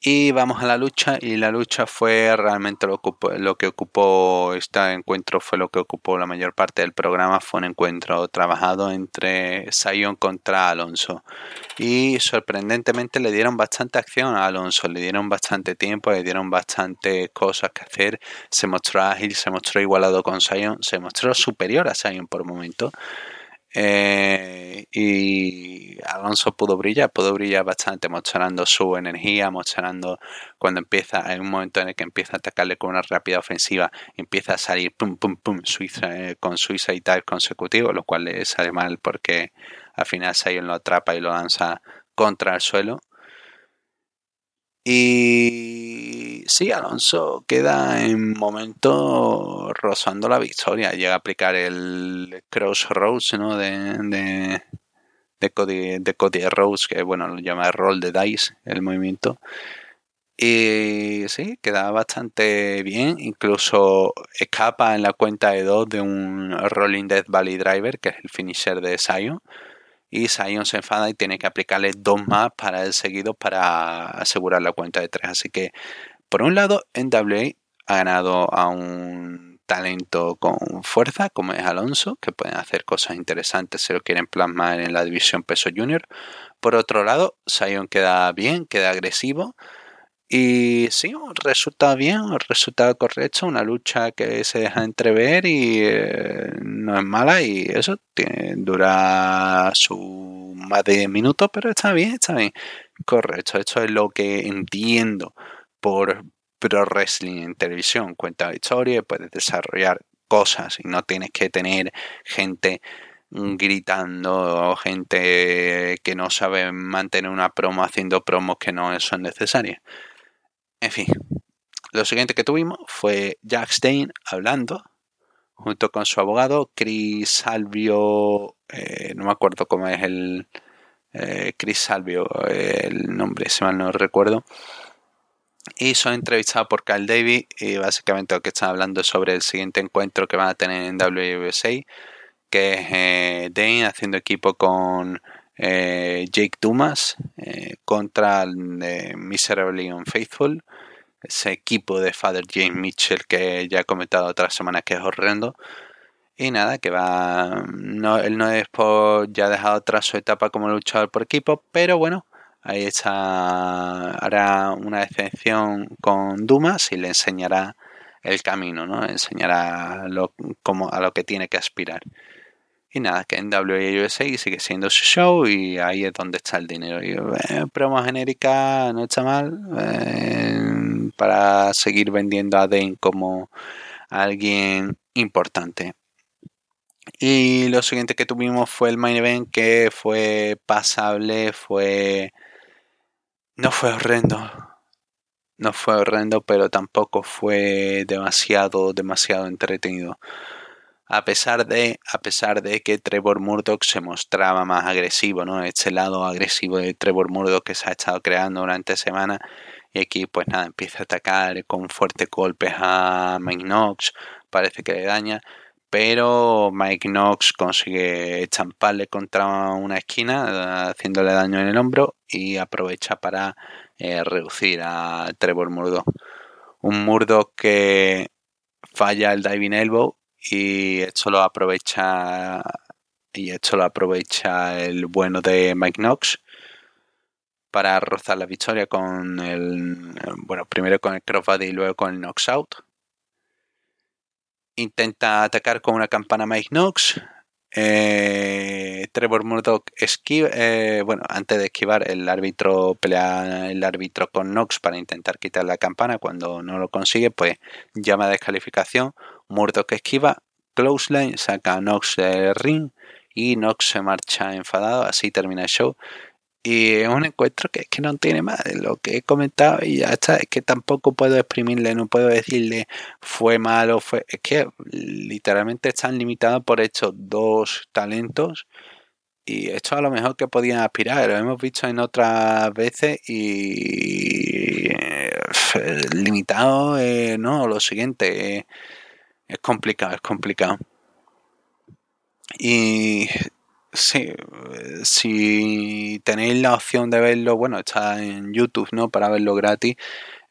Y 0.05 0.33
vamos 0.33 0.61
a 0.61 0.65
la 0.65 0.75
lucha 0.75 1.17
y 1.21 1.37
la 1.37 1.49
lucha 1.49 1.85
fue 1.87 2.35
realmente 2.35 2.85
lo, 2.87 2.99
lo, 3.37 3.55
que 3.55 3.67
ocupó 3.67 4.53
este 4.53 4.91
encuentro, 4.91 5.39
fue 5.39 5.57
lo 5.57 5.69
que 5.69 5.79
ocupó 5.79 6.17
la 6.17 6.25
mayor 6.25 6.53
parte 6.53 6.81
del 6.81 6.91
programa, 6.91 7.39
fue 7.39 7.59
un 7.59 7.63
encuentro 7.67 8.27
trabajado 8.27 8.91
entre 8.91 9.71
Sion 9.71 10.17
contra 10.17 10.69
Alonso. 10.69 11.23
Y 11.77 12.19
sorprendentemente 12.19 13.21
le 13.21 13.31
dieron 13.31 13.55
bastante 13.55 13.97
acción 13.97 14.35
a 14.35 14.45
Alonso, 14.45 14.89
le 14.89 14.99
dieron 14.99 15.29
bastante 15.29 15.73
tiempo, 15.73 16.11
le 16.11 16.21
dieron 16.21 16.49
bastante 16.49 17.29
cosas 17.29 17.71
que 17.73 17.83
hacer, 17.83 18.19
se 18.49 18.67
mostró 18.67 19.03
ágil, 19.03 19.33
se 19.35 19.51
mostró 19.51 19.79
igualado 19.79 20.21
con 20.21 20.41
Sion, 20.41 20.79
se 20.81 20.99
mostró 20.99 21.33
superior 21.33 21.87
a 21.87 21.95
Sion 21.95 22.27
por 22.27 22.45
momento. 22.45 22.91
Eh, 23.75 24.85
y 24.91 25.97
Alonso 26.05 26.55
pudo 26.55 26.77
brillar, 26.77 27.11
pudo 27.11 27.33
brillar 27.33 27.63
bastante, 27.65 28.07
mostrando 28.09 28.65
su 28.65 28.95
energía, 28.97 29.49
mostrando 29.49 30.19
cuando 30.59 30.79
empieza, 30.79 31.27
hay 31.27 31.39
un 31.39 31.49
momento 31.49 31.79
en 31.81 31.89
el 31.89 31.95
que 31.95 32.03
empieza 32.03 32.33
a 32.33 32.37
atacarle 32.37 32.77
con 32.77 32.91
una 32.91 33.01
rápida 33.01 33.39
ofensiva, 33.39 33.91
empieza 34.15 34.53
a 34.55 34.57
salir 34.57 34.93
pum 34.95 35.17
pum 35.17 35.37
pum 35.37 35.59
eh, 36.03 36.35
con 36.39 36.57
Suiza 36.57 36.93
y 36.93 37.01
tal 37.01 37.23
consecutivo, 37.25 37.91
lo 37.93 38.03
cual 38.03 38.25
le 38.25 38.45
sale 38.45 38.71
mal 38.71 38.99
porque 38.99 39.51
al 39.95 40.05
final 40.05 40.35
Sion 40.35 40.67
lo 40.67 40.73
atrapa 40.73 41.15
y 41.15 41.19
lo 41.21 41.29
lanza 41.29 41.81
contra 42.15 42.55
el 42.55 42.61
suelo. 42.61 42.99
Y 44.85 46.32
sí, 46.47 46.71
Alonso 46.71 47.43
queda 47.47 48.05
en 48.05 48.33
momento 48.33 49.71
rozando 49.73 50.29
la 50.29 50.39
victoria. 50.39 50.91
Llega 50.91 51.13
a 51.13 51.17
aplicar 51.17 51.55
el 51.55 52.43
crossroads 52.49 53.33
¿no? 53.39 53.57
de, 53.57 54.61
de, 55.39 55.49
Cody, 55.51 55.99
de 55.99 56.13
Cody 56.15 56.47
Rose, 56.47 56.87
que 56.89 57.03
bueno, 57.03 57.27
lo 57.27 57.39
llama 57.39 57.71
roll 57.71 57.99
de 57.99 58.11
dice, 58.11 58.55
el 58.65 58.81
movimiento. 58.81 59.39
Y 60.37 61.25
sí, 61.29 61.57
queda 61.61 61.91
bastante 61.91 62.83
bien. 62.83 63.17
Incluso 63.19 64.13
escapa 64.39 64.95
en 64.95 65.03
la 65.03 65.13
cuenta 65.13 65.51
de 65.51 65.63
dos 65.63 65.87
de 65.87 66.01
un 66.01 66.51
Rolling 66.69 67.07
Death 67.07 67.27
Valley 67.29 67.57
Driver, 67.57 67.99
que 67.99 68.09
es 68.09 68.15
el 68.23 68.29
finisher 68.29 68.81
de 68.81 68.97
Sion. 68.97 69.39
Y 70.09 70.27
Sion 70.27 70.65
se 70.65 70.77
enfada 70.77 71.09
y 71.09 71.13
tiene 71.15 71.39
que 71.39 71.47
aplicarle 71.47 71.91
dos 71.97 72.27
más 72.27 72.49
para 72.55 72.83
el 72.83 72.93
seguido 72.93 73.33
para 73.33 74.05
asegurar 74.07 74.61
la 74.61 74.73
cuenta 74.73 74.99
de 75.01 75.09
tres. 75.09 75.29
Así 75.29 75.49
que, 75.49 75.71
por 76.33 76.41
un 76.41 76.55
lado, 76.55 76.81
NWA 76.95 77.51
ha 77.85 77.97
ganado 77.97 78.51
a 78.51 78.67
un 78.67 79.59
talento 79.67 80.35
con 80.37 80.57
fuerza, 80.81 81.29
como 81.29 81.53
es 81.53 81.63
Alonso, 81.63 82.17
que 82.19 82.31
pueden 82.31 82.57
hacer 82.57 82.85
cosas 82.85 83.17
interesantes 83.17 83.83
si 83.83 83.93
lo 83.93 84.01
quieren 84.01 84.25
plasmar 84.25 84.79
en 84.79 84.93
la 84.93 85.05
división 85.05 85.43
peso 85.43 85.69
junior. 85.75 86.07
Por 86.59 86.73
otro 86.73 87.03
lado, 87.03 87.37
Sion 87.45 87.87
queda 87.87 88.31
bien, 88.31 88.65
queda 88.65 88.89
agresivo 88.89 89.55
y 90.27 90.87
sí, 90.89 91.13
resulta 91.43 91.93
bien, 91.93 92.21
resulta 92.49 92.91
correcto, 92.95 93.45
una 93.45 93.61
lucha 93.61 94.11
que 94.11 94.43
se 94.43 94.61
deja 94.61 94.83
entrever 94.83 95.45
y 95.45 95.81
eh, 95.83 96.51
no 96.63 96.97
es 96.97 97.05
mala 97.05 97.43
y 97.43 97.61
eso 97.69 97.97
dura 98.57 99.69
su 99.75 100.53
más 100.55 100.83
de 100.83 100.93
10 100.93 101.09
minutos, 101.09 101.49
pero 101.53 101.69
está 101.69 101.93
bien, 101.93 102.13
está 102.13 102.33
bien. 102.33 102.53
Correcto, 103.05 103.59
esto 103.59 103.83
es 103.83 103.91
lo 103.91 104.09
que 104.09 104.47
entiendo 104.47 105.35
por 105.83 106.23
pro 106.59 106.85
wrestling 106.85 107.43
en 107.43 107.55
televisión. 107.55 108.15
Cuenta 108.15 108.47
la 108.47 108.55
historia, 108.55 109.03
puedes 109.03 109.29
desarrollar 109.31 109.99
cosas 110.29 110.77
y 110.79 110.87
no 110.87 111.03
tienes 111.03 111.29
que 111.33 111.49
tener 111.49 111.91
gente 112.23 112.81
gritando 113.29 114.69
o 114.69 114.75
gente 114.77 115.97
que 116.01 116.15
no 116.15 116.29
sabe 116.29 116.71
mantener 116.71 117.29
una 117.29 117.49
promo 117.49 117.83
haciendo 117.83 118.23
promos 118.23 118.55
que 118.59 118.71
no 118.71 118.97
son 119.01 119.23
necesarias. 119.23 119.79
En 120.79 120.91
fin, 120.91 121.07
lo 121.91 122.05
siguiente 122.05 122.33
que 122.33 122.45
tuvimos 122.45 122.77
fue 122.87 123.37
Jack 123.41 123.71
Stein 123.71 124.13
hablando 124.31 124.83
junto 125.53 125.89
con 125.91 126.05
su 126.05 126.21
abogado 126.21 126.71
Chris 126.75 127.29
Salvio, 127.29 128.55
eh, 128.69 129.13
no 129.15 129.25
me 129.25 129.31
acuerdo 129.31 129.65
cómo 129.65 129.87
es 129.89 130.01
el 130.01 130.47
eh, 131.11 131.53
Chris 131.57 131.79
Salvio, 131.79 132.25
el 132.47 133.15
nombre, 133.15 133.49
si 133.49 133.65
mal 133.65 133.77
no 133.77 133.91
recuerdo. 133.91 134.45
Y 135.77 135.95
son 135.95 136.13
entrevistados 136.13 136.67
por 136.67 136.83
Carl 136.83 137.05
Davis 137.05 137.45
y 137.57 137.77
básicamente 137.77 138.35
lo 138.35 138.41
que 138.41 138.49
están 138.49 138.69
hablando 138.69 139.01
es 139.01 139.07
sobre 139.07 139.33
el 139.33 139.41
siguiente 139.41 139.79
encuentro 139.79 140.27
que 140.27 140.37
van 140.37 140.49
a 140.49 140.55
tener 140.55 140.83
en 140.83 140.97
WUSA, 140.97 141.69
que 142.49 142.73
es 142.73 142.87
eh, 142.91 143.49
Dane 143.51 143.85
haciendo 143.85 144.17
equipo 144.17 144.55
con 144.55 145.21
eh, 145.57 146.25
Jake 146.31 146.57
Dumas 146.61 147.15
eh, 147.37 147.75
contra 147.85 148.45
de 148.45 149.13
Miserably 149.15 149.91
Unfaithful, 149.91 150.63
ese 151.21 151.51
equipo 151.51 151.99
de 152.01 152.13
Father 152.13 152.43
James 152.51 152.75
Mitchell 152.75 153.25
que 153.27 153.67
ya 153.69 153.81
he 153.81 153.85
comentado 153.85 154.27
otra 154.27 154.49
semana 154.49 154.81
que 154.81 154.95
es 154.95 154.99
horrendo. 154.99 155.55
Y 156.35 156.51
nada, 156.51 156.79
que 156.79 156.89
va. 156.89 157.63
No, 157.73 158.17
él 158.17 158.37
no 158.37 158.49
es 158.49 158.67
por, 158.69 159.31
ya 159.31 159.45
ha 159.45 159.49
dejado 159.49 159.75
atrás 159.77 160.05
su 160.05 160.17
etapa 160.17 160.49
como 160.49 160.67
luchador 160.69 161.11
por 161.11 161.23
equipo, 161.23 161.63
pero 161.71 161.97
bueno, 161.97 162.25
ahí 162.63 162.83
está. 162.85 164.11
Hará 164.11 164.71
una 164.71 165.03
excepción 165.03 165.87
con 166.01 166.47
Dumas 166.47 166.91
y 166.91 166.97
le 166.97 167.09
enseñará 167.09 167.75
el 168.23 168.41
camino, 168.41 168.87
¿no? 168.87 169.05
Enseñará 169.05 170.07
lo, 170.07 170.33
como, 170.63 170.89
a 170.89 170.99
lo 171.01 171.11
que 171.11 171.23
tiene 171.23 171.47
que 171.49 171.57
aspirar. 171.57 172.01
Y 172.95 172.99
nada, 172.99 173.23
que 173.25 173.37
en 173.37 173.49
WAUSA 173.51 174.25
sigue 174.37 174.59
siendo 174.59 174.89
su 174.89 175.03
show 175.03 175.47
y 175.47 175.79
ahí 175.79 176.05
es 176.05 176.13
donde 176.13 176.37
está 176.37 176.57
el 176.57 176.67
dinero. 176.67 177.03
Y, 177.03 177.13
eh, 177.13 177.65
promo 177.73 178.01
genérica 178.03 178.93
no 178.93 179.05
está 179.05 179.23
mal 179.23 179.59
eh, 179.79 181.09
para 181.17 181.73
seguir 181.73 182.11
vendiendo 182.11 182.57
a 182.57 182.67
Dane 182.67 182.95
como 182.99 183.49
alguien 184.09 184.95
importante. 185.15 185.93
Y 187.19 187.67
lo 187.69 187.81
siguiente 187.81 188.15
que 188.15 188.25
tuvimos 188.25 188.69
fue 188.69 188.89
el 188.89 188.97
main 188.97 189.17
event 189.17 189.49
que 189.51 189.89
fue 189.91 190.57
pasable, 190.65 191.51
fue... 191.51 192.31
No 193.55 193.69
fue 193.69 193.93
horrendo. 193.93 194.49
No 195.57 195.73
fue 195.73 195.95
horrendo, 195.95 196.41
pero 196.41 196.69
tampoco 196.69 197.21
fue 197.21 198.03
demasiado, 198.07 198.93
demasiado 198.93 199.45
entretenido. 199.45 200.17
A 201.07 201.23
pesar 201.25 201.67
de, 201.67 201.99
a 202.11 202.17
pesar 202.19 202.63
de 202.63 202.81
que 202.81 202.97
Trevor 202.97 203.39
Murdoch 203.39 203.83
se 203.83 204.01
mostraba 204.01 204.65
más 204.65 204.85
agresivo, 204.85 205.45
¿no? 205.45 205.63
Este 205.63 205.91
lado 205.91 206.25
agresivo 206.25 206.79
de 206.79 206.95
Trevor 206.95 207.29
Murdoch 207.31 207.63
que 207.63 207.75
se 207.75 207.89
ha 207.89 207.91
estado 207.91 208.21
creando 208.21 208.61
durante 208.61 208.97
semana. 208.97 209.39
Y 209.93 209.99
aquí 209.99 210.25
pues 210.25 210.47
nada, 210.47 210.65
empieza 210.65 210.99
a 210.99 211.03
atacar 211.03 211.63
con 211.65 211.89
fuertes 211.89 212.27
golpes 212.31 212.73
a 212.77 213.37
Mike 213.39 213.65
Knox, 213.65 214.13
parece 214.49 214.81
que 214.83 214.93
le 214.93 215.03
daña, 215.05 215.41
pero 215.91 216.71
Mike 216.73 217.09
Knox 217.09 217.53
consigue 217.53 218.43
estamparle 218.43 219.07
contra 219.07 219.69
una 219.73 219.97
esquina 219.99 220.89
haciéndole 220.89 221.33
daño 221.33 221.59
en 221.59 221.67
el 221.67 221.77
hombro 221.77 222.15
y 222.33 222.57
aprovecha 222.57 223.15
para 223.15 223.55
eh, 223.97 224.23
reducir 224.23 224.81
a 224.83 225.27
Trevor 225.37 225.69
Murdoch. 225.69 226.05
Un 226.81 227.05
Murdoch 227.05 227.53
que 227.55 228.27
falla 228.93 229.33
el 229.33 229.41
diving 229.41 229.73
elbow 229.73 230.17
y 230.37 231.01
esto 231.01 231.29
lo 231.29 231.39
aprovecha 231.39 232.61
y 233.33 233.51
esto 233.51 233.77
lo 233.77 233.83
aprovecha 233.83 234.83
el 234.83 235.07
bueno 235.07 235.41
de 235.41 235.73
Mike 235.75 236.01
Knox 236.01 236.39
para 237.71 237.99
rozar 237.99 238.37
la 238.37 238.45
victoria 238.45 238.85
con 238.85 239.39
el 239.39 240.13
bueno 240.45 240.65
primero 240.65 240.99
con 240.99 241.15
el 241.15 241.23
crossbody 241.23 241.67
y 241.67 241.71
luego 241.71 241.95
con 241.95 242.13
el 242.13 242.19
Knox 242.19 242.49
out 242.49 242.75
intenta 244.75 245.43
atacar 245.43 245.81
con 245.81 245.95
una 245.95 246.07
campana 246.07 246.45
Mike 246.45 246.69
Knox 246.69 247.19
eh, 247.75 249.07
Trevor 249.11 249.43
Murdoch 249.45 249.85
esquiva 249.95 250.49
eh, 250.53 251.01
bueno 251.05 251.23
antes 251.27 251.57
de 251.57 251.65
esquivar 251.65 252.09
el 252.09 252.29
árbitro 252.29 252.95
pelea 252.95 253.71
el 253.71 253.83
árbitro 253.83 254.27
con 254.27 254.51
Knox 254.51 254.79
para 254.79 254.97
intentar 254.97 255.39
quitar 255.39 255.65
la 255.65 255.77
campana. 255.77 256.17
Cuando 256.19 256.61
no 256.63 256.77
lo 256.79 256.89
consigue 256.89 257.31
pues 257.31 257.55
llama 257.95 258.25
a 258.25 258.29
descalificación. 258.29 259.13
Murdoch 259.49 259.91
esquiva, 259.91 260.37
Clothesline 260.73 261.37
saca 261.37 261.73
a 261.73 261.81
Nox 261.81 262.15
del 262.17 262.55
ring 262.55 262.91
y 263.33 263.55
Nox 263.55 263.87
se 263.87 264.01
marcha 264.01 264.53
enfadado, 264.53 265.03
así 265.03 265.31
termina 265.31 265.63
el 265.63 265.67
show. 265.67 265.95
Y 266.65 266.93
es 266.95 267.09
un 267.09 267.25
encuentro 267.25 267.69
que 267.69 267.81
es 267.81 267.87
que 267.89 268.01
no 268.01 268.15
tiene 268.17 268.41
más 268.41 268.63
de 268.63 268.75
lo 268.77 268.95
que 268.97 269.17
he 269.17 269.21
comentado 269.21 269.79
y 269.83 269.97
ya 269.97 270.09
está. 270.11 270.37
Es 270.37 270.47
que 270.49 270.61
tampoco 270.61 271.13
puedo 271.13 271.37
exprimirle, 271.37 271.93
no 271.95 272.07
puedo 272.07 272.27
decirle 272.27 272.87
fue 273.21 273.59
malo, 273.59 273.99
fue. 273.99 274.25
Es 274.29 274.39
que 274.41 274.67
literalmente 274.91 275.89
están 275.89 276.17
limitados 276.17 276.63
por 276.63 276.79
estos 276.81 277.13
dos 277.15 277.89
talentos. 277.91 278.67
Y 279.45 279.69
esto 279.71 279.97
a 279.97 280.01
lo 280.01 280.11
mejor 280.11 280.35
que 280.37 280.47
podían 280.47 280.79
aspirar. 280.79 281.29
Lo 281.29 281.37
hemos 281.37 281.61
visto 281.61 281.87
en 281.87 281.99
otras 281.99 282.73
veces 282.73 283.19
y. 283.29 284.89
limitado, 286.15 286.97
eh, 286.99 287.37
no, 287.37 287.67
lo 287.67 287.79
siguiente. 287.79 288.57
Eh, 288.57 288.67
es 289.47 289.59
complicado, 289.59 290.15
es 290.15 290.21
complicado. 290.21 290.77
Y 292.59 293.27
sí, 293.93 294.33
si 295.03 296.21
tenéis 296.23 296.61
la 296.61 296.73
opción 296.73 297.09
de 297.09 297.19
verlo, 297.19 297.55
bueno, 297.57 297.79
está 297.79 298.21
en 298.23 298.53
YouTube, 298.53 298.89
¿no? 298.91 299.09
Para 299.09 299.29
verlo 299.29 299.55
gratis. 299.55 299.95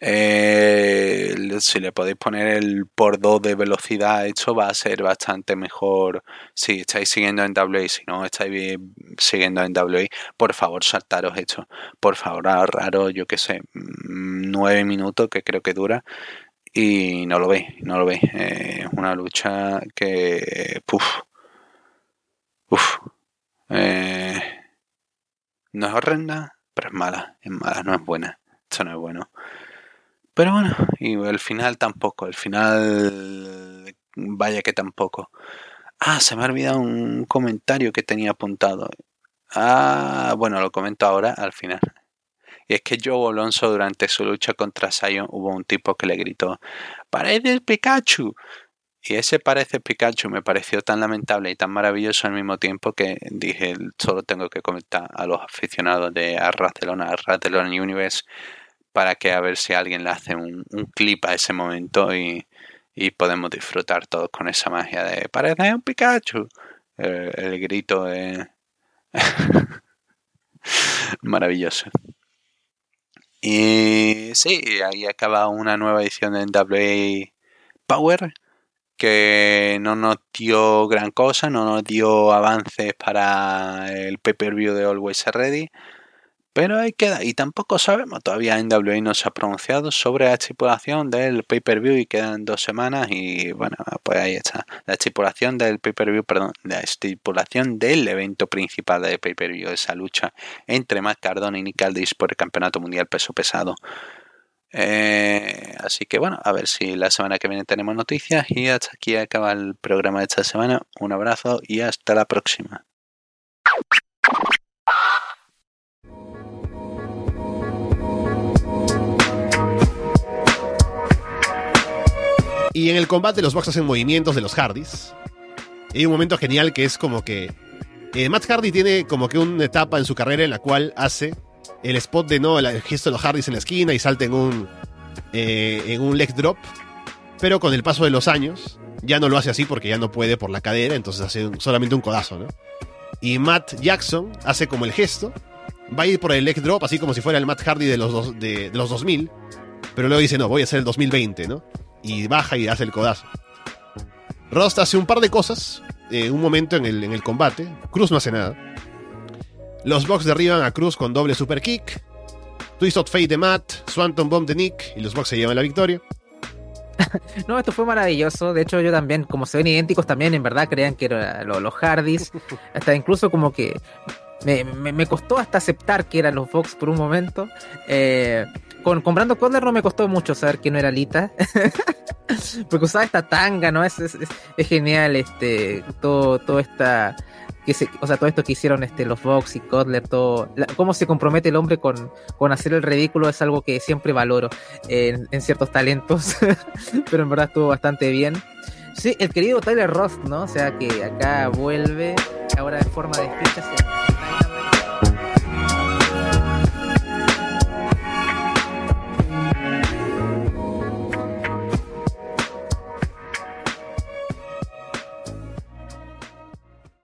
Eh, 0.01 1.34
si 1.61 1.78
le 1.80 1.93
podéis 1.93 2.16
poner 2.16 2.49
el 2.59 2.86
por 2.86 3.20
2 3.20 3.40
de 3.43 3.55
velocidad, 3.55 4.26
esto 4.26 4.55
va 4.55 4.68
a 4.68 4.74
ser 4.74 5.03
bastante 5.03 5.55
mejor 5.57 6.24
si 6.55 6.80
estáis 6.80 7.09
siguiendo 7.09 7.45
en 7.45 7.53
WA. 7.57 7.88
Si 7.88 8.03
no 8.07 8.24
estáis 8.24 8.78
siguiendo 9.18 9.62
en 9.62 9.72
WA, 9.76 10.07
por 10.36 10.55
favor, 10.55 10.84
saltaros 10.84 11.36
esto. 11.38 11.66
Por 12.01 12.16
favor, 12.16 12.49
ahorraros, 12.49 13.12
yo 13.14 13.26
que 13.26 13.38
sé, 13.38 13.61
9 13.74 14.84
minutos 14.84 15.28
que 15.30 15.43
creo 15.43 15.62
que 15.62 15.72
dura 15.74 16.05
y 16.72 17.26
no 17.26 17.38
lo 17.38 17.49
veis, 17.49 17.66
no 17.82 17.99
lo 17.99 18.07
veis. 18.07 18.22
es 18.34 18.86
una 18.93 19.14
lucha 19.14 19.80
que, 19.95 20.80
puf, 20.86 21.05
uf, 22.70 22.99
eh, 23.72 24.42
no 25.72 25.86
es 25.86 25.94
horrenda, 25.94 26.56
pero 26.74 26.88
es 26.88 26.94
mala, 26.94 27.38
es 27.40 27.50
mala, 27.50 27.82
no 27.82 27.94
es 27.94 28.04
buena. 28.04 28.38
Esto 28.70 28.84
no 28.84 28.90
es 28.92 28.96
bueno. 28.96 29.30
Pero 30.34 30.52
bueno, 30.52 30.74
y 30.98 31.14
el 31.14 31.38
final 31.38 31.76
tampoco, 31.78 32.26
el 32.26 32.34
final, 32.34 33.94
vaya 34.16 34.62
que 34.62 34.72
tampoco. 34.72 35.30
Ah, 36.00 36.20
se 36.20 36.36
me 36.36 36.42
ha 36.42 36.46
olvidado 36.46 36.78
un 36.80 37.24
comentario 37.26 37.92
que 37.92 38.02
tenía 38.02 38.32
apuntado. 38.32 38.88
Ah, 39.54 40.34
bueno, 40.38 40.60
lo 40.60 40.72
comento 40.72 41.06
ahora 41.06 41.32
al 41.32 41.52
final. 41.52 41.80
Y 42.68 42.74
es 42.74 42.82
que 42.82 42.98
Joe 43.02 43.30
Alonso 43.30 43.70
durante 43.70 44.08
su 44.08 44.24
lucha 44.24 44.54
contra 44.54 44.90
Sion 44.90 45.26
hubo 45.30 45.50
un 45.50 45.64
tipo 45.64 45.94
que 45.94 46.06
le 46.06 46.16
gritó 46.16 46.58
¡Pareces 47.10 47.60
Pikachu! 47.60 48.34
Y 49.05 49.16
ese 49.16 49.40
parece 49.40 49.80
Pikachu 49.80 50.30
me 50.30 50.42
pareció 50.42 50.80
tan 50.82 51.00
lamentable 51.00 51.50
y 51.50 51.57
tan 51.57 51.72
maravilloso 51.72 52.28
al 52.28 52.34
mismo 52.34 52.59
tiempo 52.59 52.92
que 52.92 53.16
dije, 53.30 53.74
solo 53.98 54.22
tengo 54.22 54.48
que 54.48 54.62
comentar 54.62 55.09
a 55.12 55.26
los 55.26 55.40
aficionados 55.40 56.14
de 56.14 56.36
Barcelona, 56.36 57.07
a 57.07 57.16
Barcelona 57.26 57.68
Universe, 57.68 58.22
para 58.92 59.16
que 59.16 59.32
a 59.32 59.40
ver 59.40 59.57
si 59.57 59.72
alguien 59.72 60.05
le 60.05 60.11
hace 60.11 60.36
un, 60.36 60.64
clip 60.94 61.24
a 61.24 61.34
ese 61.34 61.53
momento 61.53 62.14
y, 62.14 62.46
podemos 63.16 63.50
disfrutar 63.50 64.07
todos 64.07 64.28
con 64.30 64.48
esa 64.48 64.70
magia 64.70 65.05
de 65.05 65.28
parece 65.28 65.74
un 65.74 65.82
Pikachu. 65.82 66.48
El, 66.96 67.61
grito 67.61 68.05
de... 68.05 68.48
maravilloso. 71.22 71.90
Y 73.40 74.30
sí, 74.34 74.80
ahí 74.82 75.07
acaba 75.07 75.48
una 75.48 75.76
nueva 75.76 76.03
edición 76.03 76.34
de 76.34 76.46
NWA 76.46 77.32
Power 77.86 78.32
que 78.97 79.78
no 79.80 79.97
nos 79.97 80.16
dio 80.36 80.88
gran 80.88 81.11
cosa, 81.11 81.51
no 81.51 81.64
nos 81.64 81.84
dio 81.84 82.32
avances 82.32 82.95
para 82.95 83.93
el 83.93 84.18
pay-per-view 84.18 84.74
de 84.74 84.84
Always 84.84 85.24
Ready, 85.26 85.68
pero 86.53 86.78
ahí 86.78 86.93
queda. 86.93 87.24
Y 87.24 87.34
tampoco 87.34 87.78
sabemos, 87.78 88.22
todavía 88.22 88.62
NWA 88.62 89.01
no 89.01 89.14
se 89.14 89.26
ha 89.28 89.30
pronunciado 89.30 89.90
sobre 89.90 90.26
la 90.26 90.34
estipulación 90.34 91.11
del 91.11 91.45
pay-per-view 91.45 91.97
y 91.97 92.07
quedan 92.07 92.45
dos 92.45 92.62
semanas 92.62 93.09
y 93.11 93.53
bueno, 93.53 93.76
pues 94.03 94.18
ahí 94.18 94.34
está. 94.36 94.66
La 94.86 94.95
estipulación 94.95 95.57
del 95.57 95.78
pay-per-view, 95.78 96.24
perdón, 96.24 96.53
la 96.62 96.80
estipulación 96.80 97.78
del 97.78 98.07
evento 98.07 98.47
principal 98.49 99.03
del 99.03 99.18
pay-per-view, 99.18 99.70
esa 99.70 99.95
lucha 99.95 100.34
entre 100.66 101.01
Matt 101.01 101.20
Cardona 101.20 101.59
y 101.59 101.62
Nick 101.62 101.80
Aldis 101.82 102.14
por 102.14 102.32
el 102.32 102.36
Campeonato 102.36 102.80
Mundial 102.80 103.07
Peso 103.07 103.32
Pesado. 103.32 103.74
Eh, 104.72 105.74
así 105.80 106.06
que 106.06 106.18
bueno, 106.18 106.38
a 106.42 106.52
ver 106.52 106.66
si 106.66 106.96
la 106.96 107.10
semana 107.10 107.38
que 107.38 107.48
viene 107.48 107.64
tenemos 107.64 107.94
noticias 107.94 108.46
y 108.48 108.68
hasta 108.68 108.90
aquí 108.94 109.16
acaba 109.16 109.52
el 109.52 109.74
programa 109.76 110.20
de 110.20 110.24
esta 110.24 110.44
semana. 110.44 110.80
Un 110.98 111.12
abrazo 111.12 111.60
y 111.62 111.80
hasta 111.80 112.14
la 112.14 112.24
próxima. 112.24 112.84
Y 122.74 122.88
en 122.88 122.96
el 122.96 123.06
combate 123.06 123.42
los 123.42 123.52
Bucks 123.52 123.68
hacen 123.68 123.84
movimientos 123.84 124.34
de 124.34 124.40
los 124.40 124.54
Hardys. 124.54 125.14
hay 125.94 126.06
un 126.06 126.12
momento 126.12 126.38
genial 126.38 126.72
que 126.72 126.84
es 126.84 126.96
como 126.96 127.22
que 127.22 127.52
eh, 128.14 128.28
Matt 128.28 128.46
Hardy 128.46 128.72
tiene 128.72 129.06
como 129.06 129.28
que 129.28 129.38
una 129.38 129.64
etapa 129.64 129.98
en 129.98 130.04
su 130.06 130.14
carrera 130.14 130.44
en 130.44 130.50
la 130.50 130.58
cual 130.58 130.94
hace 130.96 131.34
el 131.83 131.97
spot 131.97 132.28
de 132.28 132.41
no, 132.41 132.59
el 132.59 132.83
gesto 132.83 133.11
de 133.11 133.12
los 133.12 133.20
Hardys 133.22 133.49
en 133.49 133.55
la 133.55 133.59
esquina 133.59 133.93
y 133.93 133.99
salta 133.99 134.24
en 134.24 134.35
un, 134.35 134.68
eh, 135.33 135.83
en 135.87 136.01
un 136.01 136.16
leg 136.16 136.35
drop. 136.35 136.57
Pero 137.41 137.59
con 137.61 137.74
el 137.74 137.83
paso 137.83 138.05
de 138.05 138.11
los 138.11 138.28
años, 138.28 138.78
ya 139.03 139.18
no 139.18 139.28
lo 139.28 139.37
hace 139.37 139.51
así 139.51 139.64
porque 139.64 139.89
ya 139.89 139.99
no 139.99 140.12
puede 140.12 140.37
por 140.37 140.51
la 140.51 140.61
cadera, 140.61 140.95
entonces 140.95 141.22
hace 141.22 141.51
solamente 141.59 141.95
un 141.95 142.01
codazo, 142.01 142.39
¿no? 142.39 142.47
Y 143.20 143.39
Matt 143.39 143.80
Jackson 143.80 144.33
hace 144.45 144.68
como 144.68 144.85
el 144.85 144.93
gesto, 144.93 145.33
va 145.99 146.05
a 146.05 146.07
ir 146.07 146.20
por 146.20 146.33
el 146.33 146.45
leg 146.45 146.61
drop, 146.62 146.85
así 146.85 146.99
como 146.99 147.14
si 147.14 147.20
fuera 147.20 147.39
el 147.39 147.47
Matt 147.47 147.62
Hardy 147.62 147.87
de 147.87 147.97
los, 147.97 148.12
dos, 148.12 148.39
de, 148.39 148.70
los 148.72 148.91
2000, 148.91 149.30
pero 149.95 150.09
luego 150.09 150.20
dice, 150.20 150.39
no, 150.39 150.49
voy 150.49 150.62
a 150.62 150.64
hacer 150.64 150.78
el 150.78 150.85
2020, 150.85 151.49
¿no? 151.49 151.64
Y 152.03 152.26
baja 152.26 152.57
y 152.57 152.68
hace 152.68 152.85
el 152.85 152.93
codazo. 152.93 153.26
Rost 154.51 154.78
hace 154.78 154.97
un 154.97 155.07
par 155.07 155.20
de 155.20 155.30
cosas, 155.30 155.83
eh, 156.11 156.30
un 156.30 156.41
momento 156.41 156.76
en 156.76 156.87
el, 156.87 157.03
en 157.03 157.12
el 157.12 157.22
combate, 157.22 157.68
Cruz 157.91 158.11
no 158.11 158.16
hace 158.16 158.33
nada. 158.33 158.57
Los 159.85 160.07
Bucks 160.07 160.24
derriban 160.24 160.62
a 160.62 160.70
Cruz 160.70 160.97
con 160.97 161.12
doble 161.12 161.35
super 161.35 161.61
kick. 161.61 162.03
Twist 162.78 162.97
of 162.97 163.11
Fate 163.11 163.28
de 163.28 163.37
Matt, 163.37 163.89
Swanton 163.89 164.28
Bomb 164.28 164.47
de 164.47 164.55
Nick 164.55 164.93
y 164.97 165.01
los 165.01 165.14
Bucks 165.14 165.28
se 165.28 165.37
llevan 165.37 165.57
la 165.57 165.62
victoria. 165.62 166.01
no, 167.49 167.59
esto 167.59 167.72
fue 167.72 167.85
maravilloso. 167.85 168.53
De 168.55 168.62
hecho, 168.62 168.80
yo 168.80 168.91
también, 168.91 169.24
como 169.24 169.47
se 169.47 169.59
ven 169.59 169.66
idénticos, 169.66 170.07
también 170.07 170.35
en 170.35 170.43
verdad 170.43 170.68
creían 170.68 170.95
que 170.95 171.07
eran 171.07 171.47
los 171.47 171.74
Hardys. 171.74 172.33
Hasta 172.74 172.95
incluso 172.95 173.30
como 173.30 173.53
que 173.53 173.80
me, 174.45 175.07
costó 175.07 175.39
hasta 175.39 175.59
aceptar 175.59 176.07
que 176.07 176.18
eran 176.18 176.35
los 176.35 176.51
Bucks 176.51 176.74
por 176.74 176.89
un 176.89 176.97
momento. 176.97 177.49
Eh, 177.87 178.47
con, 178.83 179.01
comprando 179.01 179.37
Brandon 179.37 179.64
no 179.64 179.72
me 179.72 179.83
costó 179.83 180.09
mucho 180.09 180.35
saber 180.35 180.59
que 180.59 180.70
no 180.70 180.78
era 180.78 180.91
Lita. 180.91 181.33
Porque 182.70 182.85
usaba 182.85 183.05
esta 183.05 183.28
tanga, 183.28 183.70
¿no? 183.70 183.85
Es, 183.85 183.99
es, 183.99 184.16
es 184.57 184.68
genial 184.68 185.16
este 185.16 185.85
todo, 186.01 186.39
todo 186.39 186.59
esta 186.59 187.14
o 188.00 188.06
sea, 188.06 188.16
todo 188.16 188.28
esto 188.28 188.42
que 188.42 188.52
hicieron 188.52 188.82
este, 188.82 189.04
los 189.04 189.22
Vox 189.22 189.56
y 189.56 189.60
Kotler, 189.60 190.06
todo, 190.08 190.48
cómo 190.76 190.94
se 190.94 191.06
compromete 191.06 191.50
el 191.50 191.56
hombre 191.56 191.78
con, 191.78 192.10
hacer 192.50 192.74
el 192.74 192.82
ridículo 192.82 193.28
es 193.28 193.40
algo 193.40 193.62
que 193.62 193.78
siempre 193.80 194.12
valoro 194.12 194.50
en, 194.88 195.28
ciertos 195.40 195.70
talentos, 195.70 196.36
pero 197.10 197.22
en 197.22 197.28
verdad 197.28 197.46
estuvo 197.46 197.68
bastante 197.68 198.10
bien. 198.10 198.34
Sí, 198.94 199.16
el 199.18 199.30
querido 199.30 199.60
Tyler 199.60 199.88
Roth, 199.88 200.18
¿no? 200.28 200.42
O 200.42 200.48
sea, 200.48 200.76
que 200.78 201.04
acá 201.04 201.48
vuelve 201.48 202.14
ahora 202.58 202.78
en 202.78 202.90
forma 202.90 203.16
de. 203.16 204.11